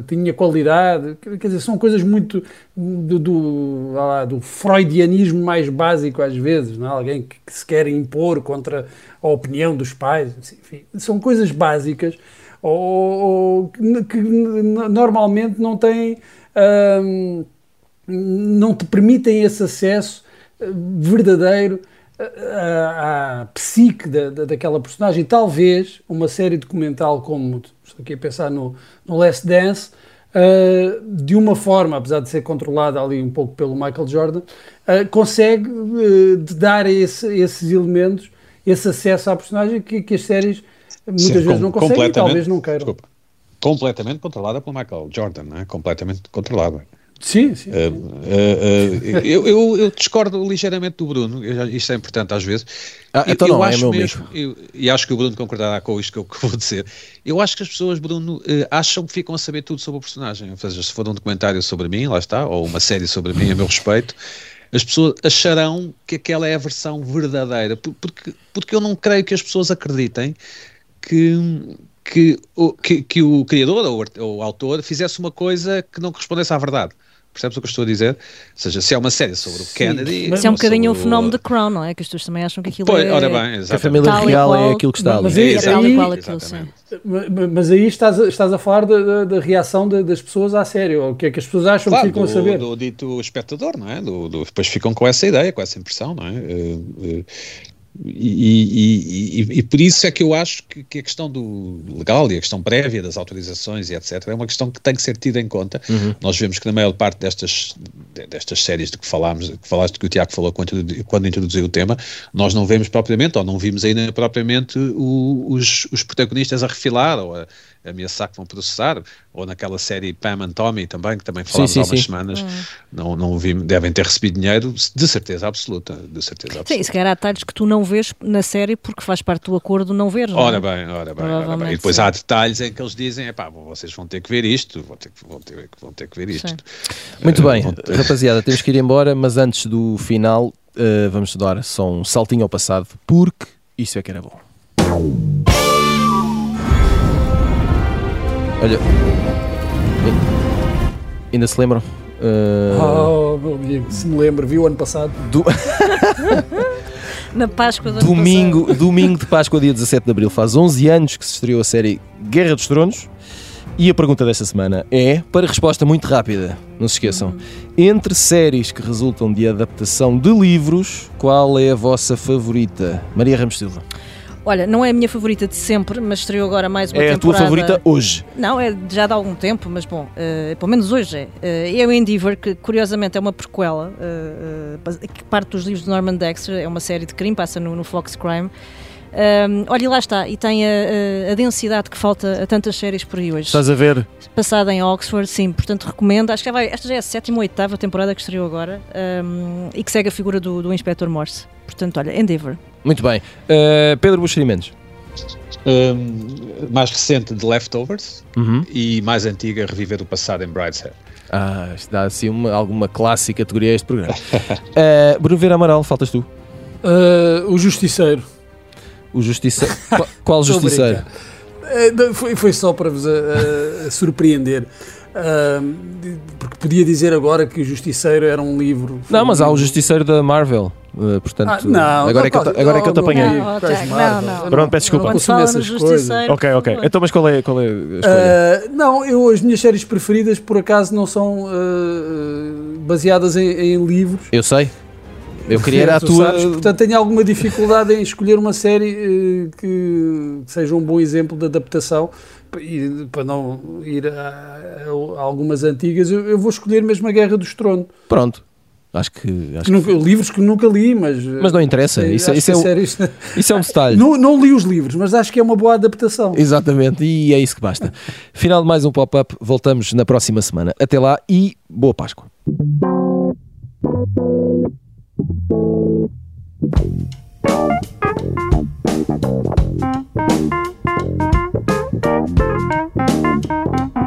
tinha 0.07 0.33
qualidade. 0.33 1.17
Quer 1.21 1.47
dizer, 1.47 1.59
são 1.59 1.77
coisas 1.77 2.03
muito 2.03 2.43
do, 2.75 3.17
do, 3.17 3.93
lá, 3.93 4.25
do 4.25 4.39
freudianismo 4.41 5.43
mais 5.43 5.67
básico 5.69 6.21
às 6.21 6.35
vezes. 6.35 6.77
Não 6.77 6.87
é? 6.87 6.89
Alguém 6.89 7.23
que, 7.23 7.37
que, 7.45 7.53
se 7.53 7.65
quer 7.65 7.87
impor 7.87 8.41
contra 8.41 8.87
a 9.21 9.27
opinião 9.27 9.75
dos 9.75 9.93
pais. 9.93 10.33
Enfim, 10.37 10.83
são 10.97 11.19
coisas 11.19 11.51
básicas 11.51 12.15
ou, 12.61 12.71
ou 12.71 13.69
que, 13.69 14.17
normalmente 14.17 15.59
não 15.59 15.77
têm. 15.77 16.17
Uh, 16.55 17.45
não 18.05 18.75
te 18.75 18.85
permitem 18.85 19.43
esse 19.43 19.63
acesso 19.63 20.25
eh, 20.59 20.67
verdadeiro 20.99 21.79
à, 22.19 23.41
à 23.41 23.45
psique 23.47 24.07
da, 24.07 24.29
da, 24.29 24.45
daquela 24.45 24.79
personagem. 24.79 25.23
Talvez 25.23 26.01
uma 26.07 26.27
série 26.27 26.57
documental 26.57 27.21
como, 27.21 27.61
estou 27.83 28.01
aqui 28.01 28.13
a 28.13 28.17
pensar 28.17 28.49
no, 28.49 28.75
no 29.05 29.17
Last 29.17 29.45
Dance, 29.45 29.91
uh, 30.33 31.15
de 31.15 31.35
uma 31.35 31.55
forma, 31.55 31.97
apesar 31.97 32.19
de 32.19 32.29
ser 32.29 32.41
controlada 32.41 33.01
ali 33.01 33.21
um 33.21 33.29
pouco 33.29 33.55
pelo 33.55 33.73
Michael 33.75 34.07
Jordan, 34.07 34.39
uh, 34.39 35.07
consegue 35.09 35.69
uh, 35.69 36.37
dar 36.37 36.85
esse, 36.85 37.27
esses 37.35 37.71
elementos, 37.71 38.31
esse 38.65 38.87
acesso 38.87 39.29
à 39.29 39.35
personagem 39.35 39.81
que, 39.81 40.01
que 40.01 40.15
as 40.15 40.21
séries 40.21 40.63
muitas 41.05 41.41
Sim, 41.41 41.47
vezes 41.47 41.59
não 41.59 41.71
conseguem 41.71 42.05
e 42.05 42.11
talvez 42.11 42.47
não 42.47 42.61
queiram. 42.61 42.79
Desculpa, 42.79 43.03
completamente 43.61 44.19
controlada 44.19 44.61
pelo 44.61 44.75
Michael 44.77 45.09
Jordan, 45.11 45.43
não 45.43 45.57
é? 45.57 45.65
completamente 45.65 46.21
controlada. 46.31 46.85
Sim, 47.23 47.55
sim. 47.55 47.69
Uh, 47.69 47.73
uh, 47.73 49.17
eu, 49.23 49.47
eu, 49.47 49.77
eu, 49.77 49.91
discordo 49.91 50.43
ligeiramente 50.45 50.97
do 50.97 51.05
Bruno, 51.05 51.41
isto 51.69 51.93
é 51.93 51.95
importante 51.95 52.33
às 52.33 52.43
vezes. 52.43 52.65
Ah, 53.13 53.23
então 53.25 53.47
eu, 53.47 53.53
não, 53.53 53.65
é 53.65 53.69
acho 53.69 53.85
é 53.85 53.89
mesmo, 53.89 54.27
eu, 54.33 54.57
e 54.73 54.89
acho 54.89 55.07
que 55.07 55.13
o 55.13 55.17
Bruno 55.17 55.33
concordará 55.33 55.79
com 55.79 55.97
isto 56.01 56.11
que 56.11 56.19
eu, 56.19 56.25
que 56.25 56.41
vou 56.45 56.57
dizer. 56.57 56.85
Eu 57.25 57.39
acho 57.39 57.55
que 57.55 57.63
as 57.63 57.69
pessoas, 57.69 57.97
Bruno, 57.97 58.41
acham 58.69 59.05
que 59.05 59.13
ficam 59.13 59.33
a 59.33 59.37
saber 59.37 59.61
tudo 59.61 59.79
sobre 59.79 59.99
o 59.99 60.01
personagem. 60.01 60.51
Ou 60.51 60.57
seja, 60.57 60.83
se 60.83 60.91
for 60.91 61.07
um 61.07 61.13
documentário 61.13 61.61
sobre 61.61 61.87
mim, 61.87 62.07
lá 62.07 62.19
está, 62.19 62.45
ou 62.45 62.65
uma 62.65 62.81
série 62.81 63.07
sobre 63.07 63.31
mim 63.31 63.51
a 63.51 63.55
meu 63.55 63.67
respeito, 63.67 64.13
as 64.73 64.83
pessoas 64.83 65.13
acharão 65.23 65.93
que 66.05 66.15
aquela 66.15 66.45
é 66.45 66.55
a 66.55 66.57
versão 66.57 67.01
verdadeira, 67.01 67.77
porque, 67.77 68.33
porque 68.51 68.75
eu 68.75 68.81
não 68.81 68.97
creio 68.97 69.23
que 69.23 69.33
as 69.33 69.41
pessoas 69.41 69.71
acreditem 69.71 70.35
que 71.01 71.77
que 72.03 72.37
o, 72.53 72.73
que, 72.73 73.01
que 73.01 73.21
o 73.21 73.45
criador 73.45 73.85
ou 73.85 74.03
o, 74.19 74.37
o 74.37 74.43
autor 74.43 74.83
fizesse 74.83 75.19
uma 75.19 75.31
coisa 75.31 75.81
que 75.81 76.01
não 76.01 76.11
correspondesse 76.11 76.53
à 76.53 76.57
verdade. 76.57 76.93
Percebes 77.33 77.57
o 77.57 77.61
que 77.61 77.65
eu 77.65 77.69
estou 77.69 77.83
a 77.83 77.87
dizer? 77.87 78.11
Ou 78.11 78.15
seja, 78.53 78.79
se 78.79 78.93
é 78.93 78.97
uma 78.97 79.09
série 79.09 79.35
sobre 79.35 79.63
o 79.63 79.65
Kennedy. 79.65 80.27
Mas 80.29 80.45
é 80.45 80.49
um 80.49 80.53
bocadinho 80.53 80.91
o 80.91 80.95
fenómeno 80.95 81.31
de 81.31 81.39
Crown, 81.39 81.71
não 81.71 81.83
é? 81.83 81.95
Que 81.95 82.03
as 82.03 82.07
pessoas 82.07 82.25
também 82.25 82.43
acham 82.43 82.63
que 82.63 82.69
aquilo 82.69 82.85
pois, 82.85 83.03
é. 83.03 83.11
Ora 83.11 83.27
bem, 83.27 83.65
que 83.65 83.73
a 83.73 83.79
família 83.79 84.13
real 84.13 84.55
é 84.55 84.71
aquilo 84.73 84.91
que 84.93 84.99
está 84.99 85.15
ali. 85.15 85.23
Mas 85.23 85.37
aí, 85.37 85.55
é 85.55 85.69
aí, 85.69 85.99
aquilo, 85.99 87.49
mas 87.51 87.71
aí 87.71 87.87
estás, 87.87 88.19
a, 88.19 88.27
estás 88.27 88.53
a 88.53 88.57
falar 88.59 88.85
da, 88.85 88.99
da, 88.99 89.23
da 89.25 89.39
reação 89.39 89.87
de, 89.87 90.03
das 90.03 90.21
pessoas 90.21 90.53
à 90.53 90.63
série, 90.63 90.95
ou 90.95 91.11
o 91.11 91.15
que 91.15 91.25
é 91.25 91.31
que 91.31 91.39
as 91.39 91.45
pessoas 91.45 91.65
acham 91.65 91.91
claro, 91.91 92.03
que 92.03 92.09
ficam 92.09 92.23
do, 92.23 92.29
a 92.29 92.33
saber. 92.33 92.57
Do 92.59 92.75
dito 92.75 93.19
espectador, 93.19 93.77
não 93.77 93.89
é? 93.89 93.99
Do, 93.99 94.29
do, 94.29 94.45
depois 94.45 94.67
ficam 94.67 94.93
com 94.93 95.07
essa 95.07 95.25
ideia, 95.25 95.51
com 95.51 95.61
essa 95.61 95.79
impressão, 95.79 96.13
não 96.13 96.27
é? 96.27 97.23
E, 98.03 98.09
e, 98.09 99.41
e, 99.41 99.59
e, 99.59 99.63
por 99.63 99.79
isso 99.79 100.07
é 100.07 100.11
que 100.11 100.23
eu 100.23 100.33
acho 100.33 100.63
que, 100.63 100.83
que, 100.83 100.99
a 100.99 101.03
questão 101.03 101.29
do 101.29 101.79
legal 101.95 102.31
e 102.31 102.37
a 102.37 102.39
questão 102.39 102.61
prévia 102.61 103.03
das 103.03 103.17
autorizações 103.17 103.91
e 103.91 103.95
etc. 103.95 104.27
é 104.27 104.33
uma 104.33 104.47
questão 104.47 104.71
que 104.71 104.81
tem 104.81 104.95
que 104.95 105.01
ser 105.01 105.15
tida 105.15 105.39
em 105.39 105.47
conta. 105.47 105.79
Uhum. 105.87 106.15
Nós 106.19 106.37
vemos 106.39 106.57
que 106.57 106.65
na 106.65 106.71
maior 106.71 106.93
parte 106.93 107.19
destas 107.19 107.75
destas 108.29 108.63
séries 108.63 108.91
de 108.91 108.97
que 108.97 109.05
falámos, 109.05 109.49
que 109.49 109.67
falaste 109.67 109.99
que 109.99 110.05
o 110.05 110.09
Tiago 110.09 110.31
falou 110.31 110.51
quando, 110.51 111.03
quando 111.05 111.27
introduziu 111.27 111.65
o 111.65 111.69
tema, 111.69 111.97
nós 112.33 112.53
não 112.53 112.65
vemos 112.65 112.89
propriamente, 112.89 113.37
ou 113.37 113.43
não 113.43 113.57
vimos 113.57 113.83
ainda 113.83 114.11
propriamente 114.11 114.77
o, 114.77 115.47
os, 115.49 115.87
os 115.91 116.03
protagonistas 116.03 116.63
a 116.63 116.67
refilar 116.67 117.19
ou 117.19 117.35
a, 117.35 117.47
a 117.85 117.89
ameaçar 117.89 118.29
que 118.29 118.37
vão 118.37 118.45
processar, 118.45 119.01
ou 119.33 119.45
naquela 119.45 119.77
série 119.77 120.13
Pam 120.13 120.43
and 120.43 120.51
Tommy 120.51 120.87
também, 120.87 121.17
que 121.17 121.23
também 121.23 121.43
falámos 121.43 121.71
sim, 121.71 121.73
sim, 121.73 121.79
há 121.79 121.91
umas 121.91 121.99
sim. 121.99 122.05
semanas, 122.05 122.41
hum. 122.41 122.63
não, 122.91 123.15
não 123.15 123.37
vimos, 123.37 123.63
devem 123.63 123.91
ter 123.91 124.05
recebido 124.05 124.39
dinheiro 124.39 124.73
de 124.95 125.07
certeza 125.07 125.47
absoluta, 125.47 125.95
de 125.95 126.21
certeza 126.21 126.59
absoluta. 126.59 126.73
Sim, 126.73 126.83
se 126.83 126.91
calhar 126.91 127.07
há 127.07 127.13
detalhes 127.15 127.43
que 127.43 127.53
tu 127.53 127.65
não 127.65 127.82
vês 127.83 128.13
na 128.21 128.41
série 128.41 128.75
porque 128.75 129.01
faz 129.01 129.21
parte 129.21 129.45
do 129.45 129.55
acordo 129.55 129.93
não 129.93 130.09
ver. 130.09 130.29
Não 130.29 130.39
é? 130.39 130.41
ora 130.41 130.61
bem, 130.61 130.87
ora 130.87 131.13
bem, 131.13 131.25
ora 131.25 131.57
bem. 131.57 131.67
E 131.69 131.75
depois 131.75 131.99
há 131.99 132.09
detalhes 132.09 132.61
em 132.61 132.71
que 132.71 132.81
eles 132.81 132.95
dizem, 132.95 133.31
pá, 133.33 133.49
vocês 133.49 133.93
vão 133.93 134.07
ter 134.07 134.21
que 134.21 134.29
ver 134.29 134.45
isto, 134.45 134.81
vão 134.83 134.97
ter, 134.97 135.11
vão 135.27 135.39
ter, 135.39 135.69
vão 135.79 135.93
ter 135.93 136.07
que 136.07 136.17
ver 136.17 136.29
isto. 136.29 136.55
Muito 137.23 137.41
uh, 137.41 137.51
bem, 137.51 137.73
ter... 137.73 137.95
rapaziada, 137.95 138.41
temos 138.41 138.61
que 138.61 138.71
ir 138.71 138.75
embora, 138.75 139.15
mas 139.15 139.37
antes 139.37 139.65
do 139.65 139.97
final 139.97 140.47
uh, 140.47 141.09
vamos 141.11 141.35
dar 141.35 141.63
só 141.63 141.89
um 141.89 142.03
saltinho 142.03 142.43
ao 142.43 142.49
passado, 142.49 142.87
porque 143.05 143.47
isso 143.77 143.97
é 143.97 144.01
que 144.01 144.11
era 144.11 144.21
bom. 144.21 144.39
Olha, 148.61 148.79
ainda 151.33 151.47
se 151.47 151.59
lembram? 151.59 151.81
Uh... 152.21 152.79
Oh, 152.81 153.37
meu 153.37 153.55
amigo, 153.55 153.85
se 153.89 154.07
me 154.07 154.17
lembro, 154.17 154.47
viu 154.47 154.65
ano 154.65 154.77
passado? 154.77 155.11
Do... 155.29 155.43
Na 157.35 157.47
Páscoa 157.47 157.91
do 157.91 157.99
domingo, 157.99 158.71
domingo 158.75 159.17
de 159.17 159.25
Páscoa, 159.25 159.59
dia 159.59 159.73
17 159.73 160.05
de 160.05 160.11
Abril, 160.11 160.29
faz 160.29 160.55
11 160.55 160.87
anos 160.87 161.17
que 161.17 161.25
se 161.25 161.33
estreou 161.33 161.59
a 161.61 161.63
série 161.63 161.99
Guerra 162.29 162.55
dos 162.55 162.67
Tronos. 162.67 163.09
E 163.75 163.89
a 163.89 163.93
pergunta 163.93 164.23
desta 164.23 164.45
semana 164.45 164.85
é, 164.91 165.23
para 165.31 165.47
resposta 165.47 165.83
muito 165.83 166.07
rápida, 166.07 166.55
não 166.79 166.87
se 166.87 166.95
esqueçam, 166.95 167.29
uhum. 167.29 167.37
entre 167.75 168.13
séries 168.13 168.71
que 168.71 168.83
resultam 168.83 169.33
de 169.33 169.47
adaptação 169.47 170.15
de 170.15 170.31
livros, 170.31 171.09
qual 171.17 171.57
é 171.57 171.71
a 171.71 171.75
vossa 171.75 172.15
favorita? 172.15 173.03
Maria 173.15 173.35
Ramos 173.35 173.57
Silva. 173.57 173.81
Olha, 174.45 174.67
não 174.67 174.83
é 174.83 174.89
a 174.89 174.93
minha 174.93 175.07
favorita 175.07 175.47
de 175.47 175.55
sempre, 175.55 176.01
mas 176.01 176.19
estreou 176.19 176.45
agora 176.45 176.67
mais 176.67 176.91
uma 176.91 177.01
é 177.01 177.13
temporada. 177.13 177.13
É 177.13 177.15
a 177.15 177.19
tua 177.19 177.33
favorita 177.33 177.81
hoje? 177.83 178.25
Não, 178.35 178.59
é 178.59 178.75
já 178.89 179.07
de 179.07 179.13
algum 179.13 179.33
tempo, 179.33 179.69
mas 179.69 179.85
bom, 179.85 180.03
uh, 180.03 180.55
pelo 180.57 180.69
menos 180.69 180.91
hoje 180.91 181.17
é. 181.17 181.23
Uh, 181.23 181.81
é 181.81 181.87
o 181.87 181.91
Endeavour, 181.91 182.35
que 182.35 182.53
curiosamente 182.55 183.17
é 183.17 183.21
uma 183.21 183.31
prequela, 183.31 183.93
uh, 183.93 185.07
que 185.07 185.23
parte 185.23 185.49
dos 185.49 185.63
livros 185.63 185.85
de 185.85 185.89
Norman 185.89 186.15
Dexter, 186.15 186.59
é 186.59 186.67
uma 186.67 186.81
série 186.81 187.05
de 187.05 187.15
crime, 187.15 187.35
passa 187.35 187.59
no, 187.59 187.75
no 187.75 187.83
Fox 187.83 188.15
Crime. 188.15 188.49
Um, 189.13 189.65
olha, 189.67 189.83
e 189.83 189.87
lá 189.87 189.99
está, 189.99 190.27
e 190.27 190.35
tem 190.35 190.65
a, 190.65 190.69
a, 190.69 191.31
a, 191.31 191.35
densidade 191.35 191.87
que 191.89 191.97
falta 191.97 192.43
a 192.43 192.47
tantas 192.47 192.75
séries 192.75 193.03
por 193.03 193.19
aí 193.19 193.31
hoje. 193.31 193.47
Estás 193.47 193.69
a 193.69 193.75
ver? 193.75 194.07
Passada 194.35 194.73
em 194.73 194.81
Oxford, 194.81 195.27
sim, 195.27 195.51
portanto 195.51 195.85
recomendo. 195.85 196.31
Acho 196.31 196.41
que 196.41 196.49
já 196.49 196.51
vai, 196.51 196.67
esta 196.67 196.87
já 196.87 196.95
é 196.95 196.97
a 196.97 197.01
sétima 197.01 197.37
ou 197.37 197.41
oitava 197.41 197.77
temporada 197.77 198.15
que 198.15 198.21
estreou 198.21 198.45
agora 198.45 198.81
um, 199.23 199.69
e 199.73 199.83
que 199.83 199.91
segue 199.91 200.09
a 200.09 200.11
figura 200.11 200.39
do, 200.39 200.63
do 200.63 200.73
Inspector 200.73 201.07
Morse. 201.09 201.45
Portanto, 201.65 201.97
olha, 201.97 202.19
Endeavour. 202.19 202.57
Muito 202.83 203.03
bem. 203.03 203.19
Uh, 203.19 203.97
Pedro 204.01 204.19
Buxeri 204.19 204.45
Mendes. 204.45 204.73
Um, 205.65 206.71
mais 206.71 206.89
recente 206.89 207.33
de 207.35 207.45
Leftovers 207.45 208.23
uhum. 208.35 208.65
e 208.69 209.01
mais 209.03 209.25
antiga 209.25 209.65
Reviver 209.65 210.01
o 210.01 210.05
Passado 210.05 210.43
em 210.43 210.47
Brideshead. 210.47 210.93
Ah, 211.31 211.71
isto 211.75 211.91
dá 211.91 212.03
assim 212.03 212.29
uma, 212.29 212.51
alguma 212.51 212.87
clássica 212.87 213.43
categoria 213.43 213.71
a 213.71 213.75
este 213.75 213.85
programa. 213.85 214.13
uh, 214.13 215.17
Bruno 215.21 215.37
Vera 215.37 215.55
Amaral, 215.55 215.83
faltas 215.83 216.09
tu. 216.09 216.19
Uh, 216.83 217.51
o 217.51 217.57
Justiceiro. 217.57 218.21
O 219.13 219.21
Justiceiro. 219.21 219.73
qual, 219.89 220.07
qual 220.23 220.43
Justiceiro? 220.43 221.03
Uh, 221.63 222.13
foi, 222.13 222.35
foi 222.35 222.53
só 222.53 222.73
para 222.73 222.89
vos 222.89 223.05
uh, 223.05 223.91
surpreender. 223.91 224.65
Uh, 225.13 225.75
porque 226.39 226.57
podia 226.59 226.83
dizer 226.83 227.13
agora 227.13 227.45
que 227.45 227.61
o 227.61 227.63
Justiceiro 227.63 228.25
era 228.25 228.41
um 228.41 228.57
livro. 228.57 228.99
Não, 229.09 229.23
mas 229.23 229.41
há 229.41 229.49
o 229.49 229.55
Justiceiro 229.55 230.03
da 230.03 230.23
Marvel. 230.23 230.71
Uh, 230.95 231.19
portanto, 231.21 231.49
ah, 231.49 231.59
não, 231.63 232.07
agora, 232.07 232.27
é 232.27 232.29
que 232.29 232.37
eu, 232.37 232.41
agora 232.41 232.77
é 232.77 232.81
que 232.81 232.89
eu 232.89 232.93
te 232.93 232.99
apanhei. 232.99 233.25
Não, 233.25 233.59
não, 233.59 234.21
não, 234.21 234.49
Pronto, 234.49 234.69
peço 234.69 234.85
desculpa. 234.85 235.11
Não 235.11 235.19
fala 235.19 235.43
essas 235.43 235.67
coisas. 235.69 236.29
Ok, 236.29 236.51
ok. 236.53 236.77
Então, 236.83 237.01
mas 237.01 237.09
qual 237.09 237.27
é, 237.29 237.41
qual 237.41 237.59
é 237.61 237.65
a 237.65 237.69
escolha? 237.69 238.69
Uh, 238.69 238.75
não, 238.75 239.05
eu, 239.05 239.29
as 239.29 239.41
minhas 239.41 239.59
séries 239.59 239.83
preferidas, 239.83 240.39
por 240.39 240.57
acaso, 240.57 240.93
não 240.93 241.07
são 241.07 241.45
uh, 241.45 242.79
baseadas 242.79 243.35
em, 243.35 243.49
em, 243.49 243.85
livros. 243.85 244.21
Eu 244.31 244.43
sei. 244.43 244.69
Eu 245.49 245.59
queria 245.59 245.83
era 245.83 245.95
a 245.97 245.99
tua. 245.99 246.25
Sabes, 246.25 246.45
portanto, 246.45 246.77
tenho 246.77 246.97
alguma 246.97 247.23
dificuldade 247.23 247.93
em 247.93 248.01
escolher 248.01 248.37
uma 248.37 248.53
série 248.53 249.49
que 249.57 250.41
seja 250.45 250.75
um 250.75 250.81
bom 250.81 250.99
exemplo 250.99 251.37
de 251.37 251.45
adaptação 251.45 252.09
e 252.59 253.07
para 253.11 253.23
não 253.23 253.81
ir 253.83 254.07
a, 254.07 254.85
a 254.87 255.21
algumas 255.21 255.63
antigas, 255.63 256.11
eu, 256.11 256.27
eu, 256.27 256.37
vou 256.37 256.49
escolher 256.49 256.83
mesmo 256.83 257.07
a 257.07 257.11
Guerra 257.11 257.37
dos 257.37 257.53
Tronos. 257.53 257.87
Pronto. 258.07 258.43
Acho 258.93 259.11
que. 259.11 259.57
Acho 259.57 259.71
nunca, 259.71 259.91
que... 259.91 259.97
Livros 259.97 260.29
que 260.29 260.39
nunca 260.39 260.67
li, 260.67 260.93
mas. 260.93 261.23
Mas 261.23 261.51
não 261.51 261.59
interessa. 261.59 262.01
Sei, 262.01 262.13
isso, 262.13 262.29
é- 262.29 262.37
isso, 262.37 262.51
é, 262.51 262.55
série... 262.55 262.83
isso 262.83 263.53
é 263.53 263.55
um 263.55 263.61
detalhe. 263.61 263.97
não, 263.97 264.15
não 264.15 264.39
li 264.39 264.53
os 264.53 264.63
livros, 264.63 264.93
mas 264.95 265.15
acho 265.15 265.33
que 265.33 265.39
é 265.39 265.43
uma 265.43 265.55
boa 265.55 265.73
adaptação. 265.73 266.33
Exatamente, 266.37 267.03
e 267.03 267.33
é 267.33 267.39
isso 267.39 267.55
que 267.55 267.61
basta. 267.61 267.91
Final 268.33 268.61
de 268.61 268.67
mais 268.67 268.85
um 268.85 268.91
pop-up. 268.91 269.35
Voltamos 269.41 269.93
na 269.93 270.05
próxima 270.05 270.41
semana. 270.43 270.73
Até 270.79 270.99
lá 270.99 271.17
e 271.27 271.55
boa 271.67 271.93
Páscoa. 271.93 272.27
Thank 275.15 275.51
you. 283.97 284.02